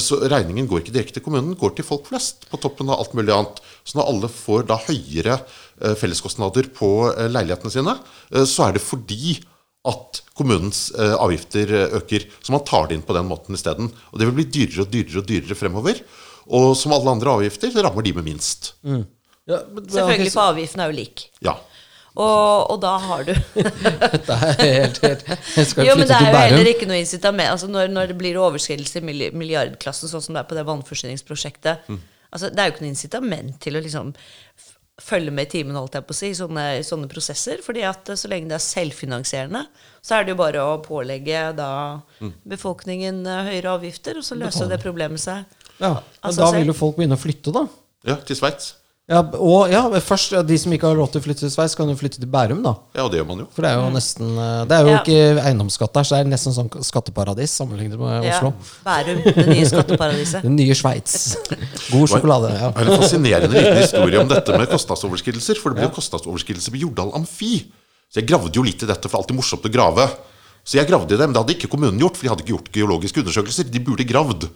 Så 0.00 0.20
regningen 0.30 0.68
går 0.70 0.82
ikke 0.82 0.94
direkte 0.94 1.18
til 1.18 1.26
kommunen, 1.26 1.56
går 1.58 1.76
til 1.76 1.86
folk 1.88 2.08
flest, 2.10 2.48
på 2.50 2.60
toppen 2.62 2.92
av 2.92 3.02
alt 3.02 3.16
mulig 3.16 3.34
annet. 3.34 3.62
Så 3.84 3.98
når 3.98 4.10
alle 4.12 4.30
får 4.32 4.68
da 4.70 4.78
høyere 4.86 5.38
felleskostnader 5.98 6.70
på 6.76 6.88
leilighetene 7.32 7.72
sine, 7.72 7.96
så 8.46 8.68
er 8.68 8.76
det 8.76 8.84
fordi 8.84 9.34
at 9.84 10.20
kommunens 10.34 10.86
avgifter 10.96 11.70
øker. 12.00 12.24
Så 12.40 12.54
man 12.54 12.64
tar 12.64 12.88
det 12.88 12.96
inn 12.96 13.04
på 13.04 13.16
den 13.16 13.28
måten 13.28 13.54
isteden. 13.54 13.90
Og 14.12 14.20
det 14.20 14.26
vil 14.30 14.38
bli 14.38 14.46
dyrere 14.48 14.86
og 14.86 14.92
dyrere 14.92 15.20
og 15.20 15.28
dyrere 15.28 15.58
fremover. 15.58 16.00
Og 16.56 16.72
som 16.76 16.94
alle 16.96 17.12
andre 17.12 17.36
avgifter, 17.38 17.72
det 17.72 17.84
rammer 17.84 18.04
de 18.04 18.14
med 18.16 18.26
minst. 18.26 18.72
Mm. 18.82 19.04
Ja, 19.48 19.60
men, 19.68 19.84
Selvfølgelig, 19.92 20.32
for 20.32 20.54
avgiften 20.54 20.80
er 20.80 20.90
jo 20.90 20.96
lik. 20.96 21.26
Ja. 21.44 21.58
Og, 22.14 22.70
og, 22.70 22.76
da 22.78 22.92
har 23.02 23.24
du 23.26 23.32
Dette 23.58 24.34
er 24.36 24.52
helt, 24.60 25.00
helt 25.02 25.24
Jeg 25.26 25.66
skal 25.66 25.88
jo, 25.88 25.96
flytte 25.98 26.06
til 26.06 26.06
Bærum. 26.06 26.06
Men 26.06 26.06
det 26.06 26.18
er 26.20 26.28
jo 26.30 26.52
heller 26.52 26.70
ikke 26.70 26.86
noe 26.86 26.98
incitament. 27.02 27.50
Altså 27.50 27.70
når, 27.70 27.90
når, 27.90 28.12
det 28.12 28.18
blir 28.20 28.38
overskridelse 28.38 29.02
i 29.02 29.30
milliardklassen, 29.34 30.10
sånn 30.12 30.22
som 30.22 30.36
det 30.36 30.44
er 30.44 30.50
på 30.52 30.58
det 30.58 30.64
vannforsyningsprosjektet 30.68 31.90
mm. 31.90 31.98
altså 32.30 32.52
Det 32.54 32.62
er 32.62 32.70
jo 32.70 32.74
ikke 32.76 32.86
noe 32.86 32.92
incitament 32.94 33.58
til 33.64 33.80
å 33.80 33.82
liksom 33.82 34.14
følge 35.02 35.32
med 35.34 35.48
i 35.48 35.50
timen 35.56 35.76
holdt 35.76 35.96
jeg 35.98 36.06
på 36.06 36.14
å 36.14 36.16
si, 36.16 36.30
i 36.30 36.38
sånne, 36.38 36.64
sånne, 36.86 37.08
prosesser. 37.10 37.62
fordi 37.64 37.82
at 37.88 38.12
så 38.14 38.30
lenge 38.30 38.50
det 38.52 38.58
er 38.58 38.64
selvfinansierende, 38.64 39.64
så 40.04 40.18
er 40.18 40.24
det 40.24 40.34
jo 40.34 40.38
bare 40.38 40.62
å 40.62 40.78
pålegge 40.84 41.48
da 41.58 41.70
mm. 42.20 42.32
befolkningen 42.54 43.24
eh, 43.26 43.50
høyere 43.50 43.74
avgifter, 43.74 44.20
og 44.20 44.26
så 44.26 44.38
løser 44.38 44.70
det 44.70 44.78
problemet 44.84 45.22
seg. 45.22 45.44
Ja, 45.80 45.96
men 46.22 46.38
Da 46.38 46.50
vil 46.54 46.70
jo 46.70 46.76
folk 46.78 46.98
begynne 47.00 47.18
å 47.18 47.22
flytte, 47.22 47.54
da. 47.54 47.66
Ja, 48.06 48.20
til 48.22 48.38
Sveits. 48.38 48.74
Ja, 49.04 49.18
og 49.20 49.68
ja, 49.68 49.82
først, 50.00 50.32
De 50.48 50.56
som 50.56 50.72
ikke 50.72 50.88
har 50.88 50.96
råd 50.96 51.10
til 51.12 51.20
å 51.20 51.24
flytte 51.26 51.42
til 51.44 51.50
Sveits, 51.52 51.74
kan 51.76 51.90
jo 51.92 51.96
flytte 52.00 52.22
til 52.22 52.28
Bærum. 52.32 52.62
da 52.64 52.72
Ja, 52.96 53.04
Det 53.12 53.18
gjør 53.18 53.26
man 53.28 53.42
jo 53.42 53.46
For 53.52 53.66
Det 53.66 53.70
er 53.70 53.82
jo 53.82 53.90
nesten 53.92 54.30
eh, 54.32 54.62
Det 54.64 54.76
er 54.78 54.86
jo 54.86 54.94
ja. 54.94 55.02
ikke 55.02 55.42
eiendomsskatt 55.44 55.92
der, 55.92 56.06
så 56.08 56.16
det 56.16 56.20
er 56.22 56.30
nesten 56.32 56.56
sånn 56.56 56.70
skatteparadis 56.88 57.52
sammenlignet 57.52 58.00
med 58.00 58.24
ja. 58.24 58.38
Oslo. 58.38 58.54
Bærum, 58.86 59.20
det 59.26 59.46
nye 59.50 59.68
skatteparadiset. 59.68 60.40
Det 60.46 60.52
nye 60.54 60.76
Sveits. 60.78 61.36
God 61.92 62.08
sjokolade. 62.14 62.54
Ja. 62.56 62.72
Det 62.72 62.80
er 62.80 62.92
en 62.94 63.02
fascinerende 63.04 63.52
liten 63.52 63.80
historie 63.82 64.24
om 64.24 64.30
dette 64.30 64.56
med 64.56 64.72
kostnadsoverskridelser. 64.74 65.60
For 65.60 65.74
det 65.74 65.82
ble 65.82 65.90
jo 65.90 65.96
kostnadsoverskridelser 66.00 66.72
på 66.72 66.84
Jordal 66.86 67.12
Amfi. 67.20 67.58
Så 68.08 68.22
jeg 68.22 68.30
gravde 68.32 68.56
jo 68.56 68.64
litt 68.64 68.86
i 68.86 68.88
dette, 68.88 69.04
for 69.04 69.12
det 69.12 69.20
er 69.20 69.24
alltid 69.26 69.40
morsomt 69.42 69.68
å 69.68 69.74
grave. 69.74 70.08
Så 70.64 70.78
jeg 70.78 70.88
gravde 70.88 71.12
i 71.12 71.18
det, 71.20 71.26
men 71.28 71.36
det 71.36 71.42
hadde 71.42 71.56
ikke 71.58 71.68
kommunen 71.76 72.00
gjort, 72.00 72.16
for 72.16 72.24
de 72.24 72.32
hadde 72.32 72.44
ikke 72.46 72.54
gjort 72.56 72.72
geologiske 72.72 73.20
undersøkelser. 73.20 73.68
De 73.68 73.84
burde 73.84 74.06
gravd. 74.08 74.48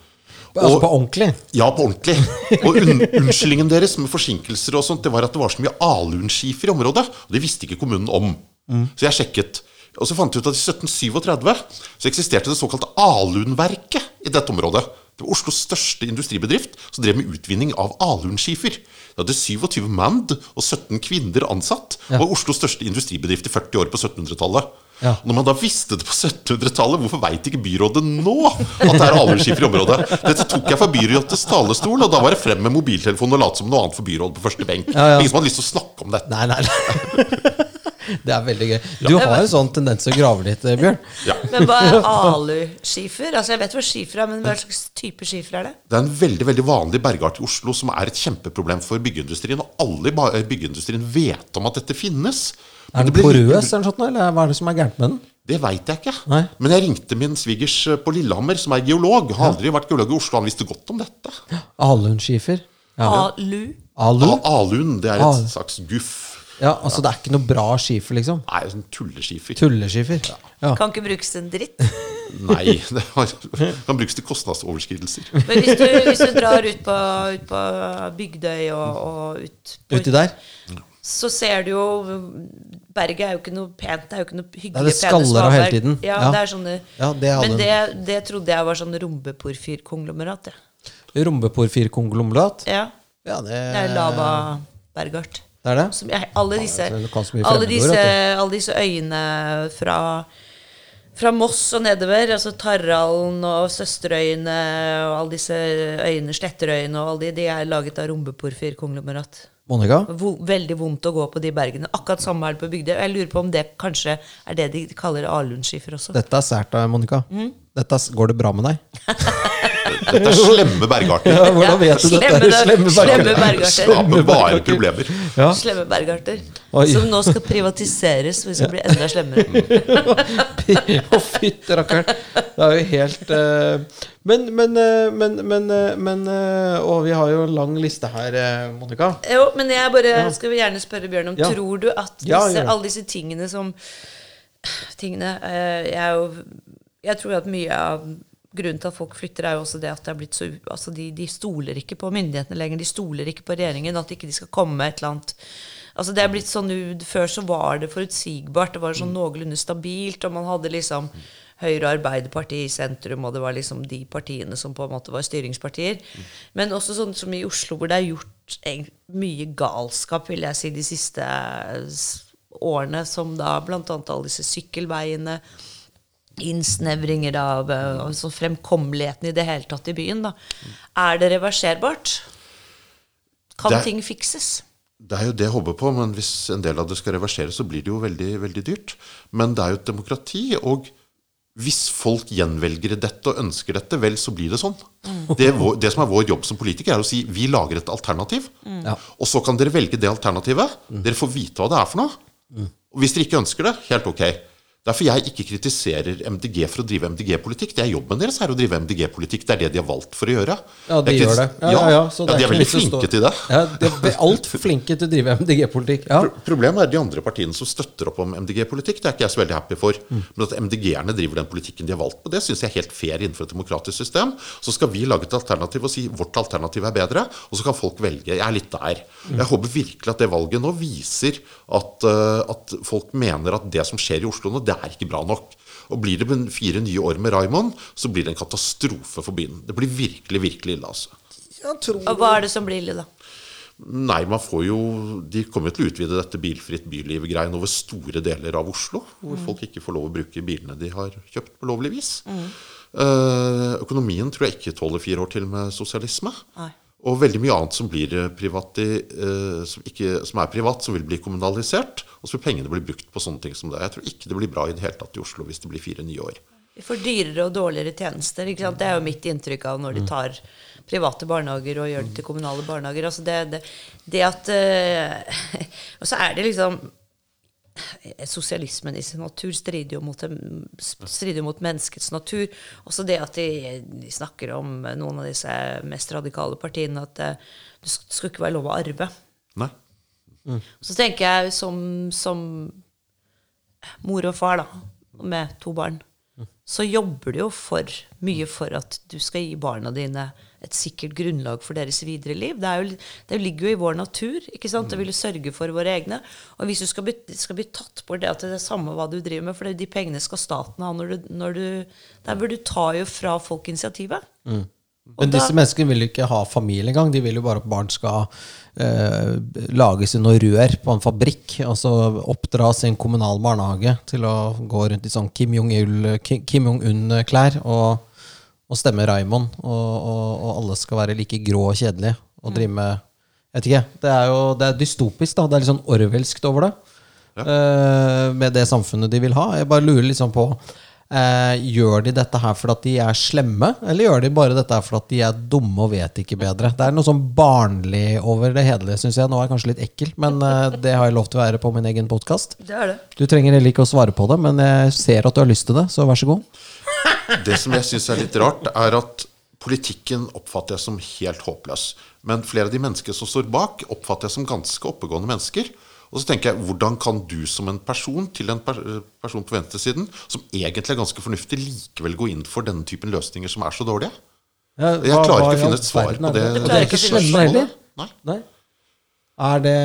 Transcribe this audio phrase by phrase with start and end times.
[0.59, 1.31] Altså på ordentlig?
[1.57, 2.17] Ja, på ordentlig.
[2.63, 5.75] Og un unnskyldningen deres med forsinkelser og sånt, det var at det var så mye
[5.85, 7.07] alunskifer i området.
[7.27, 8.33] Og det visste ikke kommunen om.
[8.69, 8.87] Mm.
[8.95, 9.63] Så jeg sjekket.
[9.99, 11.53] Og så fant jeg ut at i 1737
[11.99, 14.85] så eksisterte det såkalte alunverket i dette området.
[15.19, 18.77] Det var Oslos største industribedrift som drev med utvinning av alunskifer.
[18.79, 21.97] Det hadde 27 mand og 17 kvinner ansatt.
[22.07, 24.71] Det var Oslos største industribedrift i 40 år på 1700-tallet.
[25.05, 25.15] Ja.
[25.23, 29.19] Når man da visste det på 1700-tallet, hvorfor veit ikke byrådet nå at det er
[29.21, 29.99] aldersskifer i området?
[30.25, 33.63] Dette tok jeg fra byrådets talerstol, og da var det frem med mobiltelefonen og late
[33.63, 34.91] som noe annet for byrådet på første benk.
[34.95, 35.23] Ja, ja.
[35.23, 36.33] Ingen som hadde lyst til å snakke om dette.
[36.35, 37.65] Nei, nei, nei.
[38.25, 38.79] Det er veldig gøy.
[39.05, 40.97] Du har en sånn tendens til å grave litt, eh, Bjørn.
[41.29, 41.37] Ja.
[41.53, 43.35] Men hva er aluskifer?
[43.35, 45.75] Altså, jeg vet hva skifer er, men hva slags type skifer er det?
[45.89, 49.61] Det er en veldig veldig vanlig bergart i Oslo som er et kjempeproblem for byggeindustrien.
[49.61, 52.47] Og alle i byggeindustrien vet om at dette finnes.
[52.95, 55.19] Er den porøs, eller noe sånt, eller hva er det som er gærent med den?
[55.49, 56.13] Det veit jeg ikke.
[56.29, 56.43] Nei.
[56.61, 59.31] Men jeg ringte min svigers eh, på Lillehammer, som er geolog.
[59.33, 61.33] Han har aldri vært geolog i Oslo, han visste godt om dette.
[61.85, 62.61] Alunskifer.
[62.99, 63.09] Ja.
[63.29, 63.63] Alu?
[63.97, 64.27] Alu?
[64.45, 66.11] Alun, det er Al- et slags guff.
[66.59, 68.41] Ja, altså det er ikke noe bra skifer, liksom?
[68.49, 69.55] Nei, sånn tulleskifer.
[69.61, 70.25] Tulleskifer.
[70.59, 70.73] Ja.
[70.81, 71.85] Kan ikke brukes til en dritt.
[72.51, 73.31] Nei, det har,
[73.87, 75.29] kan brukes til kostnadsoverskridelser.
[75.39, 76.97] Men hvis du, hvis du drar ut på,
[77.37, 77.63] ut på
[78.19, 80.35] Bygdøy og, og ut på, Uti der?
[81.09, 81.83] Så ser du jo
[82.99, 84.09] Berget er jo ikke noe pent.
[84.11, 84.77] Det er jo ikke noe hyggelig.
[84.77, 85.99] Ja, det skaller av hele tiden.
[86.05, 86.31] Ja, Ja.
[86.35, 90.51] det er sånne Ja, det Men det, det trodde jeg var sånn rombeporfyrkonglomerat.
[90.53, 91.25] Ja.
[91.25, 92.65] Rombeporfyrkonglomerat?
[92.69, 92.87] ja.
[93.29, 94.29] Ja, det, Det er lava
[94.97, 95.43] Bergart.
[95.65, 95.87] Det er det?
[95.95, 96.85] Som jeg, alle disse,
[97.45, 97.99] alle disse,
[98.39, 99.23] alle disse øyene
[99.75, 99.97] fra,
[101.19, 104.57] fra Moss og nedover, altså Tarralen og Søsterøyene
[105.11, 105.53] og alle disse
[106.07, 109.43] øyene, Sletterøyene og alle de, de er laget av rombeporfyrkonglomerat.
[109.69, 110.01] Monica?
[110.49, 111.91] Veldig vondt å gå på de bergene.
[111.93, 112.95] Akkurat samme er det på Bygdøy.
[112.97, 116.17] Jeg lurer på om det kanskje er det de kaller alunskifer også.
[116.17, 117.23] Dette er sært av Monica.
[117.29, 117.53] Mm.
[117.79, 118.81] Dette, går det bra med deg?
[120.09, 121.35] Dette er slemme bergarter.
[121.35, 122.29] Ja, hvordan vet du dette?
[122.29, 123.73] Slemme, Slemme slemme bergarter.
[123.75, 125.11] Skaper bare problemer.
[125.37, 125.49] Ja.
[125.57, 126.43] Slemme bergarter.
[126.79, 126.85] Oi.
[126.93, 129.47] Som nå skal privatiseres, og vi skal bli enda slemmere.
[131.17, 132.09] Å, fytti rakkeren.
[132.59, 136.25] Det er jo helt uh, Men, men, eh, men, men, eh, men
[136.83, 138.35] Og vi har jo en lang liste her,
[138.75, 139.13] Monica.
[139.31, 141.53] Jo, men jeg bare skal gjerne spørre Bjørn om Ja.
[141.55, 143.73] Tror du at disse, Ja, alle disse tingene som
[144.99, 146.29] Tingene eh, Jeg er jo
[147.07, 148.09] Jeg tror at mye av
[148.59, 150.93] grunnen til at folk flytter, er jo også det at det er blitt så Altså,
[150.95, 152.81] de, de stoler ikke på myndighetene lenger.
[152.81, 153.97] De stoler ikke på regjeringen.
[153.97, 155.37] At ikke de skal komme med et eller annet
[155.99, 156.71] Altså det er blitt sånn
[157.03, 158.77] Før så var det forutsigbart.
[158.77, 161.11] Det var sånn noenlunde stabilt, og man hadde liksom
[161.59, 165.11] Høyre og Arbeiderpartiet i sentrum, og det var liksom de partiene som på en måte
[165.11, 165.99] var styringspartier.
[166.55, 168.61] Men også sånn som i Oslo, hvor det er gjort
[169.19, 171.99] mye galskap, vil jeg si, de siste eh,
[172.63, 175.41] årene, som da annet alle disse sykkelveiene,
[176.45, 180.35] innsnevringer av altså fremkommeligheten i det hele tatt i byen, da.
[180.99, 182.21] Er det reverserbart?
[183.59, 184.63] Kan Det ting fikses?
[184.99, 187.59] Det er jo det jeg håper på, men hvis en del av det skal reverseres,
[187.59, 188.97] så blir det jo veldig, veldig dyrt.
[189.31, 190.89] Men det er jo et demokrati, og
[191.59, 194.75] hvis folk gjenvelger dette og ønsker dette, vel, så blir det sånn.
[195.35, 197.81] Det, er vår, det som er vår jobb som politiker, er å si vi lager
[197.81, 198.47] et alternativ.
[198.67, 198.95] Ja.
[199.19, 200.77] Og så kan dere velge det alternativet.
[200.91, 202.69] Dere får vite hva det er for noe.
[202.95, 204.23] Og hvis dere ikke ønsker det, helt ok.
[204.89, 207.75] Derfor jeg ikke kritiserer MDG for å drive MDG-politikk.
[207.77, 209.45] Det er Jobben deres er å drive MDG-politikk.
[209.45, 210.57] Det er det de har valgt for å gjøre.
[210.89, 211.47] Ja, de gjør det.
[211.61, 213.33] Ja, ja, ja, ja, de er veldig flinke til det.
[213.53, 216.09] Ja, de er altfor flinke til å drive MDG-politikk.
[216.09, 216.23] Ja.
[216.25, 219.03] Pro- Problemet er de andre partiene som støtter opp om MDG-politikk.
[219.05, 219.99] Det er ikke jeg så veldig happy for.
[220.09, 222.95] Men at MDG-erne driver den politikken de har valgt på, det syns jeg er helt
[222.97, 224.33] fair innenfor et demokratisk system.
[224.65, 227.77] Så skal vi lage et alternativ og si vårt alternativ er bedre, og så kan
[227.77, 228.33] folk velge.
[228.33, 229.05] Jeg er litt der.
[229.29, 231.39] Jeg håper virkelig at det valget nå viser
[231.77, 235.11] at, uh, at folk mener at det som skjer i Oslo nå, det er ikke
[235.11, 235.55] bra nok.
[235.93, 239.63] Og blir det fire nye år med Raymond, så blir det en katastrofe for byen.
[239.67, 241.15] Det blir virkelig, virkelig ille, altså.
[241.69, 243.07] Og hva er det som blir ille, da?
[243.79, 244.79] Nei, man får jo
[245.31, 249.05] De kommer jo til å utvide dette bilfritt byliv-greien over store deler av Oslo.
[249.23, 252.11] Hvor folk ikke får lov å bruke bilene de har kjøpt på lovlig vis.
[252.27, 256.33] Eh, økonomien tror jeg ikke tåler fire år til med sosialisme.
[256.59, 256.73] Nei.
[257.07, 261.07] Og veldig mye annet som, blir eh, eh, som, ikke, som er privat, som vil
[261.07, 262.03] bli kommunalisert.
[262.19, 263.85] Og så vil pengene bli brukt på sånne ting som det.
[263.85, 265.83] Jeg tror ikke det blir bra i det hele tatt i Oslo hvis det blir
[265.83, 266.41] fire nye år.
[266.79, 268.51] Vi får dyrere og dårligere tjenester.
[268.51, 268.81] Ikke sant?
[268.81, 270.41] Det er jo mitt inntrykk av når de tar
[270.89, 273.09] private barnehager og gjør det til kommunale barnehager.
[273.11, 273.63] Altså det, det,
[274.11, 275.43] det at eh,
[276.01, 276.81] Og så er det liksom
[278.29, 280.25] Sosialismen i sin natur strider jo mot,
[280.79, 282.47] strider mot menneskets natur.
[282.89, 283.49] Også det at de,
[284.03, 285.53] de snakker om noen av disse
[285.89, 287.31] mest radikale partiene, at det,
[287.85, 289.11] det skulle ikke være lov å arve.
[289.59, 289.71] Nei.
[290.81, 291.79] Så tenker jeg som,
[292.15, 292.39] som
[294.07, 294.83] mor og far, da,
[295.29, 296.01] med to barn,
[296.69, 297.89] så jobber du jo for
[298.25, 300.29] mye for at du skal gi barna dine
[300.65, 302.57] et sikkert grunnlag for deres videre liv.
[302.59, 302.97] Det, er jo,
[303.31, 304.95] det ligger jo i vår natur ikke sant?
[304.95, 306.21] å ville sørge for våre egne.
[306.59, 309.07] Og hvis du skal bli, skal bli tatt bort det at det er samme hva
[309.11, 311.67] du driver med, for de pengene skal staten ha når du, når du
[312.27, 314.27] Der bør du ta jo fra folk initiativet.
[314.49, 314.67] Mm.
[315.17, 317.09] Men disse menneskene vil jo ikke ha familie engang.
[317.13, 318.27] De vil jo bare at barn skal
[318.77, 319.39] eh,
[319.73, 321.61] lages i noe rør på en fabrikk.
[321.65, 321.93] Altså
[322.29, 328.05] oppdras i en kommunal barnehage til å gå rundt i sånn Kim Jong-un-klær Jong-un-klær og,
[328.69, 329.55] og stemme Raymond.
[329.63, 332.91] Og, og, og alle skal være like grå og kjedelige og drive med
[333.49, 333.85] Jeg vet ikke.
[334.05, 335.37] Det er jo det er dystopisk.
[335.37, 336.73] da Det er litt sånn orwellskt over det.
[337.39, 339.47] eh, med det samfunnet de vil ha.
[339.57, 340.51] Jeg bare lurer liksom på
[341.15, 344.77] uh, gjør de dette her fordi at de er slemme, eller gjør de bare dette
[344.77, 346.73] her fordi at de er dumme og vet ikke bedre?
[346.77, 349.31] Det er noe sånn barnlig over det hele, syns jeg.
[349.31, 351.63] Nå er jeg kanskje litt ekkel, men uh, det har jeg lov til å være
[351.63, 352.59] på min egen podkast.
[352.61, 352.99] Det det.
[353.19, 355.69] Du trenger heller ikke å svare på det, men jeg ser at du har lyst
[355.69, 356.45] til det, så vær så god.
[357.45, 359.27] Det som jeg syns er litt rart, er at
[359.63, 361.91] politikken oppfatter jeg som helt håpløs.
[362.29, 365.71] Men flere av de menneskene som står bak, oppfatter jeg som ganske oppegående mennesker.
[366.09, 368.79] Og så tenker jeg, Hvordan kan du som en person til en per
[369.21, 373.53] person på venstresiden, som egentlig er ganske fornuftig, likevel gå inn for denne typen løsninger
[373.53, 374.15] som er så dårlige?
[374.79, 376.33] Ja, Jeg klarer ikke å finne et svar på det.
[376.39, 376.63] det.
[376.63, 377.75] Og de er ikke slemme heller.
[377.99, 378.09] Nei.
[378.31, 378.39] Nei.
[379.39, 379.79] Er det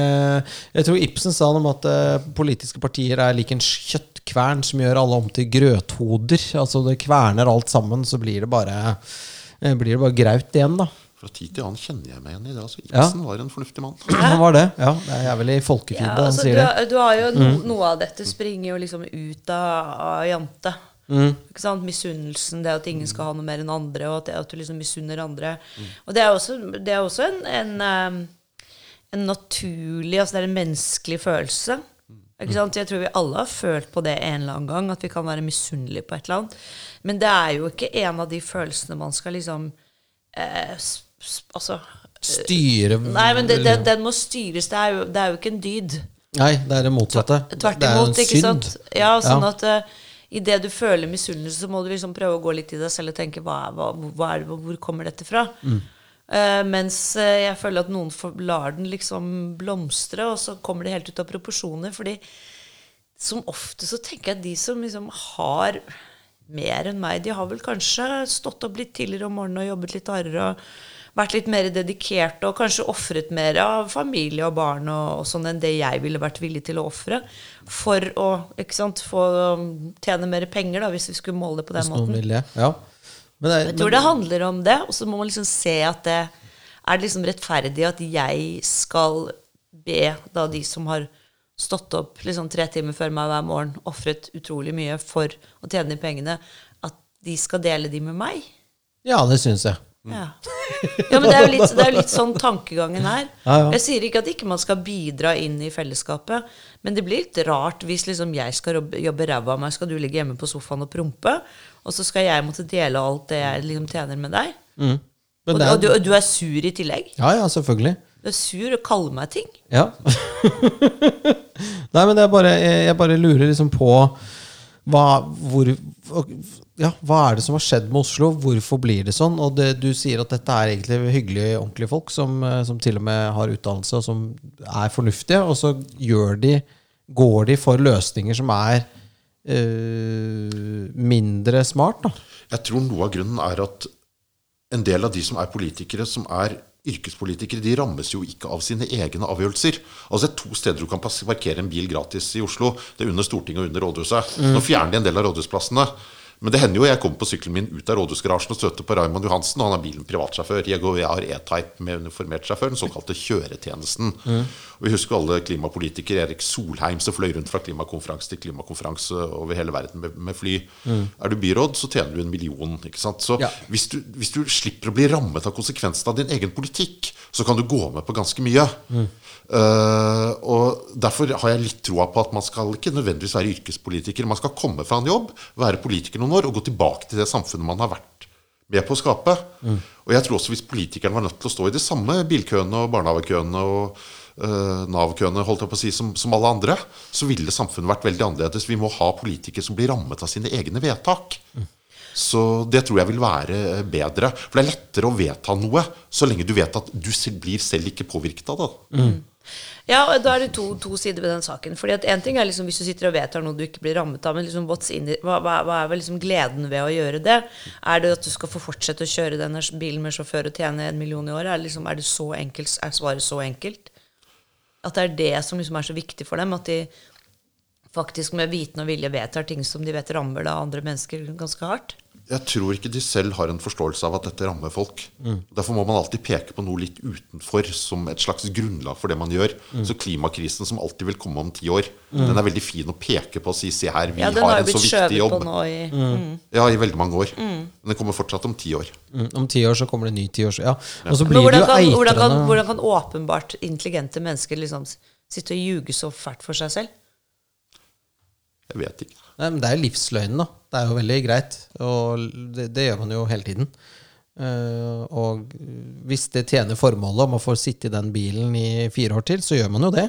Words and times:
Jeg 0.73 0.85
tror 0.87 0.97
Ibsen 0.97 1.33
sa 1.33 1.49
noe 1.53 1.61
om 1.61 1.69
at 1.69 1.85
eh, 1.85 2.23
politiske 2.37 2.81
partier 2.81 3.19
er 3.21 3.35
lik 3.37 3.51
en 3.53 3.61
kjøttkvern 4.25 4.63
som 4.63 4.79
gjør 4.81 4.99
alle 5.01 5.17
om 5.21 5.29
til 5.33 5.49
grøthoder. 5.51 6.43
Altså 6.59 6.83
det 6.87 6.97
kverner 7.03 7.47
alt 7.49 7.69
sammen, 7.69 8.03
så 8.05 8.17
blir 8.21 8.41
det 8.41 8.49
bare 8.49 8.97
eh, 9.61 9.73
Blir 9.75 9.95
det 9.97 9.99
bare 10.01 10.15
graut 10.15 10.55
igjen, 10.55 10.77
da. 10.79 10.87
Fra 11.19 11.27
tid 11.31 11.53
til 11.55 11.63
annen 11.63 11.77
kjenner 11.79 12.09
jeg 12.13 12.21
meg 12.23 12.33
igjen 12.33 12.47
i 12.47 12.53
det. 12.53 12.61
altså 12.63 12.81
Ja. 12.89 13.03
Ibsen 13.05 13.23
var 13.25 13.39
en 13.39 13.49
fornuftig 13.51 13.81
mann. 13.83 13.95
Han 14.23 14.39
var 14.39 14.53
det. 14.55 14.65
Ja, 14.77 14.93
det 15.07 15.19
er 15.31 15.35
vel 15.39 15.49
i 15.53 15.59
Folkefiende 15.63 16.09
Ja, 16.09 16.15
han 16.15 16.25
altså, 16.31 16.41
sier 16.43 16.55
du, 16.55 16.59
det. 16.59 16.65
har- 16.67 16.89
du 16.89 16.97
har 16.99 17.13
jo 17.19 17.29
no, 17.37 17.51
Noe 17.73 17.91
av 17.93 17.99
dette 18.01 18.25
springer 18.27 18.71
jo 18.73 18.79
liksom 18.81 19.05
ut 19.07 19.49
av, 19.49 19.93
av 20.07 20.25
jante. 20.27 20.73
Ikke 21.13 21.59
sant? 21.61 21.83
Misunnelsen, 21.83 22.63
det 22.63 22.71
at 22.73 22.87
ingen 22.87 23.07
skal 23.07 23.25
ha 23.29 23.33
noe 23.35 23.43
mer 23.45 23.59
enn 23.61 23.69
andre, 23.69 24.07
og 24.09 24.21
at, 24.21 24.29
det, 24.31 24.35
at 24.39 24.49
du 24.49 24.55
liksom 24.57 24.77
misunner 24.79 25.19
andre. 25.19 25.57
Og 26.07 26.15
det 26.15 26.23
er 26.23 26.31
også, 26.31 26.55
det 26.79 26.93
er 26.95 27.03
også 27.03 27.27
en, 27.27 27.41
en, 27.45 27.73
um, 27.83 28.21
en 29.13 29.25
naturlig 29.27 30.19
Altså 30.23 30.37
det 30.37 30.41
er 30.41 30.47
en 30.49 30.55
menneskelig 30.57 31.19
følelse. 31.23 31.79
Jeg 32.51 32.87
tror 32.89 33.01
vi 33.03 33.11
alle 33.19 33.41
har 33.41 33.49
følt 33.49 33.89
på 33.93 34.03
det 34.05 34.17
en 34.19 34.41
eller 34.41 34.59
annen 34.59 34.69
gang, 34.69 34.91
at 34.91 35.03
vi 35.03 35.09
kan 35.11 35.25
være 35.25 35.45
misunnelige 35.45 36.05
på 36.07 36.17
et 36.17 36.27
eller 36.27 36.43
annet. 36.43 36.55
Men 37.03 37.19
det 37.21 37.31
er 37.31 37.51
jo 37.57 37.69
ikke 37.71 37.91
en 38.03 38.23
av 38.23 38.29
de 38.31 38.39
følelsene 38.43 38.99
man 38.99 39.15
skal 39.15 39.37
liksom 39.37 39.71
eh, 40.35 40.73
Altså 41.55 41.77
Styre 42.23 42.97
Nei, 42.99 43.29
men 43.35 43.47
det, 43.47 43.59
det, 43.65 43.77
den 43.85 44.03
må 44.03 44.11
styres. 44.15 44.69
Det 44.71 44.79
er, 44.79 44.95
jo, 44.95 45.05
det 45.11 45.19
er 45.21 45.31
jo 45.31 45.39
ikke 45.39 45.51
en 45.51 45.61
dyd. 45.63 45.95
Nei, 46.39 46.53
det 46.67 46.77
er 46.77 46.87
det 46.87 46.93
motsatte. 46.95 47.39
Tvert 47.51 47.81
det 47.81 47.89
er 47.89 47.97
imot, 47.99 48.13
en 48.13 48.23
ikke 48.23 48.39
synd. 48.39 48.67
sant? 48.67 48.93
Ja, 48.95 49.11
sånn 49.23 49.43
Ja. 49.43 49.51
at 49.51 49.65
uh, 49.67 49.97
idet 50.39 50.63
du 50.63 50.69
føler 50.73 51.09
misunnelse, 51.11 51.57
så 51.59 51.69
må 51.69 51.83
du 51.83 51.91
liksom 51.91 52.15
prøve 52.15 52.39
å 52.39 52.41
gå 52.43 52.55
litt 52.55 52.71
i 52.73 52.79
deg 52.79 52.91
selv 52.93 53.13
og 53.13 53.17
tenke 53.19 53.43
hva, 53.43 53.57
hva, 53.75 53.91
hva 53.93 54.31
det, 54.39 54.47
hvor 54.49 54.79
kommer 54.81 55.09
dette 55.09 55.27
fra? 55.27 55.45
Mm. 55.61 55.81
Eh, 56.33 56.63
mens 56.65 56.97
eh, 57.21 57.43
jeg 57.45 57.59
føler 57.61 57.85
at 57.85 57.91
noen 57.93 58.09
får, 58.13 58.33
lar 58.41 58.73
den 58.77 58.89
liksom 58.89 59.27
blomstre, 59.59 60.31
og 60.31 60.39
så 60.41 60.57
kommer 60.65 60.87
det 60.87 60.95
helt 60.95 61.11
ut 61.11 61.21
av 61.21 61.29
proporsjoner. 61.29 61.93
fordi 61.93 62.17
som 63.23 63.43
ofte 63.47 63.87
så 63.87 63.99
tenker 64.03 64.33
jeg 64.33 64.39
at 64.39 64.43
de 64.43 64.55
som 64.59 64.81
liksom 64.81 65.05
har 65.13 65.77
mer 66.53 66.89
enn 66.89 66.99
meg, 66.99 67.21
de 67.23 67.31
har 67.35 67.47
vel 67.47 67.61
kanskje 67.63 68.25
stått 68.27 68.65
opp 68.67 68.75
litt 68.79 68.91
tidligere 68.97 69.29
om 69.29 69.37
morgenen 69.39 69.61
og 69.63 69.69
jobbet 69.69 69.95
litt 69.95 70.11
hardere 70.11 70.49
og 70.49 70.65
vært 71.13 71.35
litt 71.37 71.49
mer 71.51 71.69
dedikerte 71.69 72.49
og 72.49 72.57
kanskje 72.57 72.87
ofret 72.89 73.29
mer 73.35 73.59
av 73.61 73.91
familie 73.93 74.47
og 74.47 74.55
barn 74.57 74.89
og, 74.89 75.21
og 75.21 75.27
sånn 75.29 75.45
enn 75.51 75.61
det 75.61 75.75
jeg 75.75 76.01
ville 76.03 76.21
vært 76.21 76.41
villig 76.41 76.63
til 76.67 76.81
å 76.81 76.87
ofre 76.89 77.21
for 77.69 78.09
å 78.19 78.29
ikke 78.59 78.75
sant, 78.75 79.03
få 79.05 79.27
um, 79.53 79.67
tjene 80.03 80.29
mer 80.29 80.47
penger, 80.51 80.81
da, 80.83 80.89
hvis 80.93 81.11
vi 81.11 81.17
skulle 81.19 81.37
måle 81.37 81.61
det 81.61 81.67
på 81.69 81.77
den 81.77 81.85
Hvis 81.85 81.93
noen 81.93 82.07
måten. 82.07 82.17
vil 82.17 82.33
det. 82.33 82.43
Ja. 82.57 82.73
Men 83.43 83.51
det, 83.51 83.59
Jeg 83.65 83.77
tror 83.81 83.91
det 83.91 84.03
handler 84.05 84.45
om 84.47 84.63
det, 84.63 84.79
og 84.87 84.95
så 84.95 85.05
må 85.05 85.19
man 85.19 85.27
liksom 85.27 85.47
se 85.47 85.75
at 85.83 86.05
det 86.07 86.21
er 86.23 86.99
det 86.99 87.05
liksom 87.05 87.25
rettferdig 87.27 87.85
at 87.87 87.99
jeg 87.99 88.63
skal 88.67 89.27
be 89.83 90.13
da 90.35 90.47
de 90.51 90.63
som 90.67 90.87
har 90.91 91.07
stått 91.59 91.93
opp 91.97 92.21
liksom 92.25 92.49
tre 92.51 92.65
timer 92.71 92.95
før 92.97 93.11
meg 93.13 93.29
hver 93.29 93.45
morgen, 93.45 93.73
ofret 93.87 94.29
utrolig 94.35 94.73
mye 94.75 94.97
for 95.01 95.31
å 95.61 95.69
tjene 95.69 95.93
de 95.93 95.99
pengene, 96.01 96.37
at 96.83 96.95
de 97.23 97.35
skal 97.39 97.61
dele 97.63 97.91
de 97.91 98.01
med 98.03 98.17
meg. 98.19 98.43
ja, 99.07 99.21
det 99.27 99.39
syns 99.43 99.67
jeg. 99.67 99.79
Ja. 100.03 100.25
ja, 101.11 101.19
men 101.21 101.29
det 101.29 101.35
er 101.37 101.45
jo 101.45 101.51
litt, 101.53 101.73
det 101.77 101.83
er 101.85 101.93
litt 101.95 102.11
sånn 102.11 102.33
tankegangen 102.35 103.05
her. 103.07 103.27
Ja, 103.47 103.55
ja. 103.61 103.69
Jeg 103.75 103.83
sier 103.85 104.03
ikke 104.07 104.19
at 104.23 104.27
ikke 104.33 104.47
man 104.51 104.59
skal 104.59 104.81
bidra 104.83 105.31
inn 105.39 105.55
i 105.63 105.69
fellesskapet, 105.71 106.49
men 106.83 106.97
det 106.97 107.05
blir 107.07 107.21
litt 107.23 107.39
rart 107.47 107.85
hvis 107.87 108.03
liksom 108.09 108.33
jeg 108.35 108.55
skal 108.57 108.81
jobbe, 108.81 109.27
ræva 109.29 109.55
av 109.55 109.61
meg, 109.63 109.71
skal 109.75 109.87
du 109.87 109.95
ligge 109.95 110.19
hjemme 110.19 110.35
på 110.39 110.49
sofaen 110.49 110.83
og 110.83 110.91
prompe, 110.91 111.37
og 111.83 111.95
så 111.95 112.03
skal 112.07 112.27
jeg 112.27 112.43
måtte 112.47 112.67
dele 112.67 112.99
alt 112.99 113.29
det 113.31 113.39
jeg 113.45 113.65
liksom 113.69 113.87
tjener 113.91 114.19
med 114.19 114.35
deg. 114.35 114.51
Men 114.83 114.99
Og, 115.55 115.59
det 115.59 115.67
og, 115.71 115.79
du, 115.81 115.87
er, 115.87 115.95
og 115.97 116.03
du 116.03 116.11
er 116.15 116.23
sur 116.23 116.67
i 116.67 116.71
tillegg. 116.75 117.13
ja, 117.19 117.33
ja, 117.39 117.47
selvfølgelig. 117.51 117.95
Du 118.23 118.29
er 118.31 118.35
sur 118.37 118.71
og 118.77 118.83
kaller 118.87 119.11
meg 119.15 119.31
ting. 119.35 119.49
Ja. 119.71 119.89
Nei, 121.93 122.03
men 122.07 122.15
det 122.15 122.23
er 122.23 122.31
bare, 122.31 122.53
jeg, 122.59 122.85
jeg 122.87 122.97
bare 122.99 123.17
lurer 123.19 123.47
liksom 123.49 123.71
på 123.73 123.89
hva, 124.83 125.23
hvor, 125.23 125.69
ja, 126.79 126.89
hva 127.07 127.19
er 127.29 127.37
det 127.37 127.45
som 127.45 127.55
har 127.55 127.63
skjedd 127.63 127.85
med 127.87 128.01
Oslo? 128.01 128.33
Hvorfor 128.43 128.81
blir 128.83 129.05
det 129.07 129.13
sånn? 129.15 129.37
Og 129.39 129.55
det, 129.55 129.69
du 129.79 129.93
sier 129.95 130.19
at 130.19 130.33
dette 130.33 130.57
er 130.57 130.73
egentlig 130.73 131.13
hyggelige, 131.13 131.59
ordentlige 131.61 131.91
folk 131.93 132.11
som, 132.11 132.41
eh, 132.43 132.59
som 132.67 132.81
til 132.83 132.99
og 132.99 133.05
med 133.07 133.21
har 133.37 133.53
utdannelse, 133.53 134.01
og 134.01 134.03
som 134.03 134.25
er 134.67 134.91
fornuftige, 134.91 135.39
og 135.39 135.55
så 135.59 135.71
de, 135.77 136.57
går 137.15 137.47
de 137.51 137.57
for 137.59 137.79
løsninger 137.79 138.35
som 138.35 138.51
er 138.55 138.81
eh, 139.47 140.91
mindre 141.13 141.63
smart, 141.67 142.03
da. 142.03 142.11
Jeg 142.53 142.67
tror 142.67 142.83
noe 142.83 143.07
av 143.07 143.15
grunnen 143.15 143.39
er 143.43 143.63
at 143.63 143.87
en 144.73 144.83
del 144.83 145.07
av 145.07 145.13
de 145.13 145.23
som 145.23 145.39
er 145.39 145.51
politikere, 145.53 146.05
som 146.09 146.27
er 146.33 146.57
yrkespolitikere, 146.83 147.63
de 147.63 147.75
rammes 147.79 148.09
jo 148.11 148.23
ikke 148.27 148.49
av 148.51 148.63
sine 148.65 148.87
egne 148.91 149.27
avgjørelser. 149.29 149.77
Altså 150.09 150.27
Det 150.27 150.31
er 150.33 150.41
to 150.41 150.57
steder 150.59 150.83
du 150.83 150.89
kan 150.91 150.99
parkere 151.03 151.63
en 151.63 151.71
bil 151.71 151.87
gratis 151.87 152.33
i 152.35 152.43
Oslo. 152.43 152.73
Det 152.97 153.05
er 153.05 153.13
under 153.13 153.23
Stortinget 153.23 153.63
og 153.63 153.69
under 153.71 153.85
Rådhuset. 153.87 154.35
Nå 154.51 154.59
fjerner 154.63 154.91
de 154.91 154.99
en 154.99 155.07
del 155.07 155.17
av 155.17 155.29
rådhusplassene. 155.29 155.87
Men 156.43 156.51
det 156.51 156.59
hender 156.59 156.81
jo 156.81 156.87
jeg 156.89 156.99
kommer 156.99 157.15
på 157.21 157.27
sykkelen 157.29 157.53
min 157.55 157.67
ut 157.71 157.87
av 157.87 157.95
rådhusgarasjen 158.01 158.51
og 158.51 158.57
støter 158.59 158.83
på 158.83 158.97
Raymond 158.99 159.23
Johansen, 159.23 159.61
og 159.63 159.69
han 159.69 159.77
er 159.77 159.83
bilen 159.85 160.03
privatsjåfør. 160.03 160.65
Jeg, 160.67 160.81
går, 160.83 160.97
jeg 160.99 161.07
har 161.07 161.27
E-Type 161.37 161.85
med 161.87 162.01
uniformert 162.03 162.43
sjåfør, 162.49 162.73
den 162.73 162.81
såkalte 162.81 163.15
kjøretjenesten. 163.15 164.11
Og 164.79 164.87
Vi 164.87 164.93
husker 164.93 165.15
alle 165.17 165.39
klimapolitikere. 165.45 166.23
Erik 166.27 166.41
Solheim 166.43 166.99
som 167.03 167.15
fløy 167.15 167.33
rundt 167.35 167.51
fra 167.51 167.61
klimakonferanse 167.63 168.29
til 168.31 168.41
klimakonferanse 168.47 169.15
over 169.37 169.55
hele 169.57 169.73
verden 169.75 170.01
med, 170.03 170.15
med 170.17 170.35
fly. 170.37 170.55
Er 170.87 171.29
du 171.29 171.37
byråd, 171.39 171.75
så 171.79 171.89
tjener 171.91 172.15
du 172.15 172.21
en 172.23 172.31
million. 172.33 172.77
ikke 172.83 172.99
sant? 172.99 173.21
Så 173.21 173.39
Ja. 173.39 173.49
hvis, 173.69 173.87
du, 173.91 173.99
hvis 174.17 174.31
du 174.33 174.43
slipper 174.45 174.89
å 174.91 174.95
bli 174.95 175.07
rammet 175.11 175.45
av 175.45 175.53
konsekvensene 175.55 176.09
av 176.13 176.17
din 176.21 176.33
egen 176.35 176.51
politikk, 176.51 177.11
så 177.33 177.45
kan 177.45 177.57
du 177.57 177.63
gå 177.63 177.91
med 177.93 178.05
på 178.05 178.13
ganske 178.13 178.41
mye. 178.45 178.67
Eh, 178.93 180.31
og 180.43 180.83
Derfor 180.95 181.33
har 181.41 181.53
jeg 181.53 181.63
litt 181.65 181.81
troa 181.85 182.07
på 182.13 182.21
at 182.23 182.33
man 182.35 182.45
skal 182.45 182.73
ikke 182.77 182.93
nødvendigvis 182.95 183.35
være 183.35 183.51
yrkespolitiker. 183.57 184.27
Man 184.29 184.39
skal 184.39 184.55
komme 184.57 184.85
fra 184.87 185.01
en 185.01 185.09
jobb, 185.09 185.33
være 185.59 185.81
politiker 185.83 186.21
noen 186.21 186.37
år 186.39 186.47
og 186.49 186.59
gå 186.59 186.67
tilbake 186.69 187.09
til 187.09 187.19
det 187.21 187.27
samfunnet 187.29 187.65
man 187.67 187.81
har 187.83 187.91
vært 187.97 188.27
med 188.73 188.85
på 188.87 188.95
å 188.95 188.97
skape. 188.99 189.35
Og 190.07 190.13
jeg 190.15 190.23
tror 190.25 190.37
også 190.39 190.53
hvis 190.53 190.63
politikerne 190.65 191.13
var 191.17 191.25
nødt 191.27 191.39
til 191.39 191.49
å 191.49 191.53
stå 191.53 191.67
i 191.69 191.73
de 191.75 191.81
samme 191.83 192.15
bilkøene 192.29 192.85
og 192.85 192.91
barnehagekøene 192.95 193.59
og 193.67 193.97
uh, 193.97 193.99
Nav-køene 194.37 195.45
holdt 195.45 195.65
jeg 195.65 195.71
på 195.71 195.77
å 195.77 195.81
si, 195.83 195.91
som, 195.93 196.13
som 196.17 196.33
alle 196.33 196.49
andre, 196.55 196.77
så 197.13 197.27
ville 197.29 197.53
samfunnet 197.53 197.91
vært 197.91 198.07
veldig 198.07 198.27
annerledes. 198.27 198.65
Vi 198.69 198.79
må 198.79 198.89
ha 198.95 199.11
politikere 199.17 199.65
som 199.65 199.77
blir 199.77 199.91
rammet 199.93 200.25
av 200.25 200.31
sine 200.31 200.51
egne 200.53 200.81
vedtak. 200.83 201.37
Så 202.13 202.63
det 202.69 202.85
tror 202.85 203.01
jeg 203.01 203.09
vil 203.09 203.21
være 203.21 203.83
bedre. 203.89 204.29
For 204.37 204.59
det 204.59 204.63
er 204.63 204.71
lettere 204.71 205.09
å 205.09 205.17
vedta 205.17 205.57
noe 205.57 205.83
så 206.13 206.29
lenge 206.29 206.45
du 206.45 206.53
vet 206.55 206.81
at 206.81 206.89
du 206.93 207.11
selv 207.13 207.41
blir 207.43 207.61
selv 207.61 207.89
ikke 207.89 208.09
påvirket 208.09 208.51
av 208.53 208.61
det. 208.61 208.73
Ja, 209.89 210.05
og 210.07 210.21
da 210.23 210.37
er 210.37 210.45
det 210.45 210.53
to, 210.55 210.69
to 210.79 210.95
sider 210.95 211.25
ved 211.25 211.33
den 211.33 211.43
saken. 211.43 211.73
Fordi 211.75 211.97
at 211.97 212.05
en 212.07 212.21
ting 212.23 212.37
er 212.39 212.47
liksom 212.47 212.69
hvis 212.69 212.79
du 212.79 212.85
sitter 212.87 213.09
og 213.09 213.15
vedtar 213.17 213.43
noe 213.43 213.57
du 213.57 213.65
ikke 213.65 213.81
blir 213.83 213.97
rammet 213.99 214.23
av, 214.23 214.37
men 214.37 214.45
liksom 214.47 214.69
in 214.95 215.09
hva, 215.25 215.41
hva 215.43 215.79
er 215.81 215.89
vel 215.91 215.99
liksom 215.99 216.21
gleden 216.23 216.69
ved 216.71 216.85
å 216.85 216.93
gjøre 216.93 217.19
det? 217.25 217.41
Er 217.81 218.03
det 218.03 218.13
at 218.15 218.23
du 218.23 218.31
skal 218.31 218.51
få 218.51 218.61
fortsette 218.63 219.03
å 219.03 219.13
kjøre 219.15 219.41
denne 219.41 219.59
bilen 219.81 220.05
med 220.05 220.15
sjåfør 220.15 220.47
og 220.47 220.61
tjene 220.61 220.87
en 220.87 221.01
million 221.01 221.27
i 221.27 221.35
året? 221.35 221.51
Er, 221.57 221.65
liksom, 221.65 221.89
er, 221.89 221.99
det 221.99 222.07
så 222.07 222.29
enkelt, 222.37 222.77
er 222.79 222.95
svaret 222.95 223.25
så 223.25 223.41
enkelt? 223.43 223.91
At 224.83 224.95
det 224.95 225.03
er 225.03 225.17
det 225.17 225.45
som 225.47 225.59
liksom 225.61 225.79
er 225.79 225.87
så 225.87 225.95
viktig 225.95 226.27
for 226.27 226.39
dem? 226.39 226.53
At 226.53 226.67
de 226.67 226.79
faktisk 227.93 228.33
med 228.37 228.49
viten 228.53 228.81
og 228.83 228.89
vilje 228.89 229.11
vedtar 229.13 229.45
ting 229.49 229.63
som 229.67 229.83
de 229.85 229.93
vet 229.95 230.13
rammer 230.15 230.47
da 230.47 230.59
andre 230.61 230.81
mennesker 230.85 231.27
ganske 231.37 231.65
hardt? 231.69 231.97
Jeg 232.23 232.39
tror 232.47 232.71
ikke 232.71 232.87
de 232.87 233.01
selv 233.03 233.33
har 233.35 233.51
en 233.51 233.57
forståelse 233.59 234.05
av 234.07 234.13
at 234.15 234.29
dette 234.29 234.45
rammer 234.47 234.71
folk. 234.71 235.01
Derfor 235.51 235.75
må 235.75 235.83
man 235.83 235.97
alltid 235.99 236.21
peke 236.23 236.55
på 236.55 236.63
noe 236.63 236.79
litt 236.79 237.01
utenfor 237.03 237.67
som 237.75 238.05
et 238.07 238.23
slags 238.23 238.45
grunnlag 238.55 238.95
for 238.95 239.11
det 239.11 239.17
man 239.19 239.33
gjør. 239.33 239.51
Så 239.83 239.97
klimakrisen 239.99 240.69
som 240.69 240.79
alltid 240.79 241.09
vil 241.09 241.19
komme 241.19 241.43
om 241.43 241.51
ti 241.51 241.67
år, 241.67 241.89
den 242.15 242.31
er 242.31 242.47
veldig 242.47 242.63
fin 242.63 242.87
å 242.87 242.95
peke 242.95 243.43
på 243.43 243.51
og 243.51 243.57
si 243.59 243.73
se 243.75 243.91
her, 243.91 244.15
vi 244.15 244.23
Ja, 244.23 244.31
har 244.31 244.39
har 244.39 244.61
en 244.61 244.69
så 244.69 244.71
blitt 244.71 244.79
viktig 244.79 244.93
skjøvet 244.93 245.17
jobb. 245.19 245.35
på 245.35 245.41
nå 245.49 245.57
i 245.67 245.75
mm. 245.91 246.39
Ja, 246.55 246.69
i 246.71 246.79
veldig 246.79 247.01
mange 247.03 247.19
år. 247.25 247.35
Men 247.35 247.91
den 247.91 247.99
kommer 247.99 248.15
fortsatt 248.15 248.47
om 248.47 248.55
ti 248.55 248.71
år. 248.79 248.87
Mm, 249.11 249.27
om 249.43 249.51
ti 249.51 249.67
år 249.67 249.75
så 249.83 249.89
kommer 249.91 250.07
det 250.07 250.15
en 250.15 250.21
ny 250.23 250.27
tiårs... 250.31 250.63
Ja. 250.63 250.77
Og 250.79 251.19
så 251.19 251.27
Men 251.27 251.35
blir 251.35 251.41
det 251.41 251.43
hvordan 251.43 251.59
jo 251.59 251.67
kan, 251.67 251.91
hvordan, 251.99 252.21
kan, 252.23 252.39
hvordan 252.47 252.71
kan 252.71 252.83
åpenbart 252.95 253.59
intelligente 253.59 254.23
mennesker 254.23 254.63
liksom 254.63 254.87
sitte 254.87 255.57
og 255.57 255.59
ljuge 255.59 255.91
så 255.91 256.07
fælt 256.07 256.47
for 256.47 256.55
seg 256.55 256.71
selv? 256.71 256.99
Jeg 258.73 258.81
vet 258.81 259.05
ikke. 259.05 259.19
Nei, 259.39 259.49
men 259.49 259.59
Det 259.61 259.69
er 259.69 259.77
jo 259.77 259.83
livsløgnen, 259.87 260.43
da. 260.43 260.47
Det 260.73 260.79
er 260.79 260.89
jo 260.89 260.97
veldig 260.97 261.19
greit. 261.25 261.59
Og 261.85 262.25
det, 262.55 262.69
det 262.73 262.87
gjør 262.87 263.03
man 263.03 263.13
jo 263.15 263.27
hele 263.29 263.45
tiden. 263.47 263.69
Uh, 264.33 265.05
og 265.13 265.43
hvis 266.09 266.25
det 266.33 266.47
tjener 266.49 266.77
formålet 266.77 267.27
om 267.27 267.35
å 267.37 267.41
få 267.41 267.53
sitte 267.59 267.85
i 267.85 267.93
den 267.93 268.09
bilen 268.13 268.55
i 268.57 268.89
fire 268.93 269.19
år 269.19 269.25
til, 269.29 269.43
så 269.45 269.59
gjør 269.59 269.69
man 269.75 269.85
jo 269.85 269.91
det. 269.93 270.07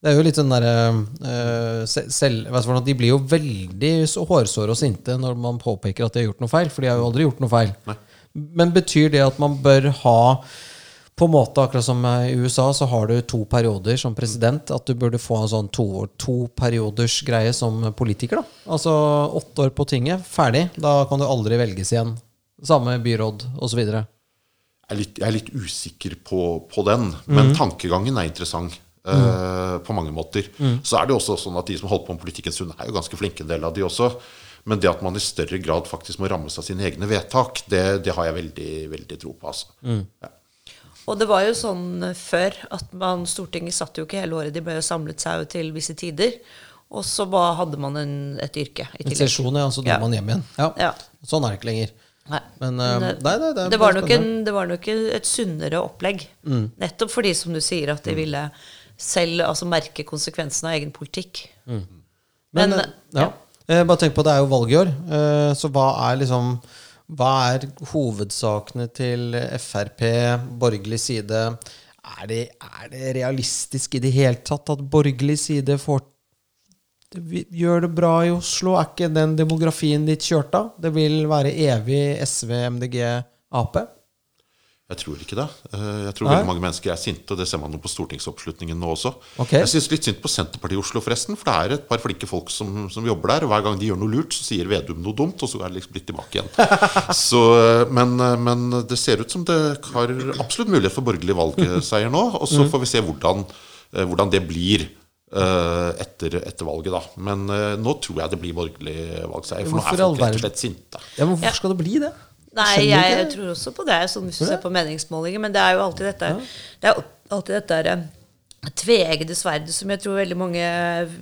Det 0.00 0.12
er 0.12 0.16
jo 0.16 0.24
litt 0.24 0.38
sånn 0.38 0.52
derre 0.52 0.72
uh, 0.94 1.82
hva 1.84 2.62
skal 2.62 2.80
De 2.84 2.94
blir 2.96 3.14
jo 3.14 3.20
veldig 3.28 3.92
så 4.08 4.24
hårsåre 4.28 4.72
og 4.72 4.80
sinte 4.80 5.16
når 5.20 5.36
man 5.40 5.60
påpeker 5.60 6.06
at 6.06 6.16
de 6.16 6.22
har 6.22 6.30
gjort 6.30 6.44
noe 6.44 6.52
feil, 6.52 6.72
for 6.72 6.84
de 6.84 6.90
har 6.92 7.00
jo 7.00 7.10
aldri 7.10 7.26
gjort 7.26 7.44
noe 7.44 7.52
feil. 7.52 7.74
Men 8.56 8.72
betyr 8.72 9.12
det 9.12 9.24
at 9.24 9.40
man 9.42 9.56
bør 9.64 9.90
ha 10.04 10.18
på 11.16 11.24
en 11.24 11.32
måte, 11.32 11.62
akkurat 11.64 11.84
som 11.86 12.02
i 12.04 12.34
USA, 12.36 12.66
så 12.76 12.84
har 12.90 13.06
du 13.08 13.14
to 13.24 13.38
perioder 13.48 13.96
som 13.96 14.14
president. 14.14 14.68
At 14.74 14.84
du 14.84 14.92
burde 14.94 15.16
få 15.22 15.38
en 15.42 15.48
sånn 15.48 15.70
to, 15.72 15.86
to 16.20 16.34
perioders 16.58 17.22
greie 17.24 17.54
som 17.56 17.80
politiker. 17.96 18.42
da. 18.42 18.72
Altså 18.76 18.92
åtte 19.40 19.64
år 19.64 19.72
på 19.72 19.86
tinget, 19.88 20.26
ferdig. 20.28 20.66
Da 20.76 21.06
kan 21.08 21.22
du 21.22 21.24
aldri 21.24 21.56
velges 21.56 21.94
igjen. 21.94 22.14
Samme 22.62 22.98
byråd 23.04 23.46
osv. 23.64 23.80
Jeg 23.80 24.92
er 24.92 25.00
litt, 25.00 25.16
jeg 25.18 25.26
er 25.26 25.34
litt 25.38 25.48
usikker 25.56 26.18
på, 26.24 26.42
på 26.70 26.84
den, 26.86 27.08
men 27.26 27.54
tankegangen 27.56 28.20
er 28.20 28.28
interessant. 28.28 28.76
eh, 29.06 29.78
på 29.86 29.94
mange 29.94 30.10
måter. 30.10 30.48
Så 30.82 30.98
er 30.98 31.06
det 31.06 31.14
jo 31.14 31.20
også 31.20 31.36
sånn 31.38 31.56
at 31.60 31.68
de 31.70 31.76
som 31.78 31.88
holder 31.88 32.06
på 32.08 32.14
med 32.16 32.22
politikken 32.24 32.52
stund, 32.52 32.72
er 32.76 32.88
jo 32.88 32.94
ganske 32.96 33.16
flinke, 33.18 33.44
en 33.44 33.52
del 33.52 33.64
av 33.64 33.72
de 33.76 33.84
også. 33.86 34.08
Men 34.66 34.80
det 34.82 34.90
at 34.90 35.02
man 35.06 35.14
i 35.14 35.22
større 35.22 35.60
grad 35.62 35.86
faktisk 35.86 36.18
må 36.18 36.26
rammes 36.28 36.56
av 36.58 36.66
sine 36.66 36.82
egne 36.88 37.06
vedtak, 37.06 37.60
det, 37.70 38.02
det 38.02 38.14
har 38.16 38.26
jeg 38.26 38.34
veldig, 38.40 38.70
veldig 38.90 39.18
tro 39.22 39.32
på. 39.38 39.46
altså. 39.46 39.70
Ja. 40.22 40.32
Og 41.06 41.18
det 41.20 41.28
var 41.30 41.44
jo 41.46 41.52
sånn 41.54 42.02
eh, 42.08 42.16
før 42.18 42.56
at 42.74 42.94
man, 42.98 43.26
Stortinget 43.30 43.76
satt 43.76 43.98
jo 43.98 44.06
ikke 44.06 44.22
hele 44.24 44.38
året, 44.40 44.54
de 44.54 44.62
ble 44.64 44.78
jo 44.78 44.84
samlet 44.84 45.22
seg 45.22 45.44
jo 45.44 45.50
til 45.56 45.70
visse 45.76 45.94
tider. 45.98 46.38
Og 46.94 47.02
så 47.06 47.26
bare 47.30 47.56
hadde 47.58 47.78
man 47.82 47.98
en, 47.98 48.16
et 48.42 48.56
yrke 48.62 48.86
i 48.94 49.06
En 49.06 49.18
sesjon, 49.18 49.54
ja, 49.58 49.66
så 49.74 49.82
dro 49.82 49.90
Ja. 49.90 49.98
man 50.02 50.14
hjem 50.14 50.28
igjen. 50.30 50.44
Ja. 50.58 50.68
Ja. 50.78 50.92
Sånn 51.26 51.46
er 51.46 51.54
det 51.54 51.60
ikke 51.60 51.70
lenger. 51.72 51.94
Nei. 52.30 52.40
Men, 52.62 52.80
uh, 52.82 52.92
det, 53.02 53.10
nei, 53.22 53.34
nei, 53.42 53.50
det 53.54 53.64
det, 53.70 53.78
var 53.78 53.94
nok 53.94 54.12
en, 54.14 54.28
det 54.46 54.54
var 54.54 54.70
nok 54.70 54.88
et 54.90 55.28
sunnere 55.28 55.78
opplegg. 55.82 56.26
Mm. 56.46 56.64
Nettopp 56.82 57.12
fordi, 57.12 57.34
som 57.38 57.54
du 57.54 57.60
sier, 57.62 57.90
at 57.94 58.06
de 58.06 58.14
ville 58.18 58.42
selv 58.98 59.44
altså, 59.46 59.66
merke 59.70 60.06
konsekvensen 60.06 60.70
av 60.70 60.78
egen 60.78 60.94
politikk. 60.94 61.44
Men, 61.66 61.84
Men, 62.56 62.78
uh, 62.78 62.86
ja. 63.14 63.28
Eh, 63.66 63.82
Bare 63.82 63.98
tenk 63.98 64.14
på 64.14 64.22
det 64.26 64.32
er 64.34 64.42
jo 64.42 64.50
valg 64.50 64.70
i 64.72 64.78
år. 64.78 64.90
Uh, 65.10 65.52
Så 65.58 65.70
hva 65.74 65.88
er 66.08 66.20
liksom 66.22 66.56
Hva 67.06 67.32
er 67.54 67.68
hovedsakene 67.92 68.88
til 68.90 69.36
Frp, 69.62 70.02
borgerlig 70.58 70.98
side? 70.98 71.42
Er 72.06 72.26
det, 72.30 72.42
er 72.58 72.90
det 72.90 73.14
realistisk 73.18 73.94
i 73.94 74.02
det 74.02 74.12
hele 74.14 74.42
tatt 74.46 74.74
at 74.74 74.84
borgerlig 74.90 75.38
side 75.42 75.78
får 75.82 76.04
Gjør 77.16 77.84
det 77.84 77.92
bra 77.94 78.12
i 78.26 78.32
Oslo? 78.34 78.74
Er 78.76 78.88
ikke 78.90 79.08
den 79.14 79.36
demografien 79.38 80.02
ditt 80.04 80.26
kjørt 80.26 80.56
av? 80.58 80.72
Det 80.82 80.90
vil 80.92 81.22
være 81.30 81.54
evig 81.68 82.18
SV, 82.26 82.50
MDG, 82.74 82.98
Ap? 83.56 83.78
Jeg 84.86 85.00
tror 85.00 85.18
ikke 85.18 85.34
det. 85.34 85.44
Eh, 85.74 86.02
Jeg 86.06 86.14
tror 86.14 86.28
Nei? 86.28 86.34
veldig 86.36 86.46
mange 86.46 86.62
mennesker 86.62 86.92
er 86.92 86.98
sinte, 87.00 87.34
og 87.34 87.40
det 87.40 87.48
ser 87.50 87.58
man 87.58 87.72
jo 87.74 87.78
på 87.82 87.90
stortingsoppslutningen 87.90 88.78
nå 88.78 88.92
også. 88.94 89.10
Okay. 89.42 89.64
Jeg 89.64 89.70
syns 89.72 89.88
litt 89.90 90.06
synd 90.06 90.20
på 90.22 90.30
Senterpartiet 90.30 90.78
i 90.78 90.82
Oslo, 90.82 91.00
forresten. 91.02 91.34
For 91.40 91.48
det 91.50 91.54
er 91.58 91.74
et 91.74 91.88
par 91.88 91.98
flinke 91.98 92.28
folk 92.30 92.52
som, 92.54 92.84
som 92.94 93.08
jobber 93.08 93.32
der. 93.32 93.46
Og 93.48 93.50
hver 93.50 93.64
gang 93.66 93.80
de 93.80 93.88
gjør 93.88 93.98
noe 93.98 94.12
lurt, 94.12 94.36
så 94.36 94.46
sier 94.46 94.70
Vedum 94.70 95.00
noe 95.02 95.16
dumt, 95.18 95.42
og 95.42 95.50
så 95.50 95.58
er 95.64 95.72
det 95.74 95.80
liksom 95.80 95.96
blitt 95.96 96.06
tilbake 96.06 96.38
igjen. 96.38 96.52
Så, 97.26 97.40
eh, 97.58 97.90
men, 97.98 98.14
eh, 98.22 98.36
men 98.46 98.62
det 98.86 98.98
ser 99.02 99.24
ut 99.24 99.34
som 99.34 99.42
det 99.48 99.58
har 99.90 100.12
absolutt 100.38 100.70
mulighet 100.70 100.94
for 100.94 101.02
borgerlig 101.10 101.34
valgseier 101.34 102.12
nå. 102.14 102.22
Og 102.38 102.46
så 102.46 102.68
får 102.70 102.84
vi 102.84 102.90
se 102.92 103.02
hvordan, 103.02 103.42
hvordan 104.06 104.30
det 104.36 104.44
blir. 104.46 104.86
eh, 105.34 105.90
Etter, 106.06 106.38
etter 106.46 106.62
valget, 106.70 106.94
da. 106.94 107.02
Men 107.26 107.42
nå 107.82 107.96
tror 108.06 108.22
jeg 108.22 108.30
det 108.36 108.38
blir 108.38 108.54
borgerlig 108.54 108.96
valgseier. 109.34 109.66
For 109.66 109.80
nå 109.80 109.82
er 109.82 109.98
folk 109.98 110.22
rett 110.22 110.38
og 110.38 110.44
slett 110.46 110.62
sinte. 110.62 111.02
Ja, 111.18 111.26
men 111.26 111.34
hvorfor 111.42 111.58
skal 111.58 111.74
det 111.74 111.80
bli 111.82 111.98
det? 112.06 112.14
Nei, 112.56 112.86
jeg, 112.88 113.16
jeg, 113.18 113.30
tror 113.34 113.50
også 113.52 113.72
på 113.76 113.84
det, 113.88 113.98
sånn 114.08 114.30
hvis 114.30 114.40
du 114.40 114.46
ser 114.48 114.60
på 114.62 114.72
meningsmålinger. 114.72 115.42
Men 115.42 115.54
det 115.54 115.62
er 115.62 115.76
jo 115.76 115.82
alltid 115.84 116.08
dette 116.08 116.30
Det 116.80 116.88
er 116.90 117.02
alltid 117.34 117.58
dette 117.58 117.80
der, 117.82 117.90
eh, 117.92 118.06
tveeggede 118.74 119.34
sverdet 119.36 119.74
som 119.74 119.90
jeg 119.92 120.00
tror 120.02 120.18
veldig 120.18 120.36
mange 120.38 120.62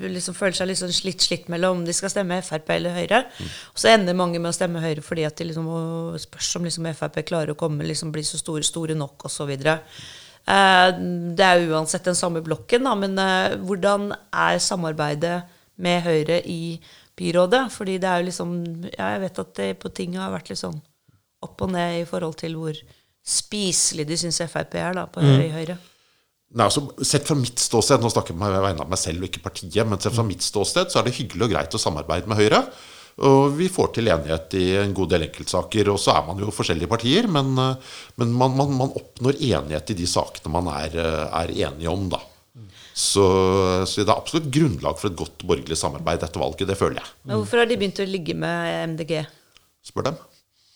liksom 0.00 0.36
føler 0.36 0.56
seg 0.56 0.68
litt 0.70 0.80
sånn 0.80 0.94
slitt, 0.94 1.24
slitt 1.24 1.50
mellom 1.52 1.80
om 1.80 1.84
de 1.84 1.92
skal 1.96 2.12
stemme 2.12 2.40
Frp 2.44 2.70
eller 2.76 2.96
Høyre. 2.96 3.20
Og 3.74 3.82
så 3.82 3.92
ender 3.92 4.16
mange 4.16 4.40
med 4.40 4.52
å 4.52 4.56
stemme 4.56 4.82
Høyre 4.84 5.04
fordi 5.04 5.26
at 5.28 5.36
de 5.38 5.48
liksom 5.50 5.68
spørs 6.22 6.54
om 6.58 6.68
liksom 6.68 6.88
Frp 6.94 7.20
klarer 7.28 7.52
å 7.52 7.58
komme 7.58 7.86
liksom 7.88 8.14
bli 8.14 8.24
så 8.24 8.40
store, 8.40 8.64
store 8.64 8.96
nok 8.98 9.26
osv. 9.28 9.52
Eh, 9.54 10.88
det 11.36 11.50
er 11.50 11.68
uansett 11.68 12.08
den 12.08 12.18
samme 12.18 12.44
blokken, 12.44 12.86
da, 12.88 12.94
men 12.98 13.18
eh, 13.20 13.58
hvordan 13.60 14.10
er 14.14 14.62
samarbeidet 14.62 15.42
med 15.76 16.02
Høyre 16.06 16.40
i 16.48 16.78
byrådet? 17.18 17.66
Fordi 17.74 18.00
det 18.00 18.08
er 18.08 18.22
jo 18.22 18.30
liksom 18.30 18.58
ja, 18.94 19.14
Jeg 19.14 19.24
vet 19.26 19.44
at 19.44 19.54
det 19.60 19.70
på 19.82 19.92
ting 19.92 20.16
har 20.20 20.32
vært 20.32 20.52
litt 20.52 20.64
sånn 20.64 20.80
opp 21.44 21.64
og 21.64 21.74
ned 21.74 22.02
i 22.02 22.06
forhold 22.08 22.38
til 22.40 22.56
hvor 22.58 22.78
spiselig 23.24 24.06
de 24.08 24.18
syns 24.20 24.42
Frp 24.50 24.78
er 24.80 24.96
da, 24.98 25.06
på 25.08 25.22
mm. 25.24 25.34
Høyre. 25.54 25.76
Nei, 26.54 26.66
altså, 26.68 26.84
sett 27.02 27.26
fra 27.26 27.34
mitt 27.38 27.58
ståsted, 27.58 28.02
nå 28.02 28.10
snakker 28.12 28.34
jeg 28.34 28.38
på 28.38 28.50
vegne 28.62 28.84
av 28.84 28.90
meg 28.90 29.00
selv 29.00 29.24
og 29.24 29.30
ikke 29.30 29.46
partiet, 29.46 29.86
men 29.88 29.98
sett 29.98 30.14
fra 30.14 30.26
mitt 30.26 30.44
ståsted 30.44 30.92
så 30.92 31.00
er 31.00 31.08
det 31.08 31.16
hyggelig 31.16 31.48
og 31.48 31.54
greit 31.54 31.74
å 31.74 31.80
samarbeide 31.82 32.30
med 32.30 32.38
Høyre. 32.38 32.60
Og 33.22 33.54
vi 33.54 33.68
får 33.70 33.92
til 33.94 34.10
enighet 34.10 34.56
i 34.58 34.64
en 34.80 34.94
god 34.94 35.12
del 35.12 35.28
enkeltsaker. 35.28 35.90
Og 35.92 36.00
så 36.02 36.16
er 36.16 36.24
man 36.26 36.40
jo 36.42 36.50
forskjellige 36.54 36.90
partier, 36.90 37.28
men, 37.30 37.52
eh, 37.62 37.98
men 38.18 38.32
man, 38.34 38.56
man, 38.58 38.72
man 38.74 38.94
oppnår 38.98 39.38
enighet 39.38 39.92
i 39.94 39.98
de 40.00 40.08
sakene 40.10 40.50
man 40.50 40.70
er, 40.72 40.96
eh, 40.98 41.36
er 41.42 41.52
enige 41.68 41.92
om, 41.92 42.08
da. 42.10 42.20
Så, 42.94 43.24
så 43.90 44.04
det 44.04 44.06
er 44.06 44.14
absolutt 44.14 44.52
grunnlag 44.54 45.00
for 45.00 45.10
et 45.10 45.18
godt 45.18 45.42
borgerlig 45.42 45.78
samarbeid 45.78 46.22
etter 46.22 46.42
valget. 46.42 46.68
Det 46.70 46.78
føler 46.78 47.00
jeg. 47.00 47.10
Men 47.26 47.40
hvorfor 47.40 47.62
har 47.62 47.70
de 47.70 47.78
begynt 47.80 48.02
å 48.02 48.06
ligge 48.06 48.36
med 48.38 48.94
MDG? 48.94 49.16
Spør 49.82 50.10
dem. 50.10 50.20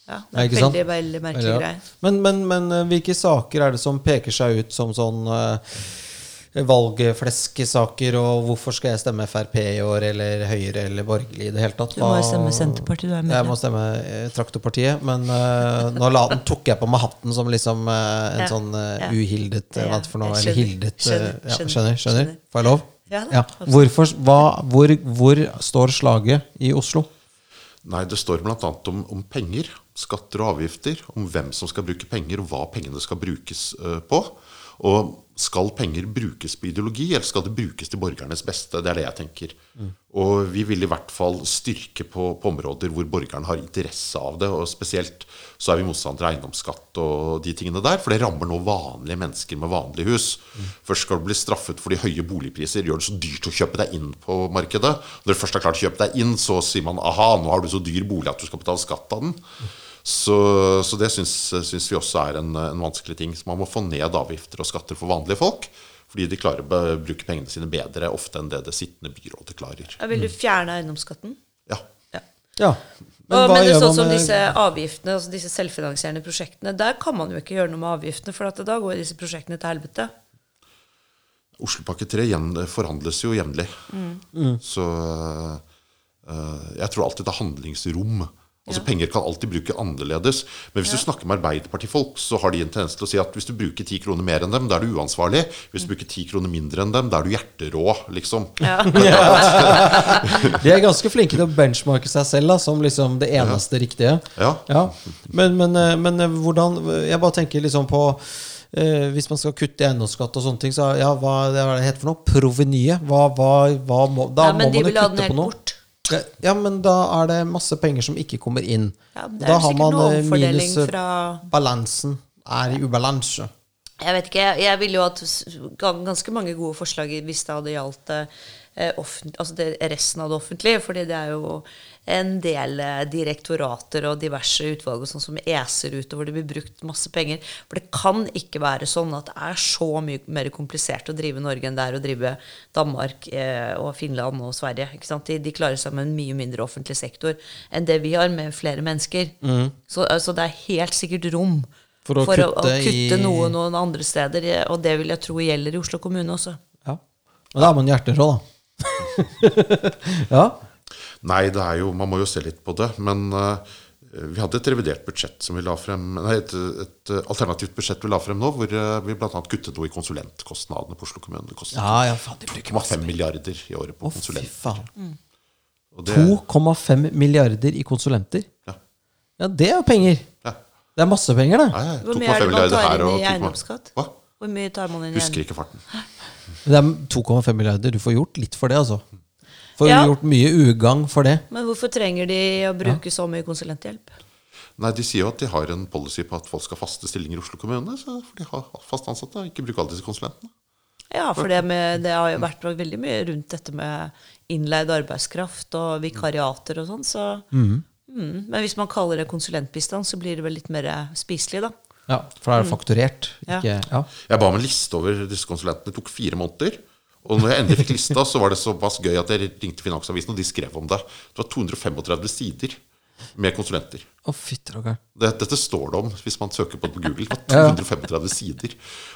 Ja, 0.09 0.23
det 0.25 0.41
er 0.41 0.49
ikke 0.49 0.63
sant? 0.63 0.73
veldig, 0.75 0.89
veldig 0.89 1.23
merkelig 1.25 1.49
ja. 1.51 1.61
greie. 1.61 1.95
Men, 2.05 2.21
men, 2.25 2.45
men 2.49 2.69
eh, 2.73 2.85
hvilke 2.89 3.17
saker 3.17 3.67
er 3.67 3.75
det 3.77 3.81
som 3.83 3.99
peker 4.01 4.33
seg 4.33 4.63
ut 4.63 4.73
som 4.73 4.95
sånn 4.97 5.27
uh, 5.29 5.59
valgfleskesaker, 6.69 8.17
og 8.17 8.47
hvorfor 8.47 8.73
skal 8.73 8.95
jeg 8.95 9.03
stemme 9.03 9.27
Frp 9.29 9.59
i 9.61 9.83
år, 9.85 10.07
eller 10.09 10.47
Høyre 10.49 10.87
eller 10.89 11.05
borgerlig 11.07 11.51
i 11.51 11.53
det 11.53 11.61
hele 11.61 11.77
tatt? 11.77 11.93
Du 11.99 12.01
må 12.01 12.15
jo 12.17 12.25
stemme 12.25 12.55
Senterpartiet, 12.57 13.13
du 13.13 13.17
er 13.19 13.27
med. 13.27 13.35
Jeg 13.37 13.49
må 13.51 13.57
stemme 13.61 13.85
eh, 14.01 14.27
Traktorpartiet, 14.35 15.05
men 15.05 15.29
uh, 15.29 15.91
nå 15.93 16.09
la, 16.15 16.25
tok 16.49 16.73
jeg 16.73 16.81
på 16.81 16.89
meg 16.89 17.05
hatten 17.05 17.37
som 17.37 17.53
liksom 17.53 17.85
uh, 17.91 17.99
en 17.99 18.45
Ja, 18.47 18.49
sånn 18.55 18.71
uh, 18.73 18.87
ja. 18.97 19.11
uhildet 19.13 19.69
uh, 19.77 19.83
Hva 19.85 20.01
er 20.01 20.07
det 20.07 20.13
for 20.15 20.25
noe? 20.25 20.33
jeg 20.33 20.41
Eller 20.41 20.57
skjønner, 20.57 20.73
hildet 20.73 21.05
skjønner, 21.05 21.29
ja, 21.29 21.59
skjønner, 21.59 21.75
skjønner, 21.75 22.01
skjønner? 22.01 22.25
skjønner. 22.33 22.33
Får 22.49 22.65
jeg 22.65 22.71
lov? 22.71 22.87
Ja 23.13 23.25
da, 23.25 23.39
Ja. 23.39 23.45
Hvorfor, 23.69 24.17
hva, 24.25 24.41
hvor, 24.73 24.93
hvor 25.21 25.45
står 25.65 25.95
slaget 26.01 26.65
i 26.65 26.73
Oslo? 26.77 27.05
Nei, 27.89 28.03
det 28.09 28.19
står 28.21 28.43
bl.a. 28.45 28.57
Om, 28.93 29.05
om 29.15 29.23
penger, 29.33 29.71
skatter 29.99 30.45
og 30.45 30.57
avgifter, 30.57 31.01
om 31.17 31.27
hvem 31.29 31.51
som 31.57 31.71
skal 31.71 31.87
bruke 31.87 32.09
penger, 32.11 32.43
og 32.43 32.53
hva 32.53 32.65
pengene 32.75 33.03
skal 33.03 33.21
brukes 33.21 33.73
eh, 33.79 33.99
på. 34.09 34.23
Og 34.87 35.17
skal 35.39 35.71
penger 35.79 36.07
brukes 36.11 36.57
på 36.59 36.69
ideologi, 36.71 37.13
eller 37.13 37.27
skal 37.27 37.45
det 37.47 37.55
brukes 37.55 37.91
til 37.91 38.01
borgernes 38.03 38.43
beste? 38.47 38.81
Det 38.83 38.91
er 38.91 38.99
det 38.99 39.05
jeg 39.05 39.17
tenker. 39.21 39.55
Og 40.19 40.49
vi 40.51 40.65
vil 40.67 40.83
i 40.83 40.89
hvert 40.91 41.13
fall 41.15 41.41
styrke 41.47 42.07
på, 42.11 42.33
på 42.43 42.51
områder 42.51 42.91
hvor 42.91 43.07
borgeren 43.11 43.47
har 43.47 43.61
interesse 43.61 44.19
av 44.19 44.41
det. 44.43 44.49
Og 44.51 44.67
spesielt 44.71 45.27
så 45.55 45.73
er 45.73 45.81
vi 45.81 45.87
motstandere 45.87 46.27
av 46.27 46.35
eiendomsskatt 46.35 46.99
og 47.03 47.43
de 47.47 47.55
tingene 47.59 47.83
der, 47.85 47.99
for 48.03 48.15
det 48.15 48.21
rammer 48.23 48.51
nå 48.51 48.59
vanlige 48.67 49.19
mennesker 49.23 49.63
med 49.63 49.71
vanlige 49.75 50.11
hus. 50.11 50.29
Først 50.87 51.07
skal 51.07 51.23
du 51.23 51.29
bli 51.31 51.39
straffet 51.39 51.83
fordi 51.83 52.03
høye 52.03 52.27
boligpriser 52.27 52.87
gjør 52.87 53.03
det 53.03 53.09
så 53.11 53.19
dyrt 53.23 53.51
å 53.51 53.57
kjøpe 53.61 53.83
deg 53.83 53.99
inn 53.99 54.15
på 54.23 54.41
markedet. 54.55 54.95
Når 55.23 55.35
du 55.35 55.39
først 55.39 55.59
har 55.59 55.67
klart 55.69 55.79
å 55.79 55.87
kjøpe 55.87 56.03
deg 56.03 56.19
inn, 56.23 56.35
så 56.39 56.59
sier 56.67 56.87
man 56.87 56.99
aha, 56.99 57.37
nå 57.39 57.51
har 57.55 57.63
du 57.63 57.71
så 57.71 57.83
dyr 57.83 58.07
bolig 58.11 58.35
at 58.35 58.43
du 58.43 58.51
skal 58.51 58.63
betale 58.63 58.83
skatt 58.83 59.15
av 59.15 59.27
den. 59.27 59.37
Så, 60.09 60.37
så 60.87 60.97
det 60.97 61.11
syns, 61.13 61.33
syns 61.69 61.87
vi 61.93 61.97
også 61.99 62.23
er 62.23 62.39
en, 62.41 62.55
en 62.57 62.81
vanskelig 62.81 63.19
ting. 63.19 63.35
Så 63.37 63.45
man 63.49 63.59
må 63.61 63.67
få 63.69 63.83
ned 63.85 64.15
avgifter 64.17 64.63
og 64.63 64.69
skatter 64.69 64.97
for 64.97 65.11
vanlige 65.11 65.37
folk. 65.41 65.69
Fordi 66.09 66.25
de 66.31 66.39
klarer 66.41 66.65
å 66.65 66.97
bruke 66.97 67.27
pengene 67.29 67.51
sine 67.53 67.69
bedre 67.69 68.09
ofte 68.09 68.41
enn 68.41 68.49
det 68.49 68.63
det 68.65 68.73
sittende 68.73 69.13
byrådet 69.13 69.57
klarer. 69.59 69.97
Ja, 69.99 70.09
Vil 70.09 70.25
du 70.25 70.31
fjerne 70.33 70.79
eiendomsskatten? 70.79 71.35
Ja. 71.69 71.77
Ja. 72.17 72.23
Ja. 72.63 72.71
Men, 73.29 73.35
og, 73.37 73.43
hva 73.43 73.43
men 73.51 73.59
det 73.59 73.67
er 73.67 73.69
gjør 73.75 73.83
sånn 73.85 73.99
som 73.99 74.09
med- 74.09 74.17
disse 74.17 74.39
avgiftene, 74.63 75.19
altså 75.19 75.35
disse 75.35 75.53
selvfinansierende 75.53 76.25
prosjektene, 76.25 76.73
der 76.81 76.97
kan 77.03 77.19
man 77.19 77.35
jo 77.35 77.43
ikke 77.43 77.59
gjøre 77.59 77.75
noe 77.75 77.83
med 77.83 77.91
avgiftene, 77.99 78.33
for 78.33 78.49
at 78.49 78.65
da 78.65 78.79
går 78.81 78.97
disse 79.03 79.19
prosjektene 79.21 79.61
til 79.61 79.69
helvete. 79.75 80.09
Oslopakke 81.61 82.09
3 82.09 82.25
forhandles 82.73 83.21
jo 83.27 83.35
jevnlig. 83.37 83.69
Så 84.65 84.85
uh, 84.89 85.59
jeg 86.79 86.89
tror 86.95 87.05
alltid 87.05 87.27
det 87.27 87.35
er 87.35 87.41
handlingsrom. 87.43 88.29
Altså 88.69 88.83
Penger 88.87 89.11
kan 89.13 89.25
alltid 89.27 89.53
bruke 89.53 89.77
annerledes. 89.81 90.43
Men 90.75 90.85
hvis 90.85 90.95
du 90.95 91.01
snakker 91.01 91.29
med 91.29 91.39
Arbeiderpartifolk, 91.39 92.19
så 92.21 92.39
har 92.43 92.55
de 92.55 92.63
en 92.65 92.73
tendens 92.73 92.97
til 92.99 93.07
å 93.07 93.11
si 93.11 93.21
at 93.21 93.35
hvis 93.37 93.49
du 93.49 93.55
bruker 93.59 93.87
ti 93.89 93.97
kroner 94.03 94.25
mer 94.27 94.45
enn 94.45 94.55
dem, 94.55 94.69
da 94.71 94.79
er 94.79 94.87
du 94.87 94.99
uansvarlig. 94.99 95.43
Hvis 95.73 95.87
du 95.87 95.93
bruker 95.93 96.09
ti 96.11 96.27
kroner 96.29 96.51
mindre 96.53 96.85
enn 96.85 96.95
dem, 96.95 97.11
da 97.13 97.21
er 97.21 97.27
du 97.27 97.35
hjerterå, 97.35 97.89
liksom. 98.15 98.49
De 100.63 100.73
er 100.73 100.85
ganske 100.85 101.13
flinke 101.13 101.37
til 101.37 101.47
å 101.47 101.51
benchmarke 101.51 102.11
seg 102.11 102.27
selv 102.29 102.55
da, 102.55 102.59
som 102.63 102.83
liksom 102.85 103.19
det 103.23 103.31
eneste 103.39 103.81
riktige. 103.81 104.19
Ja. 104.39 104.85
Men, 105.33 105.57
men, 105.59 105.77
eh, 105.77 105.97
men 105.99 106.21
eh, 106.21 106.39
hvordan 106.45 106.77
Jeg 107.09 107.21
bare 107.23 107.37
tenker 107.41 107.65
liksom 107.65 107.89
på 107.91 108.03
Uh, 108.69 109.09
Hvis 109.15 109.31
man 109.31 109.39
skal 109.41 109.55
kutte 109.57 109.81
i 109.81 109.87
eiendomsskatt 109.89 110.35
og 110.37 110.43
sånne 110.45 110.61
ting, 110.61 110.75
så 110.77 110.91
ja, 111.01 111.09
hva 111.17 111.49
det 111.55 111.63
er 111.63 111.71
det 111.79 111.87
heter 111.87 112.03
for 112.03 112.11
noe? 112.11 112.21
Provenyet? 112.29 113.01
Hva, 113.09 113.23
hva, 113.33 113.53
hva 113.89 114.01
må 114.13 114.27
Da 114.37 114.51
men 114.53 114.69
må 114.69 114.75
de 114.75 114.83
man 114.83 114.93
jo 114.93 114.97
kutte 114.99 115.29
på 115.31 115.37
noe. 115.39 115.47
bort. 115.49 115.73
Ja, 116.43 116.55
men 116.55 116.81
da 116.83 116.95
er 117.23 117.27
det 117.31 117.39
masse 117.51 117.77
penger 117.81 118.03
som 118.07 118.17
ikke 118.21 118.39
kommer 118.41 118.65
inn. 118.65 118.91
Ja, 119.17 119.27
da 119.29 119.59
har 119.59 119.75
man 119.79 119.95
eh, 120.13 120.23
minus 120.25 120.77
eh, 120.77 120.87
fra- 120.89 121.39
Balansen 121.53 122.19
er 122.49 122.77
i 122.77 122.83
ubalanse. 122.83 123.49
Jeg 123.99 124.15
vet 124.15 124.29
ikke, 124.31 124.39
jeg, 124.45 124.61
jeg 124.63 124.79
ville 124.79 124.95
jo 125.01 125.03
hatt 125.03 125.23
ganske 126.07 126.31
mange 126.31 126.53
gode 126.55 126.77
forslag 126.79 127.11
hvis 127.27 127.41
det 127.49 127.55
hadde 127.57 127.73
gjaldt 127.75 128.13
eh, 128.15 128.27
altså 128.79 129.55
det, 129.59 129.67
resten 129.91 130.23
av 130.23 130.31
det 130.31 130.37
offentlige. 130.39 130.81
fordi 130.85 131.05
det 131.09 131.17
er 131.19 131.31
jo 131.35 131.63
en 132.09 132.41
del 132.41 132.79
eh, 132.81 133.03
direktorater 133.11 134.07
og 134.09 134.21
diverse 134.23 134.65
utvalg 134.65 135.03
og 135.05 135.09
sånn 135.11 135.21
som 135.21 135.37
eser 135.45 135.93
ut, 135.99 136.07
og 136.15 136.17
hvor 136.21 136.25
det 136.29 136.35
blir 136.39 136.47
brukt 136.55 136.85
masse 136.89 137.11
penger. 137.13 137.43
For 137.69 137.77
det 137.81 137.91
kan 137.93 138.23
ikke 138.39 138.63
være 138.65 138.87
sånn 138.89 139.13
at 139.19 139.27
det 139.29 139.35
er 139.51 139.59
så 139.61 139.89
mye 140.01 140.23
mer 140.27 140.49
komplisert 140.55 141.11
å 141.13 141.17
drive 141.19 141.43
Norge 141.45 141.69
enn 141.69 141.77
det 141.77 141.85
er 141.91 141.99
å 141.99 142.03
drive 142.05 142.33
Danmark 142.79 143.29
eh, 143.33 143.75
og 143.77 143.93
Finland 143.99 144.41
og 144.41 144.55
Sverige. 144.57 144.89
De, 145.27 145.39
de 145.43 145.53
klarer 145.53 145.77
seg 145.81 145.93
med 145.99 146.07
en 146.09 146.15
mye 146.17 146.37
mindre 146.39 146.65
offentlig 146.65 146.97
sektor 146.97 147.37
enn 147.71 147.85
det 147.89 147.99
vi 148.07 148.15
har, 148.15 148.29
med 148.33 148.55
flere 148.57 148.81
mennesker. 148.87 149.35
Så, 149.89 150.07
altså, 150.09 150.33
det 150.37 150.47
er 150.49 150.57
helt 150.69 150.97
sikkert 150.97 151.29
rom 151.35 151.59
For 152.09 152.17
å 152.23 152.25
å, 152.25 152.53
å 152.55 152.63
kutte 152.63 152.79
kutte 152.87 153.19
i- 153.19 153.23
noe 153.23 153.51
noen 153.53 153.75
andre 153.77 154.05
steder. 154.07 154.45
eh, 154.49 154.65
Og 154.73 154.81
det 154.83 154.97
vil 155.03 155.09
jeg 155.13 155.21
tro 155.29 155.37
gjelder 155.45 155.75
i 155.77 155.83
Oslo 155.83 155.99
kommune 156.01 156.33
også. 156.33 156.57
Ja. 156.89 156.97
Og 157.55 157.61
da 157.61 157.69
er 157.69 157.75
man 157.77 157.87
hjerterå, 157.91 158.31
da. 158.33 158.55
ja. 160.35 160.47
Nei, 161.29 161.45
det 161.53 161.61
er 161.63 161.83
jo, 161.83 161.93
man 161.97 162.11
må 162.11 162.21
jo 162.23 162.29
se 162.29 162.43
litt 162.45 162.61
på 162.65 162.75
det. 162.79 162.93
Men 163.03 163.29
uh, 163.35 163.59
vi 164.09 164.41
hadde 164.41 164.61
et 164.61 164.69
revidert 164.73 165.05
budsjett 165.07 165.43
som 165.45 165.59
vi 165.59 165.63
la 165.65 165.75
frem 165.79 166.17
Nei, 166.17 166.39
et, 166.41 166.53
et 166.85 167.13
alternativt 167.19 167.75
budsjett 167.77 168.05
vi 168.05 168.11
la 168.11 168.21
frem 168.23 168.39
nå, 168.41 168.51
hvor 168.57 168.73
eh, 168.73 168.93
vi 169.05 169.17
bl.a. 169.19 169.43
kuttet 169.53 169.77
noe 169.77 169.89
i 169.89 169.93
konsulentkostnadene 169.93 170.97
på 170.97 171.05
Oslo 171.09 171.23
kommune. 171.25 171.45
Det 171.51 171.59
kostet 171.59 171.81
ja, 171.81 171.97
ja, 172.09 172.15
faen, 172.19 172.39
de 172.41 172.49
bruker 172.49 172.77
masse 172.77 172.97
2,5 172.97 173.09
milliarder 173.09 173.61
i 173.69 173.77
året 173.77 173.99
på 173.99 174.09
oh, 174.09 174.15
konsulenter. 174.15 174.81
det, 176.09 176.17
2,5 176.17 177.11
milliarder 177.13 177.77
i 177.77 177.85
konsulenter. 177.87 178.47
Ja. 178.69 178.79
Ja, 179.39 179.51
det 179.61 179.69
er 179.69 179.77
jo 179.77 179.85
penger. 179.87 180.17
ja. 180.47 180.55
Det 180.99 181.05
er 181.05 181.11
masse 181.13 181.35
penger, 181.37 181.61
det. 181.63 181.69
Hvor 182.09 182.17
mye 182.19 182.33
er 182.33 182.41
det 182.41 182.49
man 182.49 182.55
milliarder 182.57 182.89
tar 182.89 183.05
inn 183.05 183.21
i 183.21 183.29
eiendomsskatt? 183.29 183.93
Hva? 183.95 184.09
Hvor 184.39 184.51
mye 184.55 184.71
tar 184.71 184.91
man 184.93 185.03
inn 185.03 185.17
igjen? 185.17 185.23
Husker 185.25 185.43
ikke 185.43 185.57
farten. 185.59 185.81
Det 186.65 186.79
er 186.79 186.91
2,5 187.11 187.57
milliarder. 187.59 187.95
Du 187.95 187.99
får 188.03 188.15
gjort 188.15 188.39
litt 188.39 188.55
for 188.59 188.71
det, 188.71 188.79
altså. 188.79 189.01
Får 189.79 189.89
Ja. 189.91 190.05
gjort 190.07 190.23
mye 190.23 190.49
ugagn 190.51 191.09
for 191.09 191.23
det. 191.27 191.41
Men 191.51 191.65
hvorfor 191.67 191.91
trenger 191.91 192.27
de 192.27 192.39
å 192.67 192.75
bruke 192.79 193.11
så 193.11 193.29
mye 193.31 193.43
konsulenthjelp? 193.47 194.11
Nei, 194.79 194.93
De 194.93 195.03
sier 195.03 195.23
jo 195.23 195.29
at 195.29 195.39
de 195.39 195.47
har 195.47 195.71
en 195.71 195.87
policy 195.87 196.23
på 196.23 196.37
at 196.37 196.47
folk 196.47 196.63
skal 196.63 196.77
ha 196.77 196.87
faste 196.87 197.09
stillinger 197.11 197.39
i 197.39 197.43
Oslo 197.43 197.59
kommune. 197.59 197.97
Så 197.99 198.23
får 198.23 198.37
de 198.37 198.45
ha 198.45 198.63
fast 198.81 199.07
ansatte, 199.11 199.37
og 199.39 199.51
ikke 199.51 199.67
bruke 199.67 199.79
alle 199.83 199.91
disse 199.91 200.07
konsulentene. 200.07 200.51
Ja, 201.15 201.33
for 201.33 201.49
det, 201.49 201.65
med, 201.65 202.03
det 202.05 202.13
har 202.13 202.31
jo 202.31 202.39
vært 202.39 202.61
veldig 202.61 202.99
mye 203.01 203.27
rundt 203.31 203.49
dette 203.49 203.73
med 203.73 204.11
innleid 204.53 204.91
arbeidskraft 204.93 205.75
og 205.75 206.03
vikariater 206.03 206.83
og 206.83 206.87
sånn, 206.91 207.05
så 207.05 207.43
mm. 207.51 207.85
Men 208.19 208.63
hvis 208.65 208.77
man 208.79 208.89
kaller 208.89 209.21
det 209.21 209.29
konsulentbistand, 209.29 210.07
så 210.09 210.17
blir 210.19 210.37
det 210.39 210.43
vel 210.43 210.55
litt 210.57 210.71
mer 210.73 211.11
spiselig, 211.15 211.61
da. 211.61 211.71
Ja, 212.09 212.23
For 212.41 212.51
da 212.53 212.59
er 212.59 212.65
det 212.65 212.73
fakturert. 212.73 213.31
Ikke, 213.45 213.79
ja. 213.79 214.03
Jeg 214.31 214.41
ba 214.41 214.49
om 214.49 214.57
en 214.57 214.65
liste 214.65 214.97
over 214.97 215.27
disse 215.29 215.49
konsulentene. 215.49 215.91
Det 215.91 215.99
tok 215.99 216.09
fire 216.13 216.39
måneder. 216.41 216.79
Og 217.29 217.43
når 217.43 217.53
jeg 217.53 217.63
endelig 217.63 217.79
fikk 217.83 217.95
lista, 217.97 218.25
så 218.25 218.41
var 218.41 218.55
det 218.55 218.61
såpass 218.61 219.01
gøy 219.05 219.19
at 219.21 219.31
jeg 219.35 219.51
ringte 219.61 219.85
Finansavisen, 219.85 220.33
og 220.33 220.39
de 220.39 220.47
skrev 220.47 220.77
om 220.81 220.87
det. 220.89 221.01
Det 221.35 221.43
var 221.43 221.51
235 221.53 222.31
sider 222.33 222.79
med 223.37 223.55
konsulenter. 223.57 224.05
Å, 224.29 224.33
fytti 224.37 224.75
rakkeren. 224.75 224.99
Det, 225.19 225.31
dette 225.41 225.57
står 225.57 225.87
det 225.95 226.01
om 226.03 226.09
hvis 226.21 226.37
man 226.41 226.51
søker 226.53 226.77
på 226.77 226.87
det 226.91 226.95
på 226.99 227.01
Google. 227.07 227.27
Det 227.33 227.55
Ja, 227.57 227.63
ja. 227.63 227.71
var 227.71 227.79
235 227.79 228.29
sider. 228.35 228.75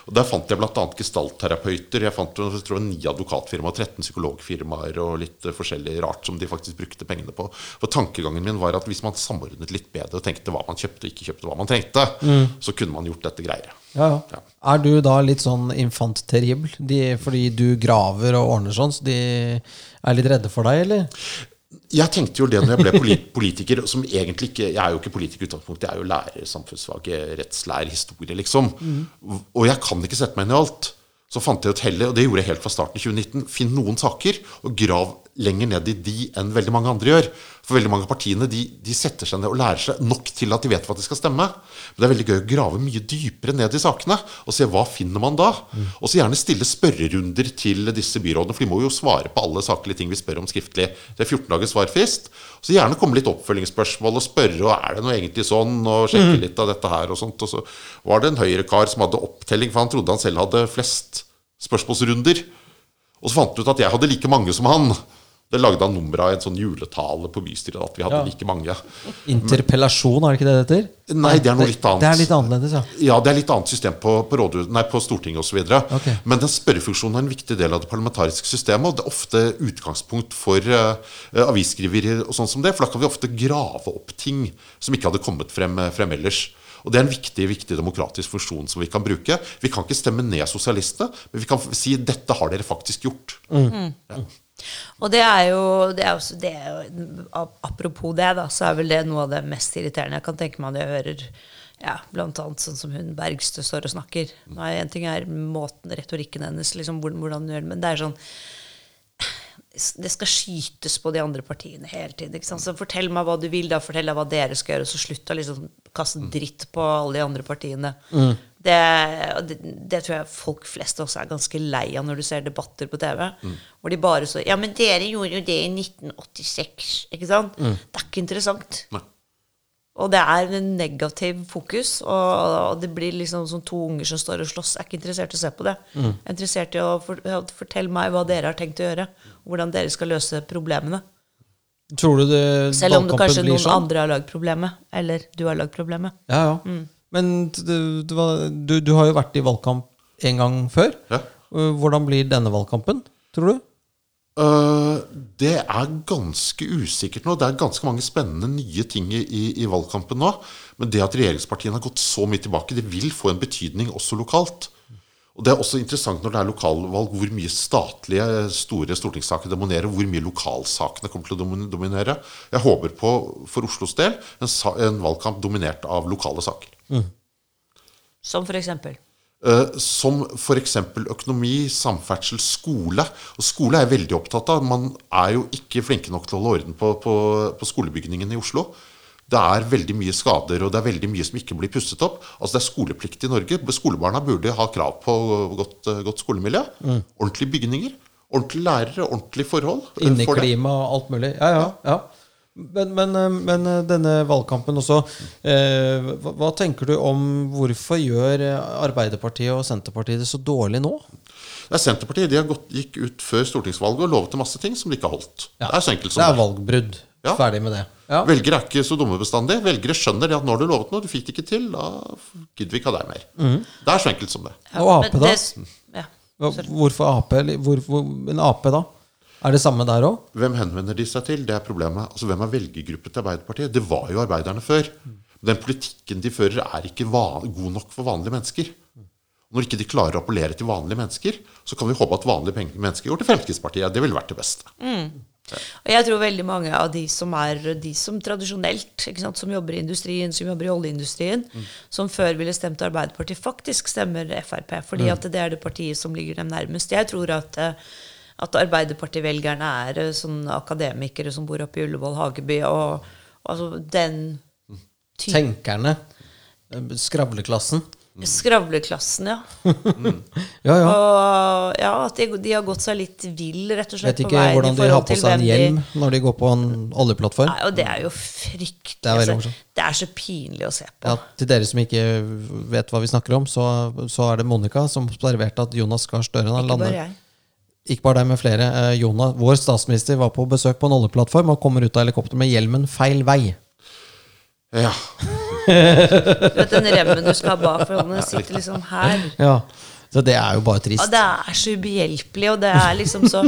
Og 0.09 0.15
Der 0.17 0.25
fant 0.25 0.49
jeg 0.51 0.59
bl.a. 0.59 0.85
gestaltterapeuter. 0.99 2.07
Jeg 2.07 2.15
fant 2.17 2.41
jeg 2.41 2.63
tror, 2.67 2.81
ni 2.83 2.97
advokatfirmaer, 3.11 3.77
13 3.77 4.07
psykologfirmaer 4.07 4.99
og 5.05 5.19
litt 5.21 5.45
eh, 5.49 5.55
forskjellig 5.57 5.99
rart 6.05 6.25
som 6.27 6.39
de 6.41 6.49
faktisk 6.51 6.81
brukte 6.81 7.07
pengene 7.09 7.35
på. 7.37 7.47
For 7.53 7.93
Tankegangen 7.93 8.45
min 8.47 8.59
var 8.63 8.79
at 8.79 8.89
hvis 8.89 9.03
man 9.05 9.19
samordnet 9.19 9.75
litt 9.75 9.91
bedre 9.93 10.19
og 10.21 10.25
tenkte 10.27 10.55
hva 10.55 10.65
man 10.69 10.81
kjøpte 10.81 11.07
og 11.07 11.13
ikke 11.13 11.29
kjøpte 11.29 11.51
hva 11.51 11.59
man 11.61 11.69
trengte, 11.71 12.07
så 12.63 12.73
kunne 12.79 12.97
man 12.97 13.07
gjort 13.11 13.29
dette 13.29 13.45
greiere. 13.45 13.77
Ja, 13.93 14.09
ja. 14.33 14.41
Er 14.73 14.79
du 14.81 14.95
da 15.05 15.19
litt 15.21 15.43
sånn 15.45 15.69
infant 15.77 16.23
terrible 16.31 16.71
de, 16.81 17.03
fordi 17.21 17.51
du 17.53 17.75
graver 17.77 18.39
og 18.39 18.55
ordner 18.57 18.73
sånn, 18.73 18.95
så 18.97 19.05
de 19.05 19.17
er 19.61 20.17
litt 20.17 20.31
redde 20.33 20.49
for 20.49 20.65
deg, 20.65 20.87
eller? 20.87 21.09
Jeg 21.93 22.09
tenkte 22.15 22.41
jo 22.41 22.49
det 22.49 22.63
når 22.63 22.73
jeg 22.73 23.01
ble 23.03 23.17
politiker, 23.37 23.83
som 23.91 24.05
egentlig 24.07 24.53
ikke 24.53 24.71
Jeg 24.71 24.81
er 24.81 24.95
jo 24.95 25.01
ikke 25.01 25.13
politiker 25.13 25.45
i 25.45 25.49
utgangspunktet, 25.51 25.89
jeg 25.89 25.93
er 25.93 26.01
jo 26.01 26.09
lærer, 26.09 26.49
samfunnsfag, 26.49 27.11
rettslærer, 27.41 27.91
historie, 27.93 28.37
liksom. 28.39 28.73
Og 29.53 29.67
jeg 29.69 29.81
kan 29.85 30.05
ikke 30.05 30.19
sette 30.19 30.39
meg 30.39 30.49
inn 30.49 30.55
i 30.55 30.61
alt. 30.63 30.93
Så 31.33 31.41
fant 31.41 31.65
jeg 31.65 31.73
ut 31.73 31.85
heller, 31.87 32.11
og 32.11 32.17
det 32.17 32.27
gjorde 32.27 32.43
jeg 32.43 32.51
helt 32.51 32.65
fra 32.65 32.73
starten 32.73 33.01
i 33.01 33.03
2019, 33.03 33.47
finn 33.49 33.71
noen 33.73 33.97
saker 34.01 34.41
og 34.69 34.75
grav 34.77 35.15
lenger 35.41 35.71
ned 35.71 35.89
i 35.89 35.95
de 35.97 36.29
enn 36.37 36.53
veldig 36.53 36.73
mange 36.75 36.91
andre 36.93 37.09
gjør. 37.13 37.29
For 37.63 37.77
veldig 37.77 37.91
mange 37.93 38.05
av 38.05 38.11
partiene 38.11 38.49
de, 38.51 38.65
de 38.83 38.95
setter 38.97 39.29
seg 39.29 39.39
ned 39.41 39.53
og 39.53 39.57
lærer 39.61 39.81
seg 39.81 40.01
nok 40.03 40.33
til 40.35 40.53
at 40.53 40.65
de 40.65 40.71
vet 40.73 40.85
hva 40.89 40.97
de 40.99 41.05
skal 41.05 41.19
stemme. 41.21 41.47
Men 41.47 42.03
det 42.03 42.07
er 42.09 42.13
veldig 42.13 42.27
gøy 42.29 42.39
å 42.41 42.47
grave 42.51 42.81
mye 42.83 43.03
dypere 43.09 43.55
ned 43.55 43.77
i 43.79 43.81
sakene 43.81 44.19
og 44.19 44.57
se 44.57 44.67
hva 44.69 44.83
finner 44.89 45.23
man 45.23 45.39
da. 45.39 45.53
Og 46.03 46.11
så 46.11 46.19
gjerne 46.19 46.39
stille 46.39 46.67
spørrerunder 46.67 47.53
til 47.57 47.93
disse 47.95 48.21
byrådene, 48.21 48.57
for 48.57 48.67
de 48.67 48.71
må 48.73 48.81
jo 48.83 48.91
svare 48.93 49.31
på 49.33 49.45
alle 49.47 49.63
saklige 49.65 50.03
ting 50.03 50.11
vi 50.11 50.19
spør 50.19 50.43
om 50.43 50.51
skriftlig. 50.51 50.91
Det 51.15 51.25
er 51.25 51.31
14 51.31 51.47
dagers 51.55 51.73
svarfrist. 51.77 52.29
Så 52.61 52.75
gjerne 52.75 52.99
komme 52.99 53.17
litt 53.17 53.31
oppfølgingsspørsmål 53.31 54.21
og 54.21 54.27
spørre 54.27 54.61
og 54.67 54.75
er 54.75 54.99
det 54.99 55.07
noe 55.07 55.17
egentlig 55.17 55.47
sånn, 55.49 55.81
og 55.87 56.11
sjekke 56.13 56.43
litt 56.43 56.61
av 56.63 56.75
dette 56.75 56.93
her 56.93 57.15
og 57.15 57.23
sånt. 57.23 57.47
Og 57.47 57.55
så 57.55 57.63
var 58.11 58.21
det 58.23 58.35
en 58.35 58.43
høyrekar 58.43 58.91
som 58.91 59.07
hadde 59.07 59.23
opptelling, 59.23 59.73
for 59.73 59.87
han 59.87 59.95
trodde 59.95 60.19
han 60.19 60.23
selv 60.23 60.45
hadde 60.45 60.67
flest 60.71 61.25
spørsmålsrunder. 61.63 62.43
Og 63.23 63.31
så 63.31 63.39
fant 63.39 63.55
han 63.55 63.63
ut 63.63 63.75
at 63.77 63.83
jeg 63.87 63.95
hadde 63.95 64.11
like 64.11 64.31
mange 64.31 64.55
som 64.55 64.67
han. 64.67 64.91
Det 65.53 65.61
lagde 65.61 65.85
han 65.85 65.93
nummer 65.93 66.23
av 66.25 66.33
en 66.33 66.41
sånn 66.41 66.57
juletale 66.57 67.29
på 67.29 67.43
bystyret 67.45 67.77
at 67.85 67.99
vi 67.99 68.05
hadde 68.07 68.23
Ja. 68.23 68.25
like 68.25 68.47
mange. 68.49 68.77
Interpellasjon, 69.29 70.25
er 70.25 70.33
det 70.33 70.39
ikke 70.41 70.49
det 70.49 70.55
det 70.55 70.63
heter? 70.65 70.89
Nei, 71.13 71.33
det 71.39 71.51
er 71.51 71.59
noe 71.59 71.67
litt 71.69 71.85
annet. 71.85 72.01
Det 72.01 72.09
er 72.09 72.17
litt 72.23 72.33
annerledes, 72.33 72.73
ja. 72.73 72.83
Ja, 73.05 73.19
det 73.21 73.31
er 73.33 73.37
litt 73.37 73.51
annet 73.53 73.69
system 73.69 73.99
på, 74.01 74.15
på, 74.31 74.39
rådhus, 74.41 74.71
nei, 74.73 74.83
på 74.89 75.03
Stortinget 75.03 75.43
osv. 75.43 75.61
Okay. 75.61 76.17
Men 76.25 76.41
den 76.41 76.49
spørrefunksjonen 76.49 77.19
er 77.19 77.27
en 77.27 77.29
viktig 77.29 77.59
del 77.59 77.77
av 77.77 77.83
det 77.85 77.91
parlamentariske 77.91 78.49
systemet. 78.49 78.87
Og 78.87 78.97
det 78.97 79.05
er 79.05 79.13
ofte 79.13 79.43
utgangspunkt 79.61 80.33
for 80.33 80.57
uh, 80.73 80.97
avisskrivere 81.45 82.23
og 82.25 82.33
sånn 82.33 82.49
som 82.49 82.65
det. 82.65 82.73
For 82.73 82.87
da 82.87 82.93
kan 82.95 83.03
vi 83.03 83.11
ofte 83.11 83.29
grave 83.29 83.93
opp 83.93 84.17
ting 84.17 84.47
som 84.81 84.97
ikke 84.97 85.11
hadde 85.11 85.21
kommet 85.27 85.53
frem, 85.53 85.77
frem 85.93 86.17
ellers. 86.17 86.47
Og 86.83 86.93
Det 86.93 86.99
er 86.99 87.05
en 87.05 87.13
viktig 87.13 87.49
viktig 87.51 87.77
demokratisk 87.79 88.33
funksjon 88.33 88.71
som 88.71 88.83
vi 88.83 88.89
kan 88.91 89.05
bruke. 89.05 89.37
Vi 89.63 89.71
kan 89.71 89.85
ikke 89.85 89.99
stemme 89.99 90.25
ned 90.27 90.49
sosialistene, 90.51 91.13
men 91.33 91.43
vi 91.45 91.47
kan 91.47 91.61
si 91.73 91.97
'dette 91.97 92.35
har 92.35 92.51
dere 92.51 92.67
faktisk 92.67 93.05
gjort'. 93.07 93.37
Ja. 93.53 94.25
Og 95.01 95.13
det 95.13 95.23
er 95.25 95.49
jo, 95.51 95.65
det 95.97 96.07
er 96.07 96.15
også, 96.15 96.39
det 96.43 96.53
er 96.53 96.69
jo 96.71 97.17
Apropos 97.67 98.15
det, 98.19 98.31
da, 98.39 98.47
så 98.53 98.69
er 98.69 98.79
vel 98.79 98.93
det 98.93 99.03
noe 99.09 99.27
av 99.27 99.35
det 99.35 99.43
mest 99.49 99.77
irriterende 99.81 100.21
jeg 100.21 100.27
kan 100.29 100.41
tenke 100.41 100.63
meg 100.63 100.75
når 100.77 100.83
jeg 100.83 100.97
hører 100.97 101.27
ja, 101.83 101.97
blant 102.15 102.39
annet 102.39 102.63
sånn 102.63 102.79
som 102.79 102.93
hun 102.95 103.15
Bergstø 103.19 103.65
står 103.67 103.89
og 103.89 103.95
snakker. 103.97 104.31
Nei, 104.55 104.75
En 104.79 104.91
ting 104.93 105.07
er 105.11 105.27
måten, 105.27 105.91
retorikken 105.99 106.45
hennes, 106.47 106.77
liksom, 106.79 107.01
hvordan, 107.03 107.25
hun 107.43 107.51
gjør 107.51 107.65
det, 107.65 107.71
men 107.73 107.83
det 107.83 107.91
er 107.91 108.05
sånn 108.05 108.19
det 109.73 110.11
skal 110.13 110.29
skytes 110.29 110.99
på 111.01 111.11
de 111.15 111.21
andre 111.23 111.41
partiene 111.45 111.89
hele 111.89 112.13
tiden. 112.13 112.37
Ikke 112.37 112.49
sant? 112.51 112.61
Så 112.61 112.75
fortell 112.77 113.09
meg 113.13 113.25
hva 113.25 113.39
du 113.41 113.47
vil, 113.53 113.71
da. 113.73 113.79
Fortell 113.81 114.11
deg 114.11 114.19
hva 114.19 114.27
dere 114.29 114.57
skal 114.59 114.75
gjøre. 114.75 114.85
Og 114.85 114.91
Så 114.91 115.01
slutt 115.01 115.33
å 115.33 115.37
liksom 115.39 115.63
kaste 115.97 116.21
dritt 116.33 116.67
på 116.75 116.85
alle 116.85 117.17
de 117.17 117.25
andre 117.25 117.47
partiene. 117.47 117.95
Det, 118.63 118.79
det, 119.49 119.57
det 119.91 120.03
tror 120.05 120.17
jeg 120.21 120.29
folk 120.31 120.67
flest 120.71 121.01
også 121.03 121.23
er 121.23 121.31
ganske 121.31 121.59
lei 121.59 121.87
av 121.99 122.05
når 122.07 122.21
du 122.21 122.27
ser 122.27 122.45
debatter 122.47 122.87
på 122.91 123.01
TV. 123.03 123.25
Hvor 123.81 123.91
de 123.91 123.99
bare 123.99 124.29
så 124.31 124.43
Ja, 124.47 124.55
men 124.61 124.75
dere 124.79 125.09
gjorde 125.09 125.41
jo 125.41 125.47
det 125.47 125.57
i 125.65 125.71
1986. 125.73 126.93
Ikke 127.17 127.27
sant? 127.31 127.57
Det 127.59 127.99
er 127.99 128.07
ikke 128.07 128.23
interessant. 128.23 128.85
Nei. 128.95 129.03
Og 130.01 130.09
det 130.09 130.23
er 130.23 130.55
en 130.57 130.69
negativ 130.79 131.43
fokus, 131.51 131.99
og, 132.01 132.29
og 132.73 132.79
det 132.81 132.89
blir 132.97 133.13
liksom 133.13 133.45
som 133.51 133.61
to 133.61 133.77
unger 133.91 134.09
som 134.09 134.21
står 134.23 134.41
og 134.41 134.49
slåss. 134.49 134.71
Jeg 134.79 134.81
er 134.81 134.89
ikke 134.89 134.99
interessert 135.03 135.35
i 135.35 135.37
å 135.37 135.41
se 135.43 135.51
på 135.59 135.67
det. 135.67 135.75
Jeg 135.93 136.13
er 136.15 136.33
interessert 136.33 136.79
i 136.79 136.81
å 136.81 136.95
for, 137.05 137.21
fortelle 137.59 137.93
meg 137.93 138.15
hva 138.15 138.23
dere 138.29 138.49
har 138.49 138.57
tenkt 138.57 138.81
å 138.81 138.87
gjøre. 138.87 139.05
Hvordan 139.45 139.75
dere 139.75 139.93
skal 139.93 140.15
løse 140.15 140.41
problemene. 140.49 141.03
Tror 142.01 142.23
du 142.23 142.25
det, 142.31 142.41
Selv 142.79 143.03
om 143.03 143.11
det 143.11 143.19
kanskje 143.21 143.45
noen 143.45 143.61
sånn? 143.61 143.83
andre 143.83 144.01
har 144.01 144.09
lagd 144.15 144.31
problemet. 144.31 144.81
Eller 144.97 145.27
du 145.37 145.45
har 145.51 145.61
lagd 145.61 145.75
problemet. 145.77 146.17
Ja, 146.33 146.41
ja. 146.55 146.79
Men 147.13 147.51
du, 147.53 148.03
du, 148.09 148.15
du, 148.69 148.79
du 148.81 148.93
har 148.97 149.11
jo 149.11 149.17
vært 149.19 149.37
i 149.37 149.45
valgkamp 149.45 149.89
en 150.29 150.41
gang 150.41 150.57
før. 150.73 150.95
Ja. 151.13 151.19
Eh, 151.53 151.73
Hvordan 151.81 152.07
blir 152.09 152.25
denne 152.31 152.53
valgkampen, 152.55 153.03
tror 153.37 153.53
du? 153.53 153.61
Uh, 154.33 155.03
det 155.37 155.59
er 155.61 155.91
ganske 156.09 156.65
usikkert 156.65 157.27
nå. 157.29 157.35
Det 157.37 157.51
er 157.51 157.59
ganske 157.61 157.85
mange 157.85 158.01
spennende 158.01 158.49
nye 158.49 158.85
ting 158.89 159.11
i, 159.13 159.21
i- 159.29 159.57
i 159.61 159.67
valgkampen 159.69 160.17
nå. 160.23 160.31
Men 160.81 160.89
det 160.95 161.03
at 161.05 161.17
regjeringspartiene 161.19 161.77
har 161.77 161.85
gått 161.85 162.01
så 162.01 162.25
mye 162.25 162.41
tilbake, 162.41 162.73
det 162.79 162.87
vil 162.89 163.11
få 163.13 163.29
en 163.35 163.43
betydning 163.43 163.91
også 163.93 164.17
lokalt. 164.17 164.71
Og 165.37 165.45
Det 165.45 165.53
er 165.53 165.61
også 165.61 165.79
interessant 165.81 166.21
når 166.25 166.33
det 166.35 166.41
er 166.43 166.49
lokalvalg, 166.49 167.13
hvor 167.17 167.31
mye 167.33 167.49
statlige 167.53 168.25
store 168.53 168.97
stortingssaker 168.97 169.49
dominerer, 169.53 169.89
hvor 169.89 170.05
mye 170.09 170.21
lokalsakene 170.25 171.09
kommer 171.13 171.29
til 171.29 171.37
å 171.41 171.69
dominere. 171.73 172.19
Jeg 172.53 172.61
håper 172.65 172.93
på, 173.01 173.13
for 173.49 173.65
Oslos 173.69 173.95
del, 173.97 174.17
en, 174.45 174.51
en 174.89 174.99
valgkamp 175.05 175.41
dominert 175.45 175.85
av 175.89 176.09
lokale 176.09 176.45
saker. 176.45 176.69
Som 178.23 178.47
for 178.47 178.59
eksempel. 178.59 178.99
Eh, 179.43 179.75
som 179.83 180.21
f.eks. 180.37 180.77
økonomi, 181.03 181.67
samferdsel, 181.73 182.39
skole. 182.39 183.03
Og 183.35 183.43
skole 183.43 183.79
er 183.79 183.87
jeg 183.87 183.95
veldig 183.97 184.17
opptatt 184.21 184.53
av. 184.55 184.63
Man 184.63 184.93
er 185.11 185.35
jo 185.35 185.49
ikke 185.59 185.83
flinke 185.83 186.15
nok 186.15 186.29
til 186.31 186.39
å 186.39 186.43
holde 186.45 186.61
orden 186.61 186.77
på, 186.79 186.93
på, 187.03 187.15
på 187.59 187.69
skolebygningene 187.73 188.37
i 188.37 188.39
Oslo. 188.39 188.69
Det 189.33 189.41
er 189.41 189.67
veldig 189.67 189.97
mye 189.97 190.15
skader, 190.15 190.63
og 190.63 190.71
det 190.71 190.79
er 190.79 190.87
veldig 190.91 191.11
mye 191.11 191.27
som 191.27 191.39
ikke 191.41 191.57
blir 191.59 191.73
pusset 191.73 192.03
opp. 192.05 192.21
Altså 192.39 192.55
Det 192.55 192.61
er 192.61 192.69
skoleplikt 192.69 193.27
i 193.27 193.33
Norge. 193.33 193.59
Skolebarna 193.75 194.23
burde 194.23 194.55
ha 194.55 194.69
krav 194.71 195.01
på 195.03 195.19
godt, 195.59 195.91
eh, 195.91 196.03
godt 196.07 196.23
skolemiljø. 196.23 196.63
Ordentlige 197.19 197.55
bygninger. 197.57 197.99
Ordentlige 198.33 198.65
lærere, 198.65 199.09
ordentlige 199.09 199.49
forhold. 199.51 199.83
inni 199.99 200.25
for 200.25 200.39
det. 200.39 200.45
Inneklima 200.47 200.71
og 200.85 200.95
alt 200.95 201.11
mulig. 201.17 201.35
Ja, 201.41 201.49
ja. 201.59 201.71
ja. 201.85 201.99
Men, 202.55 202.91
men, 202.93 203.15
eh, 203.17 203.29
men 203.49 203.63
eh, 203.67 203.79
denne 203.89 204.11
valgkampen 204.29 204.77
også 204.77 204.99
eh, 205.49 206.05
hva, 206.21 206.33
hva 206.37 206.51
tenker 206.59 206.91
du 206.91 206.99
om 207.01 207.23
hvorfor 207.55 207.97
gjør 207.97 208.43
eh, 208.45 208.59
Arbeiderpartiet 208.85 209.55
og 209.55 209.63
Senterpartiet 209.65 210.21
det 210.21 210.29
så 210.29 210.37
dårlig 210.37 210.83
nå? 210.85 210.91
Det 211.71 211.79
er 211.79 211.81
Senterpartiet 211.81 212.29
de 212.29 212.37
har 212.37 212.45
gått, 212.51 212.67
gikk 212.69 212.99
ut 213.01 213.25
før 213.25 213.47
stortingsvalget 213.49 214.05
og 214.05 214.13
lovet 214.13 214.37
en 214.37 214.43
masse 214.45 214.61
ting 214.61 214.77
som 214.77 214.93
de 214.93 214.99
ikke 214.99 215.09
har 215.09 215.17
holdt. 215.17 215.47
Ja. 215.63 215.71
Det 215.73 215.79
er 215.81 215.87
så 215.87 215.95
enkelt 215.95 216.13
som 216.13 216.21
Det 216.21 216.29
er 216.29 216.37
det. 216.37 216.41
valgbrudd. 216.43 217.01
Ja. 217.23 217.35
Ferdig 217.39 217.63
med 217.65 217.73
det. 217.79 217.83
Ja. 218.13 218.21
Velgere 218.29 218.59
er 218.59 218.65
ikke 218.69 218.83
så 218.85 218.97
dumme 219.01 219.17
bestandig. 219.21 219.61
Velgere 219.65 219.95
skjønner 219.97 220.29
det 220.29 220.37
at 220.37 220.45
når 220.45 220.61
du 220.61 220.65
lovet 220.69 220.91
noe, 220.93 221.01
du 221.01 221.09
fikk 221.09 221.29
det 221.31 221.37
ikke 221.39 221.49
til, 221.49 221.69
da 221.73 221.87
gidder 222.59 222.75
vi 222.77 222.81
ikke 222.83 222.91
ha 222.93 222.99
deg 222.99 223.13
mer. 223.15 223.23
Det 223.87 223.95
er 223.95 224.03
så 224.03 224.11
enkelt 224.13 224.33
som 224.35 224.45
det. 224.49 224.53
Og 224.83 224.91
Ap, 224.99 225.07
da? 225.15 225.31
det- 225.31 225.71
Ja. 226.03 226.05
Hvorfor 226.43 227.07
Ap? 227.15 227.33
Hvor, 227.65 227.81
hvor, 227.87 228.11
en 228.35 228.43
Ap, 228.43 228.67
da? 228.75 228.83
Er 229.43 229.55
det 229.55 229.61
samme 229.63 229.87
der 229.89 230.05
òg? 230.07 230.21
Hvem 230.39 230.55
henvender 230.55 230.95
de 230.95 231.07
seg 231.09 231.25
til? 231.27 231.43
Det 231.49 231.57
er 231.57 231.65
problemet. 231.67 232.13
Altså, 232.13 232.29
Hvem 232.31 232.45
er 232.45 232.53
velgergruppe 232.53 233.11
til 233.11 233.23
Arbeiderpartiet? 233.25 233.73
Det 233.75 233.83
var 233.89 234.13
jo 234.13 234.23
arbeiderne 234.23 234.63
før. 234.63 234.87
Den 235.43 235.59
politikken 235.59 236.23
de 236.23 236.31
fører, 236.31 236.63
er 236.63 236.87
ikke 236.87 237.09
van 237.11 237.51
god 237.51 237.75
nok 237.81 237.91
for 237.91 238.07
vanlige 238.07 238.35
mennesker. 238.37 238.71
Når 239.53 239.67
ikke 239.67 239.81
de 239.81 239.89
klarer 239.91 240.17
å 240.17 240.23
appellere 240.23 240.55
til 240.57 240.69
vanlige 240.71 240.97
mennesker, 241.01 241.41
så 241.69 241.77
kan 241.77 241.91
vi 241.91 241.97
håpe 241.99 242.17
at 242.17 242.25
vanlige 242.29 242.71
mennesker 242.73 243.11
går 243.11 243.21
til 243.21 243.29
Fremskrittspartiet. 243.29 243.93
Det 243.93 244.01
ville 244.05 244.17
vært 244.17 244.31
det 244.33 244.39
beste. 244.39 244.71
Og 245.53 245.91
jeg 245.91 246.07
tror 246.07 246.23
veldig 246.23 246.47
mange 246.47 246.71
av 246.73 246.87
de 246.95 247.03
som 247.11 247.35
er 247.37 247.59
de 247.83 247.91
som 247.99 248.21
tradisjonelt, 248.23 248.95
ikke 249.11 249.25
sant, 249.27 249.37
som 249.43 249.51
jobber 249.53 249.75
i 249.77 249.83
industrien, 249.83 250.33
som 250.33 250.49
jobber 250.49 250.71
i 250.71 250.73
oljeindustrien, 250.73 251.43
som 251.93 252.09
før 252.09 252.39
ville 252.39 252.55
stemt 252.57 252.81
Arbeiderpartiet, 252.87 253.43
faktisk 253.43 253.91
stemmer 253.91 254.31
Frp. 254.47 254.79
Fordi 254.87 255.11
at 255.13 255.27
det 255.29 255.43
er 255.43 255.53
det 255.53 255.61
partiet 255.61 255.99
som 255.99 256.15
ligger 256.17 256.41
dem 256.41 256.49
nærmest. 256.55 256.95
Jeg 256.95 257.11
tror 257.11 257.35
at, 257.35 257.59
eh, 257.59 257.75
at 258.39 258.57
Arbeiderparti-velgerne 258.63 259.73
er 259.89 259.99
eh, 260.07 260.13
sånn 260.17 260.45
akademikere 260.51 261.33
som 261.35 261.47
bor 261.49 261.63
oppe 261.65 261.83
i 261.83 261.87
Ullevål 261.87 262.17
Hageby, 262.21 262.63
og, 262.69 263.05
og 263.45 263.51
altså 263.55 263.73
den 263.93 264.23
type 265.21 265.35
Tenkerne. 265.37 265.97
Skravleklassen. 266.97 267.83
Skravleklassen, 268.29 269.29
ja. 269.31 269.39
Ja, 270.63 270.75
ja. 270.77 270.89
Og 270.93 271.79
ja, 271.81 271.93
at 272.07 272.19
de, 272.21 272.27
de 272.45 272.53
har 272.53 272.63
gått 272.67 272.85
seg 272.85 272.99
litt 273.01 273.25
vill, 273.39 273.73
rett 273.75 273.95
og 273.97 274.03
slett, 274.03 274.19
Vet 274.21 274.27
på 274.27 274.29
ikke 274.29 274.37
veien 274.39 274.57
hvordan 274.59 274.77
de 274.79 274.89
har 274.93 275.05
på 275.09 275.17
seg 275.17 275.33
en 275.39 275.45
hjelm 275.47 275.79
de- 275.81 276.01
når 276.03 276.15
de 276.15 276.21
går 276.27 276.35
på 276.39 276.51
en 276.53 276.65
oljeplattform. 277.03 277.49
Nei, 277.51 277.65
og 277.71 277.75
det 277.79 277.87
er 277.89 278.05
jo 278.05 278.13
fryktelig. 278.13 278.99
Det 279.03 279.11
er 279.15 279.33
altså. 279.35 279.53
Det 279.73 279.87
er 279.89 279.97
så 280.03 280.09
pinlig 280.15 280.69
å 280.69 280.73
se 280.77 280.87
på. 280.93 281.09
Ja, 281.09 281.17
til 281.41 281.51
dere 281.51 281.67
som 281.67 281.81
ikke 281.83 282.05
vet 282.77 282.93
hva 282.93 283.01
vi 283.03 283.11
snakker 283.11 283.39
om, 283.41 283.49
så, 283.51 283.65
så 284.13 284.29
er 284.29 284.43
det 284.43 284.49
Monica 284.53 284.85
som 284.93 285.09
observerte 285.09 285.65
at 285.65 285.75
Jonas 285.81 286.07
Gahr 286.11 286.25
Støre 286.29 286.53
han 286.53 286.69
Ikke 287.91 288.05
bare 288.07 288.21
deg, 288.21 288.29
men 288.31 288.39
flere. 288.39 288.67
Eh, 288.79 288.93
Jonas, 289.01 289.33
vår 289.41 289.57
statsminister 289.59 290.19
var 290.21 290.31
på 290.35 290.45
besøk 290.51 290.79
på 290.79 290.87
en 290.87 290.95
oljeplattform 291.01 291.51
og 291.51 291.61
kommer 291.65 291.83
ut 291.83 291.97
av 291.99 292.05
helikopteret 292.05 292.39
med 292.39 292.51
hjelmen 292.53 292.85
feil 292.91 293.25
vei. 293.27 293.55
Ja. 294.73 294.93
Du 295.67 296.55
vet 296.57 296.71
den 296.73 296.87
remmen 296.95 297.25
du 297.27 297.33
skal 297.37 297.53
ha 297.57 297.59
bak, 297.61 297.83
for 297.89 297.99
hånden, 298.01 298.23
sitter 298.27 298.57
liksom 298.57 298.83
her. 298.89 299.21
Ja, 299.39 299.57
Så 300.13 300.21
det 300.25 300.35
er 300.37 300.55
jo 300.59 300.63
bare 300.65 300.81
Og 300.81 300.85
trist. 300.85 301.11
det 301.13 301.21
er 301.21 301.55
så 301.57 301.75
ubehjelpelig, 301.77 302.49
og 302.53 302.59
det 302.61 302.71
er 302.77 302.95
liksom 302.99 303.23
så 303.31 303.41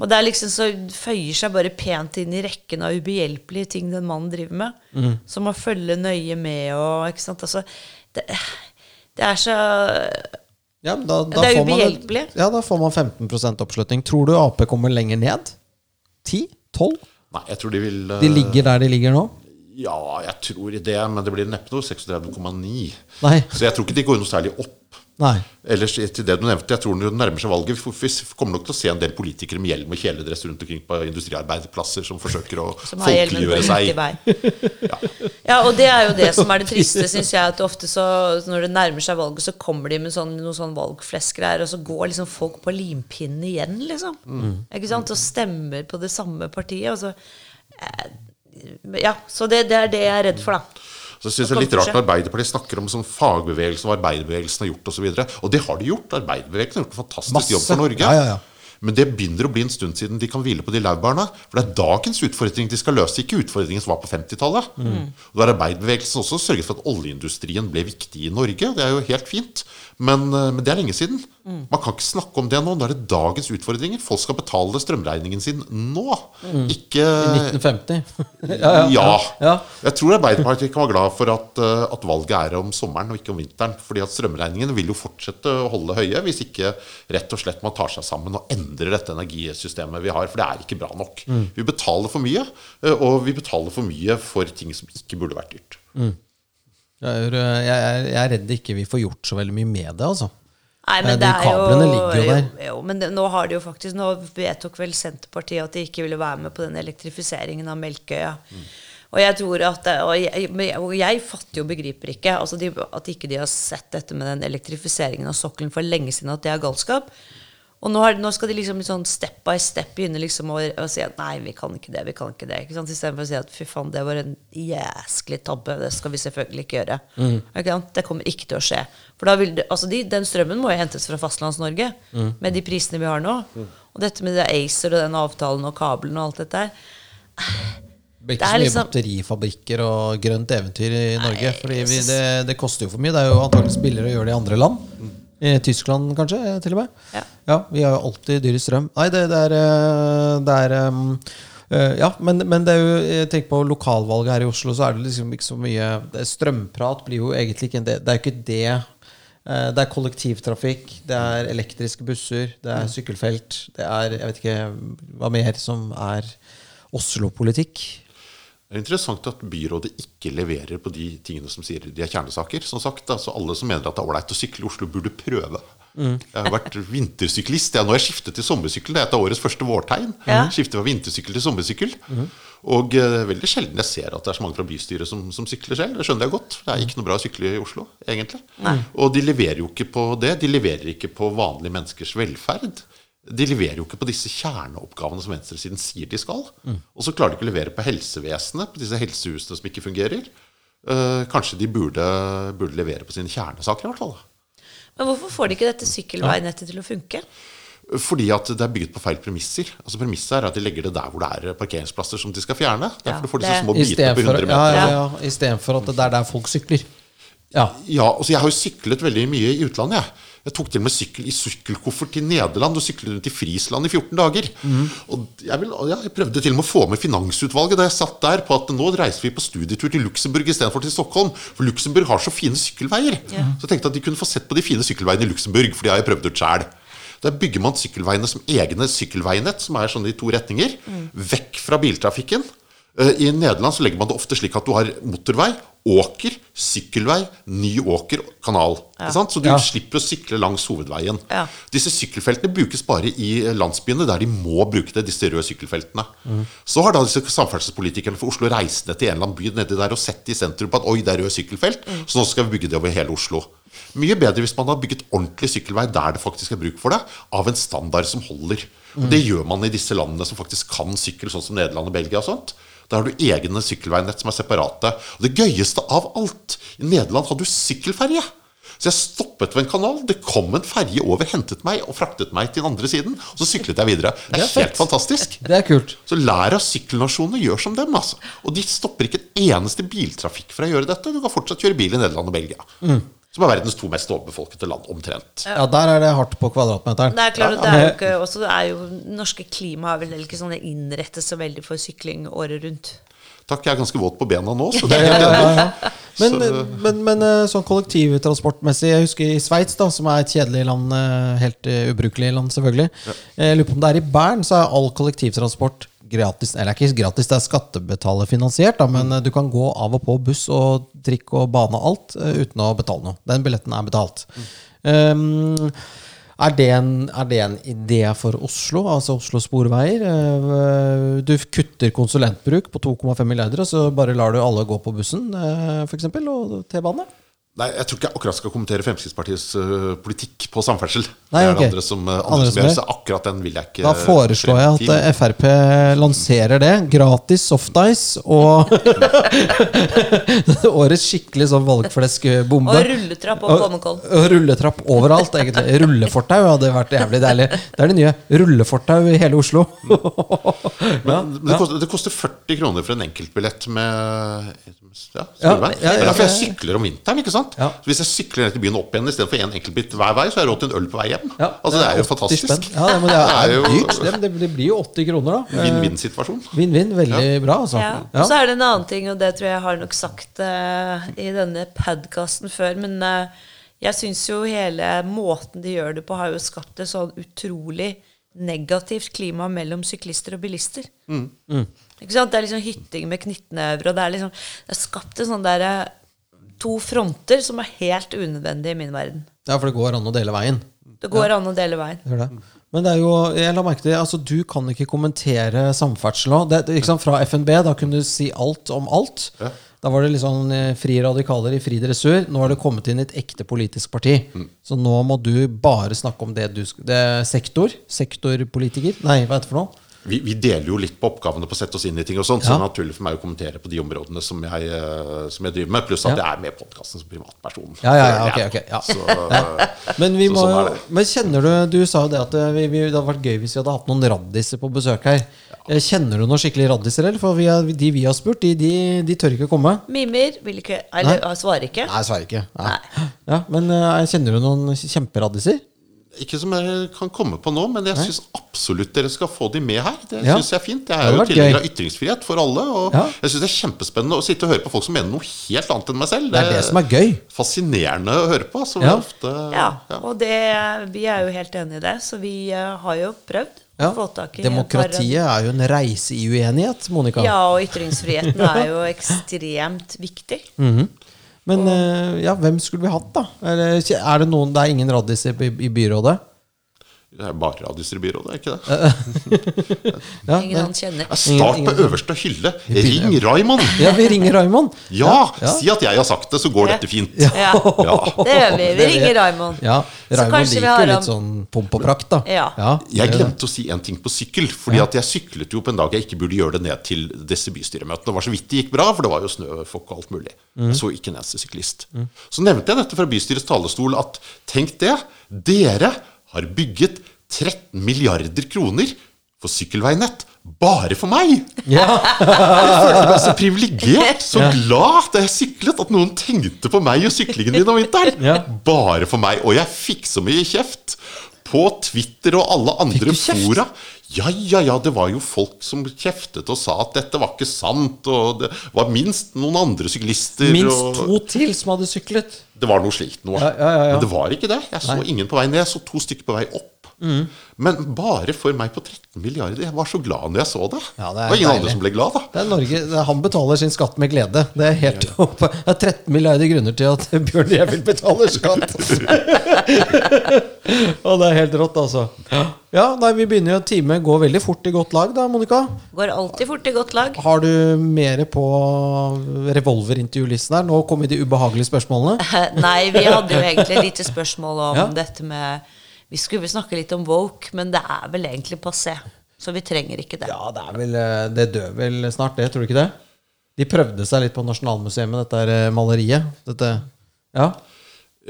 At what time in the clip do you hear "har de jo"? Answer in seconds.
103.32-103.64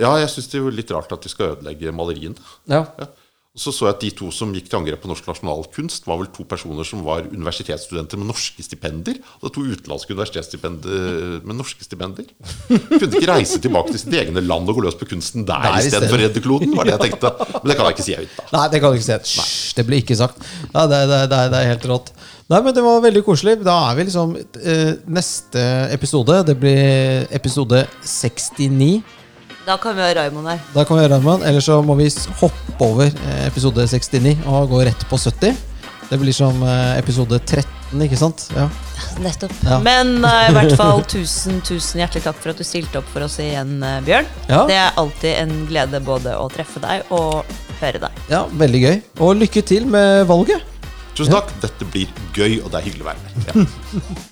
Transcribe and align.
Ja, 0.01 0.13
jeg 0.21 0.31
syns 0.33 0.47
det 0.49 0.59
er 0.61 0.63
jo 0.63 0.71
litt 0.73 0.91
rart 0.95 1.11
at 1.13 1.25
de 1.25 1.33
skal 1.33 1.57
ødelegge 1.57 1.91
maleriene. 1.93 2.39
ja. 2.71 2.85
Ja. 3.01 3.09
Og 3.51 3.59
så 3.59 3.73
så 3.75 3.89
jeg 3.89 3.95
at 3.97 4.03
de 4.05 4.09
to 4.15 4.29
som 4.31 4.53
gikk 4.55 4.69
til 4.71 4.79
angrep 4.79 5.01
på 5.03 5.09
norsk 5.11 5.27
nasjonalkunst, 5.27 6.05
var 6.07 6.21
vel 6.21 6.29
to 6.31 6.45
personer 6.47 6.87
som 6.87 7.01
var 7.03 7.25
universitetsstudenter 7.33 8.21
med 8.21 8.29
norske 8.29 8.63
stipender. 8.63 9.19
Og 9.43 9.51
to 9.57 9.65
utenlandske 9.67 10.15
universitetsstipender 10.15 11.43
med 11.43 11.59
norske 11.59 11.83
stipender. 11.83 12.29
Kunne 12.69 13.11
ikke 13.11 13.27
reise 13.33 13.59
tilbake 13.59 13.91
til 13.91 14.05
sitt 14.05 14.15
egne 14.21 14.45
land 14.47 14.71
og 14.71 14.79
gå 14.79 14.87
løs 14.87 14.95
på 15.01 15.11
kunsten 15.11 15.49
der, 15.49 15.67
Der 15.67 15.83
istedenfor 15.83 16.21
å 16.21 16.23
redde 16.23 16.45
kloden, 16.45 16.77
var 16.79 16.87
det 16.87 16.95
jeg 16.95 17.09
tenkte. 17.09 17.35
Men 17.57 17.73
det 17.73 17.79
kan 17.81 17.91
jeg 17.91 17.99
ikke 17.99 18.07
si 18.07 18.19
høyt, 18.21 18.39
da. 18.39 18.49
Nei, 18.55 18.65
det 18.71 18.83
kan 18.85 18.95
du 18.95 19.01
ikke 19.01 19.09
si. 19.11 19.19
Hysj, 19.43 19.77
det 19.81 19.89
blir 19.91 20.05
ikke 20.05 20.21
sagt. 20.23 20.51
Nei, 20.71 20.87
det, 20.95 21.05
det, 21.11 21.23
det, 21.35 21.45
det 21.51 21.65
er 21.65 21.71
helt 21.75 21.91
rått. 21.91 22.15
Nei, 22.51 22.59
men 22.63 22.75
Det 22.75 22.87
var 22.87 23.03
veldig 23.03 23.27
koselig. 23.27 23.59
Da 23.67 23.77
er 23.91 23.99
vi 23.99 24.07
liksom 24.09 24.37
eh, 24.39 24.93
Neste 25.11 25.63
episode 25.95 26.41
Det 26.47 26.57
blir 26.59 27.27
episode 27.35 27.85
69. 28.07 29.01
Da 29.67 29.77
kan 29.77 29.97
vi 29.97 30.03
ha 30.03 30.15
Raymond 30.15 30.49
her. 30.49 30.61
Da 30.75 30.85
kan 30.85 30.97
vi 30.97 31.03
gjøre 31.05 31.19
Raimond, 31.19 31.45
eller 31.47 31.61
så 31.65 31.81
må 31.85 31.95
vi 31.99 32.09
hoppe 32.41 32.79
over 32.87 33.11
eh, 33.11 33.43
episode 33.47 33.85
69 33.87 34.39
og 34.49 34.71
gå 34.73 34.85
rett 34.89 35.05
på 35.11 35.19
70. 35.21 35.59
Det 36.11 36.19
blir 36.19 36.35
som 36.35 36.63
eh, 36.67 36.97
episode 36.99 37.39
13, 37.45 38.01
ikke 38.07 38.19
sant? 38.19 38.47
Ja. 38.57 38.67
Nettopp. 39.25 39.53
Ja. 39.67 39.79
Men 39.85 40.17
uh, 40.25 40.49
i 40.49 40.55
hvert 40.57 40.75
fall 40.81 41.05
tusen, 41.15 41.61
tusen 41.67 42.03
hjertelig 42.03 42.25
takk 42.27 42.41
for 42.41 42.55
at 42.55 42.61
du 42.63 42.67
stilte 42.67 43.03
opp 43.03 43.13
for 43.13 43.27
oss 43.27 43.39
igjen, 43.43 43.79
Bjørn. 44.07 44.33
Ja. 44.49 44.65
Det 44.71 44.81
er 44.81 44.99
alltid 45.01 45.37
en 45.45 45.55
glede 45.71 46.03
både 46.09 46.35
å 46.41 46.49
treffe 46.53 46.83
deg 46.83 47.13
og 47.15 47.45
høre 47.81 48.03
deg. 48.03 48.27
ja, 48.33 48.45
veldig 48.65 48.83
gøy. 48.87 48.99
Og 49.25 49.39
lykke 49.45 49.65
til 49.67 49.87
med 49.89 50.25
valget. 50.31 50.67
Tusen 51.15 51.37
takk. 51.37 51.53
Dette 51.61 51.89
blir 51.93 52.11
gøy, 52.33 52.61
og 52.65 52.73
det 52.73 52.81
er 52.81 52.91
hyggelig 52.91 53.07
å 53.07 53.13
være 53.13 53.25
her. 53.29 53.41
Ja. 54.01 54.29